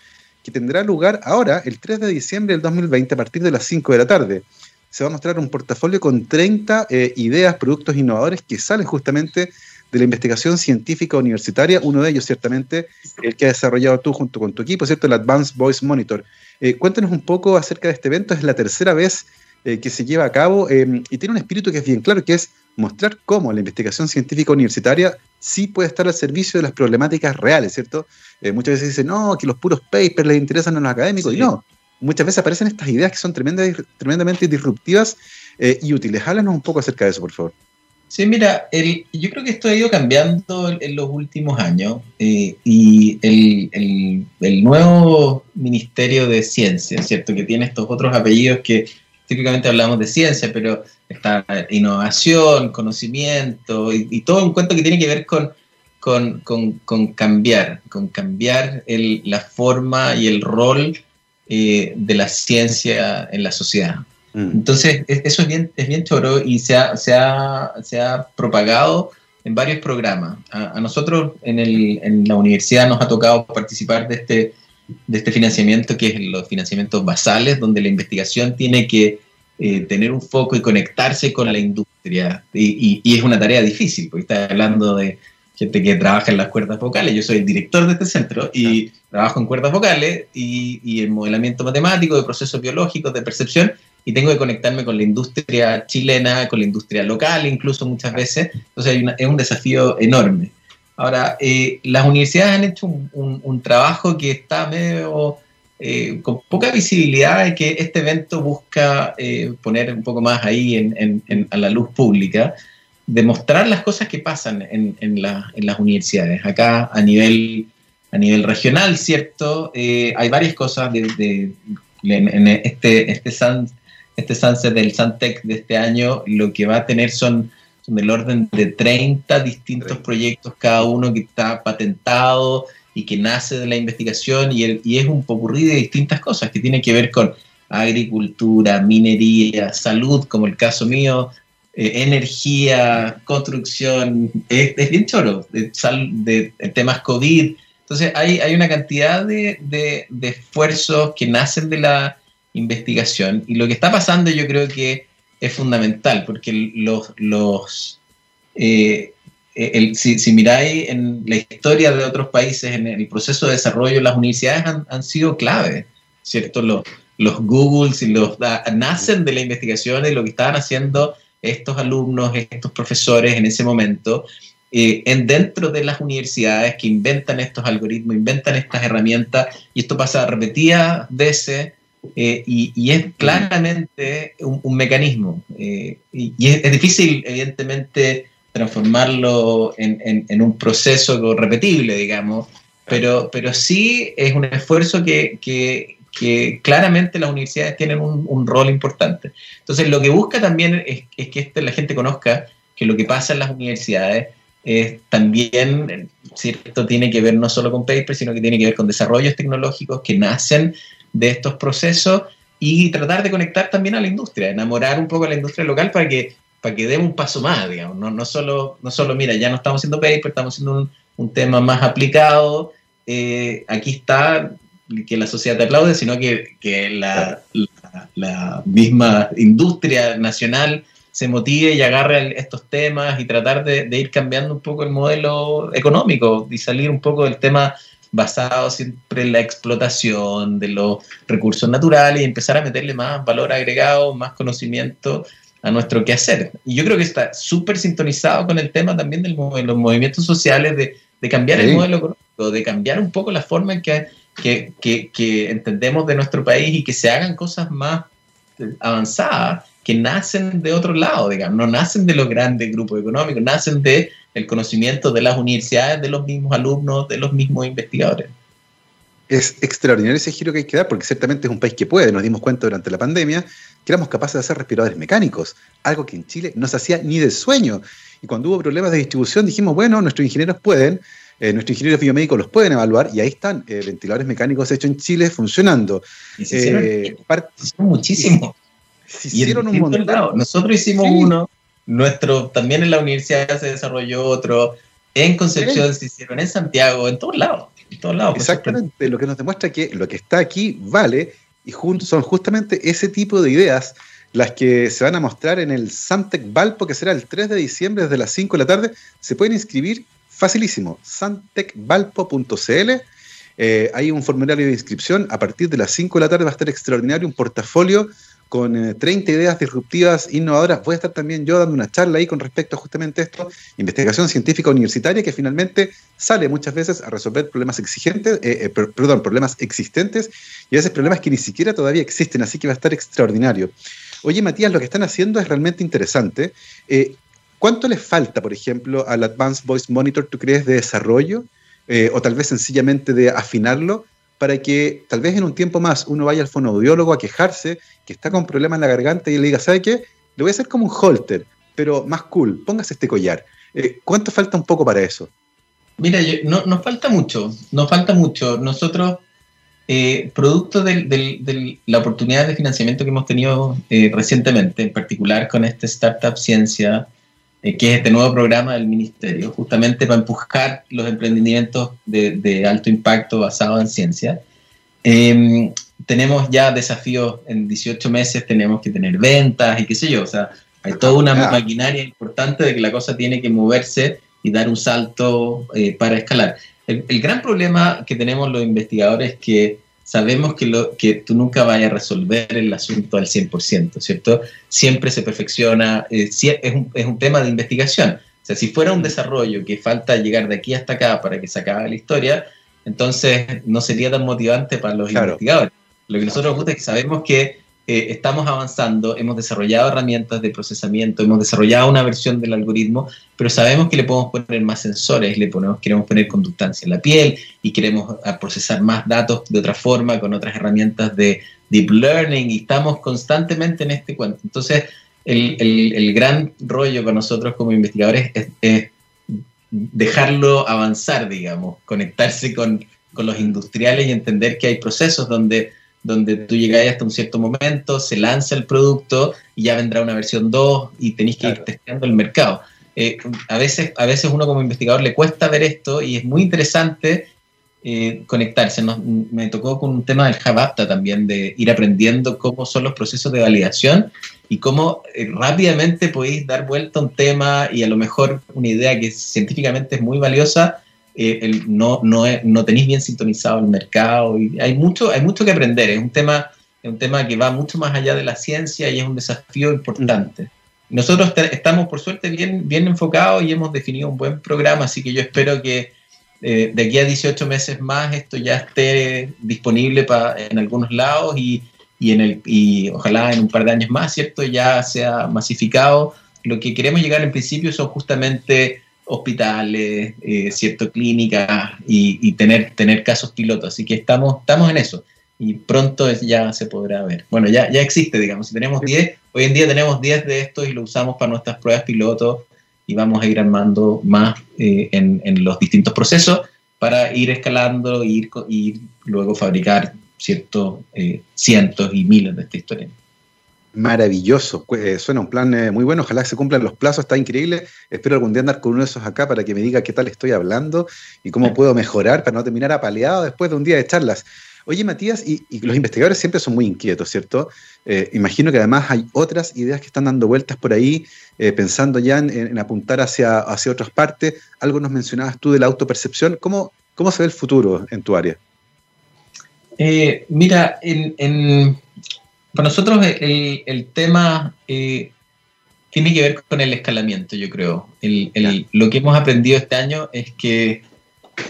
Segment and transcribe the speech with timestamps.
[0.43, 3.93] que tendrá lugar ahora, el 3 de diciembre del 2020, a partir de las 5
[3.93, 4.43] de la tarde.
[4.89, 9.53] Se va a mostrar un portafolio con 30 eh, ideas, productos innovadores que salen justamente
[9.91, 12.89] de la investigación científica universitaria, uno de ellos ciertamente
[13.23, 15.07] el que ha desarrollado tú junto con tu equipo, ¿cierto?
[15.07, 16.25] El Advanced Voice Monitor.
[16.61, 19.27] Eh, cuéntanos un poco acerca de este evento, es la tercera vez
[19.65, 22.35] eh, que se lleva a cabo y tiene un espíritu que es bien claro, que
[22.35, 27.37] es mostrar cómo la investigación científica universitaria sí puede estar al servicio de las problemáticas
[27.37, 28.07] reales, ¿cierto?
[28.41, 31.39] Eh, muchas veces dicen, no, que los puros papers les interesan a los académicos, y
[31.39, 31.65] no.
[32.01, 35.17] Muchas veces aparecen estas ideas que son tremendamente disruptivas
[35.59, 36.27] eh, y útiles.
[36.27, 37.53] Háblanos un poco acerca de eso, por favor.
[38.11, 43.21] Sí, mira, yo creo que esto ha ido cambiando en los últimos años eh, y
[43.23, 47.33] el, el, nuevo Ministerio de Ciencia, ¿cierto?
[47.37, 48.87] Que tiene estos otros apellidos que
[49.27, 55.07] típicamente hablamos de ciencia, pero está innovación, conocimiento y, todo un cuento que tiene que
[55.07, 55.53] ver con,
[56.01, 60.99] con, cambiar, con cambiar la forma y el rol
[61.47, 63.99] eh, de la ciencia en la sociedad.
[64.33, 64.51] Mm.
[64.53, 69.11] Entonces, eso es bien, es bien choro y se ha, se ha, propagado
[69.45, 70.39] en varios programas.
[70.51, 74.55] A, nosotros en, el, en, la universidad nos ha tocado participar de este
[75.07, 79.21] de este financiamiento, que es los financiamientos basales, donde la investigación tiene que
[79.59, 82.45] eh, tener un foco y conectarse con la industria.
[82.53, 85.19] Y, es una tarea difícil, porque está hablando de
[85.61, 87.15] gente que trabaja en las cuerdas vocales.
[87.15, 91.11] Yo soy el director de este centro y trabajo en cuerdas vocales y, y el
[91.11, 93.71] modelamiento matemático de procesos biológicos, de percepción,
[94.07, 98.51] y tengo que conectarme con la industria chilena, con la industria local, incluso muchas veces.
[98.55, 100.51] Entonces es un desafío enorme.
[100.97, 105.37] Ahora, eh, las universidades han hecho un, trabajo que está medio
[105.79, 110.77] eh, con poca visibilidad y que este evento busca eh, poner un poco más ahí
[110.77, 112.55] en, a la luz pública,
[113.13, 116.45] demostrar las cosas que pasan en, las universidades.
[116.45, 117.67] Acá a nivel,
[118.13, 119.73] a nivel regional, ¿cierto?
[119.75, 121.53] hay varias cosas de,
[122.03, 123.31] en, este, este,
[124.17, 127.51] este Sunset del Santec de este año, lo que va a tener son
[127.87, 133.67] del orden de 30 distintos proyectos, cada uno que está patentado y que nace de
[133.67, 137.11] la investigación y, el, y es un popurrí de distintas cosas que tienen que ver
[137.11, 137.35] con
[137.69, 141.31] agricultura, minería, salud, como el caso mío,
[141.73, 147.55] eh, energía, construcción, es, bien choro, de, temas COVID.
[147.81, 152.19] Entonces hay, hay una cantidad de, de, esfuerzos que nacen de la
[152.53, 155.07] investigación y lo que está pasando yo creo que
[155.41, 158.01] es fundamental, porque los, los
[158.57, 159.15] eh,
[159.95, 164.65] si, miráis en la historia de otros países, en el proceso de desarrollo, las universidades
[164.89, 165.87] han, sido clave,
[166.23, 166.63] ¿cierto?
[166.63, 166.83] Los,
[167.19, 168.39] los Googles y los
[168.75, 173.65] nacen de la investigación y lo que estaban haciendo estos alumnos, estos profesores en ese
[173.65, 174.25] momento,
[174.73, 179.97] eh, en dentro de las universidades que inventan estos algoritmos, inventan estas herramientas, y esto
[179.97, 181.73] pasa repetidas veces
[182.17, 185.43] eh, y, es claramente un, mecanismo.
[185.59, 192.47] Eh, y, es, difícil, evidentemente, transformarlo en, un proceso repetible, digamos,
[192.87, 195.99] pero, pero sí es un esfuerzo que,
[196.63, 199.33] claramente las universidades tienen un, rol importante.
[199.61, 202.47] Entonces, lo que busca también es, que este, la gente conozca
[202.77, 204.29] que lo que pasa en las universidades
[204.65, 206.87] es también, ¿cierto?
[206.87, 210.03] Tiene que ver no solo con papers, sino que tiene que ver con desarrollos tecnológicos
[210.03, 210.75] que nacen
[211.13, 212.23] de estos procesos
[212.59, 215.91] y tratar de conectar también a la industria, enamorar un poco a la industria local
[215.91, 219.35] para que, para que dé un paso más, digamos, no, no, solo, no solo, mira,
[219.35, 222.73] ya no estamos haciendo paper, estamos haciendo un, un tema más aplicado,
[223.07, 224.53] eh, aquí está
[225.07, 227.41] que la sociedad te aplaude, sino que, que la,
[228.15, 234.11] la, misma industria nacional se motive y agarre estos temas y tratar de, de, ir
[234.11, 237.75] cambiando un poco el modelo económico y salir un poco del tema
[238.13, 243.53] basado siempre en la explotación de los recursos naturales y empezar a meterle más valor
[243.53, 245.25] agregado, más conocimiento
[245.63, 246.53] a nuestro quehacer.
[246.65, 250.77] Y yo creo que está súper sintonizado con el tema también de los movimientos sociales,
[250.77, 254.07] de, de cambiar el modelo económico, de cambiar un poco la forma en que,
[254.41, 258.05] que, que, que, entendemos de nuestro país y que se hagan cosas más
[258.81, 263.83] avanzadas que nacen de otro lado, digamos, no nacen de los grandes grupos económicos, nacen
[263.83, 268.29] de el conocimiento de las universidades, de los mismos alumnos, de los mismos investigadores.
[269.29, 272.11] Es extraordinario ese giro que hay que dar, porque ciertamente es un país que puede.
[272.11, 273.43] Nos dimos cuenta durante la pandemia
[273.85, 277.19] que éramos capaces de hacer respiradores mecánicos, algo que en Chile no se hacía ni
[277.19, 277.81] de sueño.
[278.23, 281.01] Y cuando hubo problemas de distribución dijimos, bueno, nuestros ingenieros pueden,
[281.41, 284.99] eh, nuestros ingenieros biomédicos los pueden evaluar y ahí están eh, ventiladores mecánicos hechos en
[284.99, 286.03] Chile funcionando.
[286.37, 287.17] Y se hicieron, eh,
[287.79, 288.55] muchísimo.
[289.07, 290.37] Se hicieron un montón.
[290.37, 291.49] Nosotros hicimos uno,
[291.87, 294.77] nuestro, también en la universidad se desarrolló otro,
[295.15, 297.69] en Concepción se hicieron, en Santiago, en todos lados.
[297.91, 301.35] En todos lados Exactamente, lo que nos demuestra que lo que está aquí vale
[301.65, 303.95] y son justamente ese tipo de ideas
[304.33, 307.57] las que se van a mostrar en el Santec Valpo, que será el 3 de
[307.57, 308.93] diciembre desde las 5 de la tarde.
[309.19, 310.05] Se pueden inscribir
[310.41, 312.91] facilísimo, santecvalpo.cl.
[313.59, 315.29] Eh, hay un formulario de inscripción.
[315.31, 318.09] A partir de las 5 de la tarde va a estar extraordinario un portafolio
[318.49, 320.83] con 30 eh, ideas disruptivas, innovadoras.
[320.83, 324.31] Voy a estar también yo dando una charla ahí con respecto a justamente esto, investigación
[324.31, 330.31] científica universitaria que finalmente sale muchas veces a resolver problemas exigentes, eh, perdón, problemas existentes
[330.71, 333.71] y a veces problemas que ni siquiera todavía existen, así que va a estar extraordinario.
[334.23, 336.55] Oye, Matías, lo que están haciendo es realmente interesante.
[337.61, 341.45] ¿Cuánto le falta, por ejemplo, al Advanced Voice Monitor, tú crees, de desarrollo?
[341.89, 344.07] Eh, o tal vez sencillamente de afinarlo
[344.39, 348.15] para que tal vez en un tiempo más uno vaya al fonoaudiólogo a quejarse que
[348.15, 350.05] está con problemas en la garganta y le diga, ¿sabe qué?
[350.37, 351.45] Le voy a hacer como un holter,
[351.75, 353.45] pero más cool, póngase este collar.
[353.75, 355.29] Eh, ¿Cuánto falta un poco para eso?
[355.99, 358.57] Mira, no, nos falta mucho, nos falta mucho.
[358.57, 359.19] Nosotros,
[359.87, 365.85] eh, producto de, la oportunidad de financiamiento que hemos tenido recientemente, en particular con este
[365.85, 367.07] Startup Ciencia,
[367.63, 372.89] eh, que es este nuevo programa del Ministerio, justamente para empujar los emprendimientos de, alto
[372.89, 374.41] impacto basados en ciencia.
[375.03, 375.73] Em,
[376.07, 380.27] tenemos ya desafíos en 18 meses, tenemos que tener ventas y qué sé yo, o
[380.27, 380.51] sea,
[380.83, 384.77] hay toda una maquinaria importante de que la cosa tiene que moverse y dar un
[384.77, 386.57] salto eh, para escalar.
[386.87, 389.81] El, el, gran problema que tenemos los investigadores es que
[390.11, 394.41] sabemos que, lo, que tú nunca vayas a resolver el asunto al 100%, ¿cierto?
[394.69, 398.19] Siempre se perfecciona, eh, es, un, es, un, tema de investigación.
[398.19, 401.47] O sea, si fuera un desarrollo que falta llegar de aquí hasta acá para que
[401.47, 402.45] se acabe la historia,
[402.85, 405.73] entonces no sería tan motivante para los investigadores.
[406.09, 407.61] Lo que nosotros nos gusta es que sabemos que
[407.93, 413.51] eh, estamos avanzando, hemos desarrollado herramientas de procesamiento, hemos desarrollado una versión del algoritmo, pero
[413.51, 417.37] sabemos que le podemos poner más sensores, le ponemos, queremos poner conductancia en la piel
[417.63, 422.49] y queremos ah, procesar más datos de otra forma con otras herramientas de deep learning
[422.53, 424.39] y estamos constantemente en este cuento.
[424.45, 424.85] Entonces,
[425.25, 428.31] el, el, gran rollo con nosotros como investigadores
[428.63, 428.91] es,
[429.69, 436.37] dejarlo avanzar, digamos, conectarse con, con los industriales y entender que hay procesos donde donde
[436.37, 440.51] tú llegáis hasta un cierto momento, se lanza el producto y ya vendrá una versión
[440.51, 442.63] 2 y tenéis que ir testeando el mercado.
[442.97, 446.43] Eh, a, veces, a veces uno como investigador le cuesta ver esto y es muy
[446.43, 447.29] interesante
[447.83, 448.83] eh, conectarse.
[448.83, 453.33] me tocó con un tema del Javapta también, de ir aprendiendo cómo son los procesos
[453.33, 454.13] de validación
[454.51, 458.69] y cómo eh, rápidamente podéis dar vuelta a un tema y a lo mejor una
[458.69, 460.83] idea que científicamente es muy valiosa
[461.15, 465.51] eh, no, no, no tenéis bien sintonizado el mercado y hay mucho, hay mucho que
[465.51, 465.91] aprender.
[465.91, 466.51] Es un tema,
[466.83, 469.73] es un tema que va mucho más allá de la ciencia y es un desafío
[469.73, 470.49] importante.
[470.89, 475.13] Nosotros estamos, por suerte, bien, bien enfocados y hemos definido un buen programa, así que
[475.13, 475.93] yo espero que
[476.43, 480.07] eh, de aquí a 18 meses más esto ya esté disponible
[480.51, 481.63] en algunos lados y,
[481.99, 484.43] y, en el, y ojalá en un par de años más, ¿cierto?
[484.43, 486.15] Ya sea masificado.
[486.43, 493.03] Lo que queremos llegar en principio son justamente hospitales, eh, ciertas clínicas y, tener, tener
[493.03, 493.75] casos pilotos.
[493.75, 495.05] Así que estamos, estamos en eso
[495.39, 497.25] y pronto ya se podrá ver.
[497.31, 500.69] Bueno, ya, ya existe, digamos, si tenemos 10, hoy en día tenemos 10 de estos
[500.69, 502.41] y lo usamos para nuestras pruebas pilotos
[502.87, 506.43] y vamos a ir armando más eh, en, en, los distintos procesos
[506.79, 512.57] para ir escalando y ir, y luego fabricar ciertos eh, cientos y miles de esta
[512.57, 512.89] historia.
[513.73, 517.69] Maravilloso, eh, suena un plan eh, muy bueno, ojalá se cumplan los plazos, está increíble.
[517.89, 520.09] Espero algún día andar con uno de esos acá para que me diga qué tal
[520.09, 520.89] estoy hablando
[521.23, 524.25] y cómo puedo mejorar para no terminar apaleado después de un día de charlas.
[524.65, 527.49] Oye, Matías, y, los investigadores siempre son muy inquietos, ¿cierto?
[527.87, 531.07] Eh, imagino que además hay otras ideas que están dando vueltas por ahí,
[531.39, 534.35] pensando ya en, apuntar hacia, hacia otras partes.
[534.59, 536.37] Algo nos mencionabas tú de la autopercepción.
[536.41, 538.37] ¿Cómo, cómo se ve el futuro en tu área?
[540.29, 541.81] mira, en
[542.55, 545.13] para nosotros el, tema eh,
[545.91, 547.89] tiene que ver con el escalamiento, yo creo.
[548.73, 550.83] lo que hemos aprendido este año es que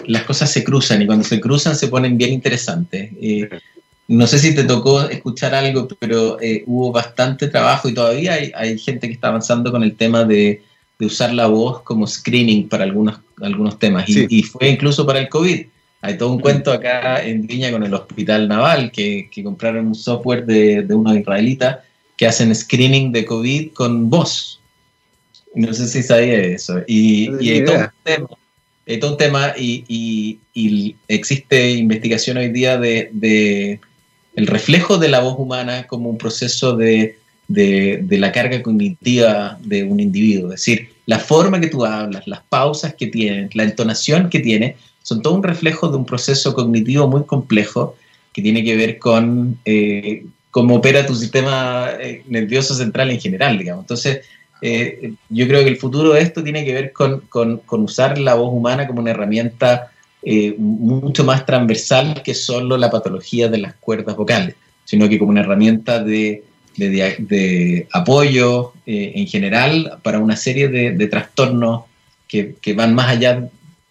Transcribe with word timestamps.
las 0.07 0.23
cosas 0.25 0.51
se 0.51 0.65
cruzan 0.65 1.03
y 1.03 1.07
cuando 1.07 1.25
se 1.25 1.41
cruzan 1.41 1.77
se 1.77 1.89
ponen 1.89 2.17
bien 2.17 2.33
interesantes. 2.33 3.11
Eh, 3.21 3.49
no 4.09 4.27
sé 4.27 4.39
si 4.39 4.55
te 4.55 4.65
tocó 4.65 5.03
escuchar 5.03 5.55
algo, 5.55 5.87
pero 5.99 6.41
eh, 6.41 6.65
hubo 6.67 6.91
bastante 6.91 7.49
trabajo 7.49 7.89
y 7.89 7.95
todavía 7.95 8.35
hay, 8.55 8.79
gente 8.79 9.07
que 9.07 9.15
está 9.15 9.29
avanzando 9.29 9.71
con 9.71 9.83
el 9.83 9.95
tema 9.95 10.25
de, 10.25 10.63
usar 11.01 11.33
la 11.33 11.47
voz 11.47 11.81
como 11.83 12.07
screening 12.07 12.69
para 12.69 12.85
algunos, 12.85 13.21
algunos 13.41 13.79
temas. 13.79 14.07
Y, 14.07 14.43
fue 14.43 14.69
incluso 14.69 15.07
para 15.07 15.19
el 15.19 15.31
COVID. 15.31 15.65
Hay 16.03 16.17
todo 16.17 16.33
un 16.33 16.39
mm. 16.39 16.43
cuento 16.43 16.73
acá 16.73 17.25
en 17.25 17.47
Viña 17.47 17.71
con 17.71 17.83
el 17.83 17.93
Hospital 17.93 18.49
Naval, 18.49 18.91
que, 18.91 19.29
compraron 19.43 19.89
un 19.89 19.95
software 19.95 20.47
de, 20.47 20.83
de 20.83 20.95
unos 20.95 21.17
israelitas 21.17 21.79
que 22.17 22.27
hacen 22.27 22.55
screening 22.55 23.13
de 23.13 23.25
COVID 23.25 23.73
con 23.73 24.11
voz. 24.11 24.61
No 25.55 25.73
sé 25.73 25.89
si 25.89 26.03
sabía 26.03 26.39
eso. 26.39 26.81
Y, 26.87 27.31
y 27.43 27.51
hay 27.51 27.65
todo 27.65 27.77
un 27.77 27.91
tema, 28.05 28.29
hay 28.87 29.01
todo 29.01 29.11
un 29.13 29.17
tema 29.17 29.55
y, 29.57 30.39
y, 30.55 30.97
existe 31.09 31.71
investigación 31.73 32.37
hoy 32.37 32.51
día 32.51 32.79
de, 32.79 33.11
de, 33.13 33.81
el 34.37 34.47
reflejo 34.47 34.99
de 34.99 35.09
la 35.09 35.21
voz 35.21 35.39
humana 35.39 35.87
como 35.87 36.11
un 36.11 36.19
proceso 36.19 36.77
de, 36.77 37.19
de, 37.49 38.19
la 38.19 38.33
carga 38.33 38.63
cognitiva 38.63 39.59
de 39.63 39.85
un 39.85 39.99
individuo. 40.01 40.53
Es 40.53 40.61
decir, 40.61 40.91
la 41.07 41.19
forma 41.19 41.61
que 41.61 41.69
tú 41.69 41.85
hablas, 41.85 42.27
las 42.27 42.43
pausas 42.43 42.95
que 42.95 43.07
tienes, 43.07 43.55
la 43.55 43.65
entonación 43.65 44.29
que 44.29 44.41
tienes, 44.41 44.77
son 45.11 45.23
todo 45.23 45.35
un 45.35 45.43
reflejo 45.43 45.89
de 45.89 45.97
un 45.97 46.07
proceso 46.07 46.55
cognitivo 46.55 47.09
muy 47.09 47.25
complejo 47.25 47.97
que 48.33 48.43
tiene 48.43 48.63
que 48.63 48.77
ver 48.77 48.97
con 49.01 49.59
eh, 49.65 50.25
cómo 50.53 50.77
opera 50.77 51.05
tu 51.05 51.17
sistema 51.17 51.89
eh, 52.01 52.23
nervioso 52.29 52.77
central 52.77 53.11
en 53.11 53.21
general, 53.21 53.59
digamos. 53.59 53.83
Entonces, 53.83 54.21
eh, 54.63 55.15
yo 55.29 55.49
creo 55.49 55.65
que 55.65 55.71
el 55.71 55.79
futuro 55.79 56.13
de 56.13 56.21
esto 56.21 56.45
tiene 56.45 56.65
que 56.65 56.73
ver 56.73 56.93
con, 56.93 57.25
usar 57.69 58.19
la 58.19 58.35
voz 58.35 58.53
humana 58.53 58.87
como 58.87 59.01
una 59.01 59.11
herramienta 59.11 59.91
eh, 60.23 60.55
mucho 60.59 61.25
más 61.25 61.45
transversal 61.45 62.23
que 62.23 62.35
solo 62.35 62.77
la 62.77 62.89
patología 62.89 63.49
de 63.49 63.59
las 63.59 63.75
cuerdas 63.75 64.15
vocales, 64.15 64.55
sino 64.85 65.09
que 65.09 65.19
como 65.19 65.33
una 65.33 65.41
herramienta 65.41 66.05
de, 66.05 66.45
apoyo 67.91 68.75
en 68.87 69.27
general 69.27 69.99
para 70.05 70.21
una 70.21 70.37
serie 70.37 70.69
de, 70.69 71.07
trastornos 71.09 71.83
que, 72.29 72.55
que, 72.61 72.75
van 72.75 72.95
más 72.95 73.09
allá 73.09 73.51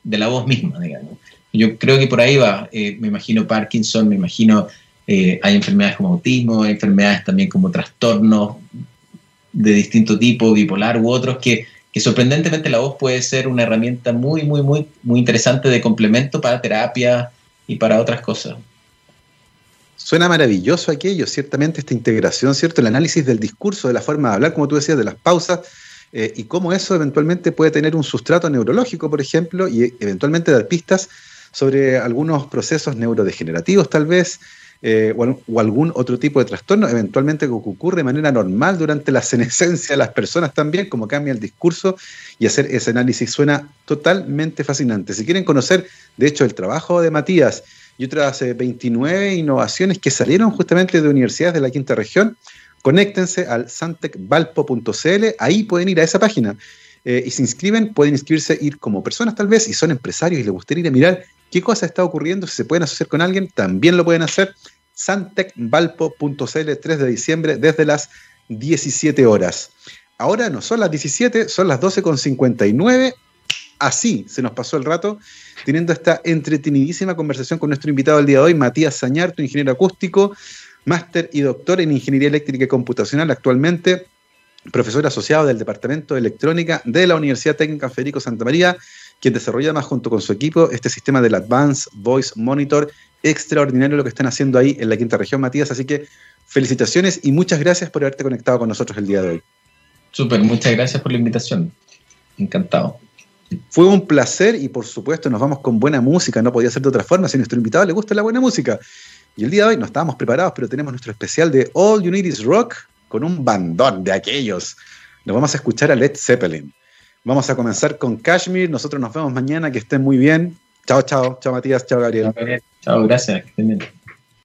de 0.10 0.18
la 0.18 0.28
voz 0.28 0.48
misma, 0.48 0.80
digamos. 0.80 1.14
Yo 1.54 1.78
creo 1.78 1.98
que 2.00 2.08
por 2.08 2.22
ahí 2.22 2.38
va, 2.38 2.70
me 2.72 3.08
imagino 3.08 3.48
Parkinson, 3.48 4.08
me 4.08 4.16
imagino 4.16 4.68
eh, 5.12 5.40
hay 5.42 5.56
enfermedades 5.56 5.98
como 5.98 6.10
autismo, 6.10 6.62
hay 6.62 6.74
enfermedades 6.74 7.24
también 7.24 7.50
como 7.50 7.72
trastornos 7.72 8.58
de 9.52 9.72
distinto 9.74 10.20
tipo, 10.20 10.54
bipolar 10.54 11.02
u 11.02 11.10
otros, 11.10 11.40
que, 11.40 11.66
sorprendentemente 11.96 12.70
la 12.70 12.78
voz 12.78 12.96
puede 13.00 13.20
ser 13.24 13.48
una 13.48 13.64
herramienta 13.64 14.14
muy, 14.14 14.44
muy, 14.44 14.62
muy, 14.62 14.86
muy 15.02 15.18
interesante 15.18 15.68
de 15.68 15.82
complemento 15.82 16.40
para 16.40 16.62
terapia 16.62 17.32
y 17.66 17.78
para 17.78 18.00
otras 18.00 18.22
cosas. 18.22 18.58
Suena 19.96 20.30
maravilloso 20.30 20.92
aquello, 20.92 21.26
ciertamente 21.26 21.80
esta 21.80 21.96
integración, 21.96 22.54
¿cierto? 22.54 22.80
El 22.82 22.88
análisis 22.88 23.26
del 23.26 23.40
discurso, 23.40 23.88
de 23.88 23.96
la 23.96 24.02
forma 24.02 24.30
de 24.30 24.36
hablar, 24.36 24.54
como 24.54 24.68
tú 24.68 24.76
decías, 24.76 25.00
de 25.00 25.06
las 25.06 25.16
pausas, 25.16 25.62
eh, 26.12 26.34
y 26.36 26.46
cómo 26.46 26.74
eso 26.74 26.96
eventualmente 26.96 27.52
puede 27.52 27.72
tener 27.72 27.96
un 27.96 28.04
sustrato 28.04 28.50
neurológico, 28.50 29.10
por 29.10 29.22
ejemplo, 29.22 29.68
y 29.68 29.94
eventualmente 30.00 30.52
dar 30.52 30.68
pistas 30.68 31.10
sobre 31.52 31.98
algunos 31.98 32.48
procesos 32.48 32.96
neurodegenerativos 32.96 33.90
tal 33.90 34.06
vez, 34.06 34.40
eh, 34.82 35.14
o, 35.18 35.60
algún 35.60 35.92
otro 35.94 36.18
tipo 36.18 36.40
de 36.40 36.46
trastorno, 36.46 36.88
eventualmente 36.88 37.48
que 37.48 37.52
ocurre 37.52 37.98
de 37.98 38.04
manera 38.06 38.32
normal 38.32 38.78
durante 38.78 39.12
la 39.12 39.22
senescencia 39.34 39.94
de 39.94 39.98
las 39.98 40.10
personas 40.10 40.54
también, 40.54 40.88
como 40.88 41.08
cambia 41.08 41.34
el 41.34 41.40
discurso 41.40 41.98
y 42.40 42.46
hacer 42.46 42.68
ese 42.72 42.92
análisis 42.92 43.30
suena 43.32 43.68
totalmente 43.86 44.64
fascinante. 44.64 45.14
Si 45.14 45.26
quieren 45.26 45.44
conocer, 45.44 45.86
de 46.18 46.28
hecho, 46.28 46.46
el 46.46 46.54
trabajo 46.54 47.02
de 47.02 47.12
Matías 47.12 47.64
y 47.98 48.06
otras 48.06 48.40
29 48.40 49.36
innovaciones 49.36 50.00
que 50.00 50.10
salieron 50.10 50.52
justamente 50.52 51.02
de 51.02 51.10
universidades 51.10 51.56
de 51.56 51.62
la 51.62 51.70
quinta 51.70 51.94
región, 51.94 52.38
conéctense 52.82 53.46
al 53.46 53.70
santecvalpo.cl, 53.70 55.26
ahí 55.40 55.64
pueden 55.64 55.90
ir 55.90 56.00
a 56.00 56.04
esa 56.04 56.20
página. 56.20 56.58
Eh, 57.06 57.24
y 57.26 57.32
se 57.32 57.42
inscriben, 57.42 57.94
pueden 57.94 58.14
inscribirse, 58.14 58.58
ir 58.62 58.78
como 58.78 59.04
personas 59.04 59.36
tal 59.36 59.48
vez, 59.48 59.68
y 59.68 59.74
son 59.74 59.92
empresarios 59.92 60.42
y 60.42 60.44
les 60.44 60.52
gustaría 60.52 60.82
ir 60.82 60.88
a 60.88 60.92
mirar 60.92 61.24
qué 61.50 61.62
cosa 61.62 61.86
está 61.86 62.04
ocurriendo, 62.04 62.46
si 62.48 62.56
se 62.56 62.66
pueden 62.66 62.84
asociar 62.84 63.08
con 63.08 63.22
alguien, 63.22 63.48
también 63.48 63.98
lo 63.98 64.06
pueden 64.06 64.22
hacer. 64.22 64.54
santecvalpo.cl 64.94 66.44
3 66.44 67.00
de 67.00 67.08
diciembre 67.08 67.56
desde 67.56 67.86
las 67.86 68.10
17 68.50 69.26
horas. 69.26 69.72
Ahora 70.18 70.50
no 70.50 70.62
son 70.62 70.82
las 70.82 70.92
17, 70.92 71.48
son 71.48 71.70
las 71.70 71.80
12.59. 71.80 73.14
Así 73.80 74.26
se 74.28 74.42
nos 74.42 74.52
pasó 74.52 74.76
el 74.76 74.84
rato, 74.84 75.18
teniendo 75.64 75.94
esta 75.94 76.20
entretenidísima 76.26 77.16
conversación 77.16 77.58
con 77.58 77.70
nuestro 77.70 77.90
invitado 77.90 78.18
del 78.18 78.26
día 78.26 78.40
de 78.40 78.44
hoy, 78.44 78.54
Matías 78.54 78.96
Sañarto, 78.96 79.42
ingeniero 79.42 79.72
acústico, 79.72 80.36
máster 80.90 81.30
y 81.32 81.42
doctor 81.42 81.80
en 81.80 81.92
ingeniería 81.92 82.28
eléctrica 82.28 82.66
y 82.66 82.68
computacional 82.68 83.32
actualmente, 83.32 84.08
profesor 84.74 85.08
asociado 85.08 85.46
del 85.46 85.58
Departamento 85.58 86.16
de 86.16 86.20
Electrónica 86.20 86.82
de 86.84 87.08
la 87.08 87.16
Universidad 87.16 87.56
Técnica 87.56 87.90
Federico 87.90 88.20
Santa 88.20 88.44
María 88.44 88.78
quien 89.20 89.34
desarrolla 89.34 89.74
más 89.74 89.86
junto 89.86 90.10
con 90.10 90.22
su 90.22 90.32
equipo 90.34 90.70
este 90.72 90.90
sistema 90.90 91.22
del 91.22 91.36
Advanced 91.36 91.92
Voice 91.94 92.32
Monitor. 92.36 92.92
Extraordinario 93.22 93.98
lo 93.98 94.04
que 94.04 94.10
están 94.10 94.28
haciendo 94.28 94.58
ahí 94.58 94.78
en 94.80 94.90
la 94.90 94.98
quinta 94.98 95.18
región, 95.18 95.42
Matías. 95.42 95.72
Así 95.72 95.86
que 95.86 96.08
felicitaciones 96.48 97.20
y 97.24 97.32
muchas 97.32 97.60
gracias 97.60 97.90
por 97.90 98.04
haberte 98.04 98.24
conectado 98.24 98.60
con 98.60 98.70
nosotros 98.70 98.98
el 98.98 99.08
día 99.08 99.22
de 99.22 99.30
hoy. 99.30 99.42
Súper, 100.12 100.42
muchas 100.42 100.74
gracias 100.74 101.02
por 101.02 101.12
la 101.12 101.18
invitación. 101.18 101.72
Encantado. 102.38 102.98
Fue 103.70 103.86
un 103.86 104.06
placer 104.06 104.56
y 104.56 104.70
por 104.70 104.86
supuesto 104.86 105.30
nos 105.30 105.42
vamos 105.42 105.60
con 105.60 105.80
buena 105.80 106.02
música, 106.02 106.42
no 106.42 106.52
podía 106.52 106.70
ser 106.70 106.84
de 106.84 106.90
otra 106.90 107.04
forma 107.04 107.28
si 107.28 107.36
a 107.36 107.40
nuestro 107.40 107.58
invitado 107.58 107.84
le 107.84 107.94
gusta 107.94 108.14
la 108.14 108.22
buena 108.22 108.40
música. 108.40 108.80
Y 109.40 109.46
el 109.46 109.52
día 109.52 109.64
de 109.64 109.70
hoy 109.70 109.78
no 109.78 109.86
estábamos 109.86 110.18
preparados, 110.18 110.52
pero 110.54 110.68
tenemos 110.68 110.92
nuestro 110.92 111.14
especial 111.14 111.50
de 111.50 111.72
All 111.74 112.04
You 112.04 112.12
Need 112.12 112.26
Is 112.26 112.44
Rock 112.44 112.76
con 113.08 113.24
un 113.24 113.46
bandón 113.46 114.04
de 114.04 114.12
aquellos. 114.12 114.76
Nos 115.24 115.34
vamos 115.34 115.54
a 115.54 115.58
escuchar 115.58 115.94
a 115.94 115.96
Led 115.96 116.12
Zeppelin. 116.18 116.74
Vamos 117.24 117.50
a 117.50 117.56
comenzar 117.56 117.98
con 117.98 118.18
Kashmir. 118.18 118.70
Nosotros 118.70 119.02
nos 119.02 119.14
vemos 119.14 119.32
mañana. 119.32 119.72
Que 119.72 119.78
estén 119.80 120.02
muy 120.02 120.18
bien. 120.18 120.58
Chao, 120.86 121.04
chao. 121.04 121.40
Chao, 121.40 121.54
Matías. 121.54 121.86
Chao, 121.86 122.02
Gabriel. 122.02 122.34
Chao, 122.82 123.08
gracias. 123.08 123.44
Que 123.44 123.50
estén 123.50 123.68
bien. 123.70 123.80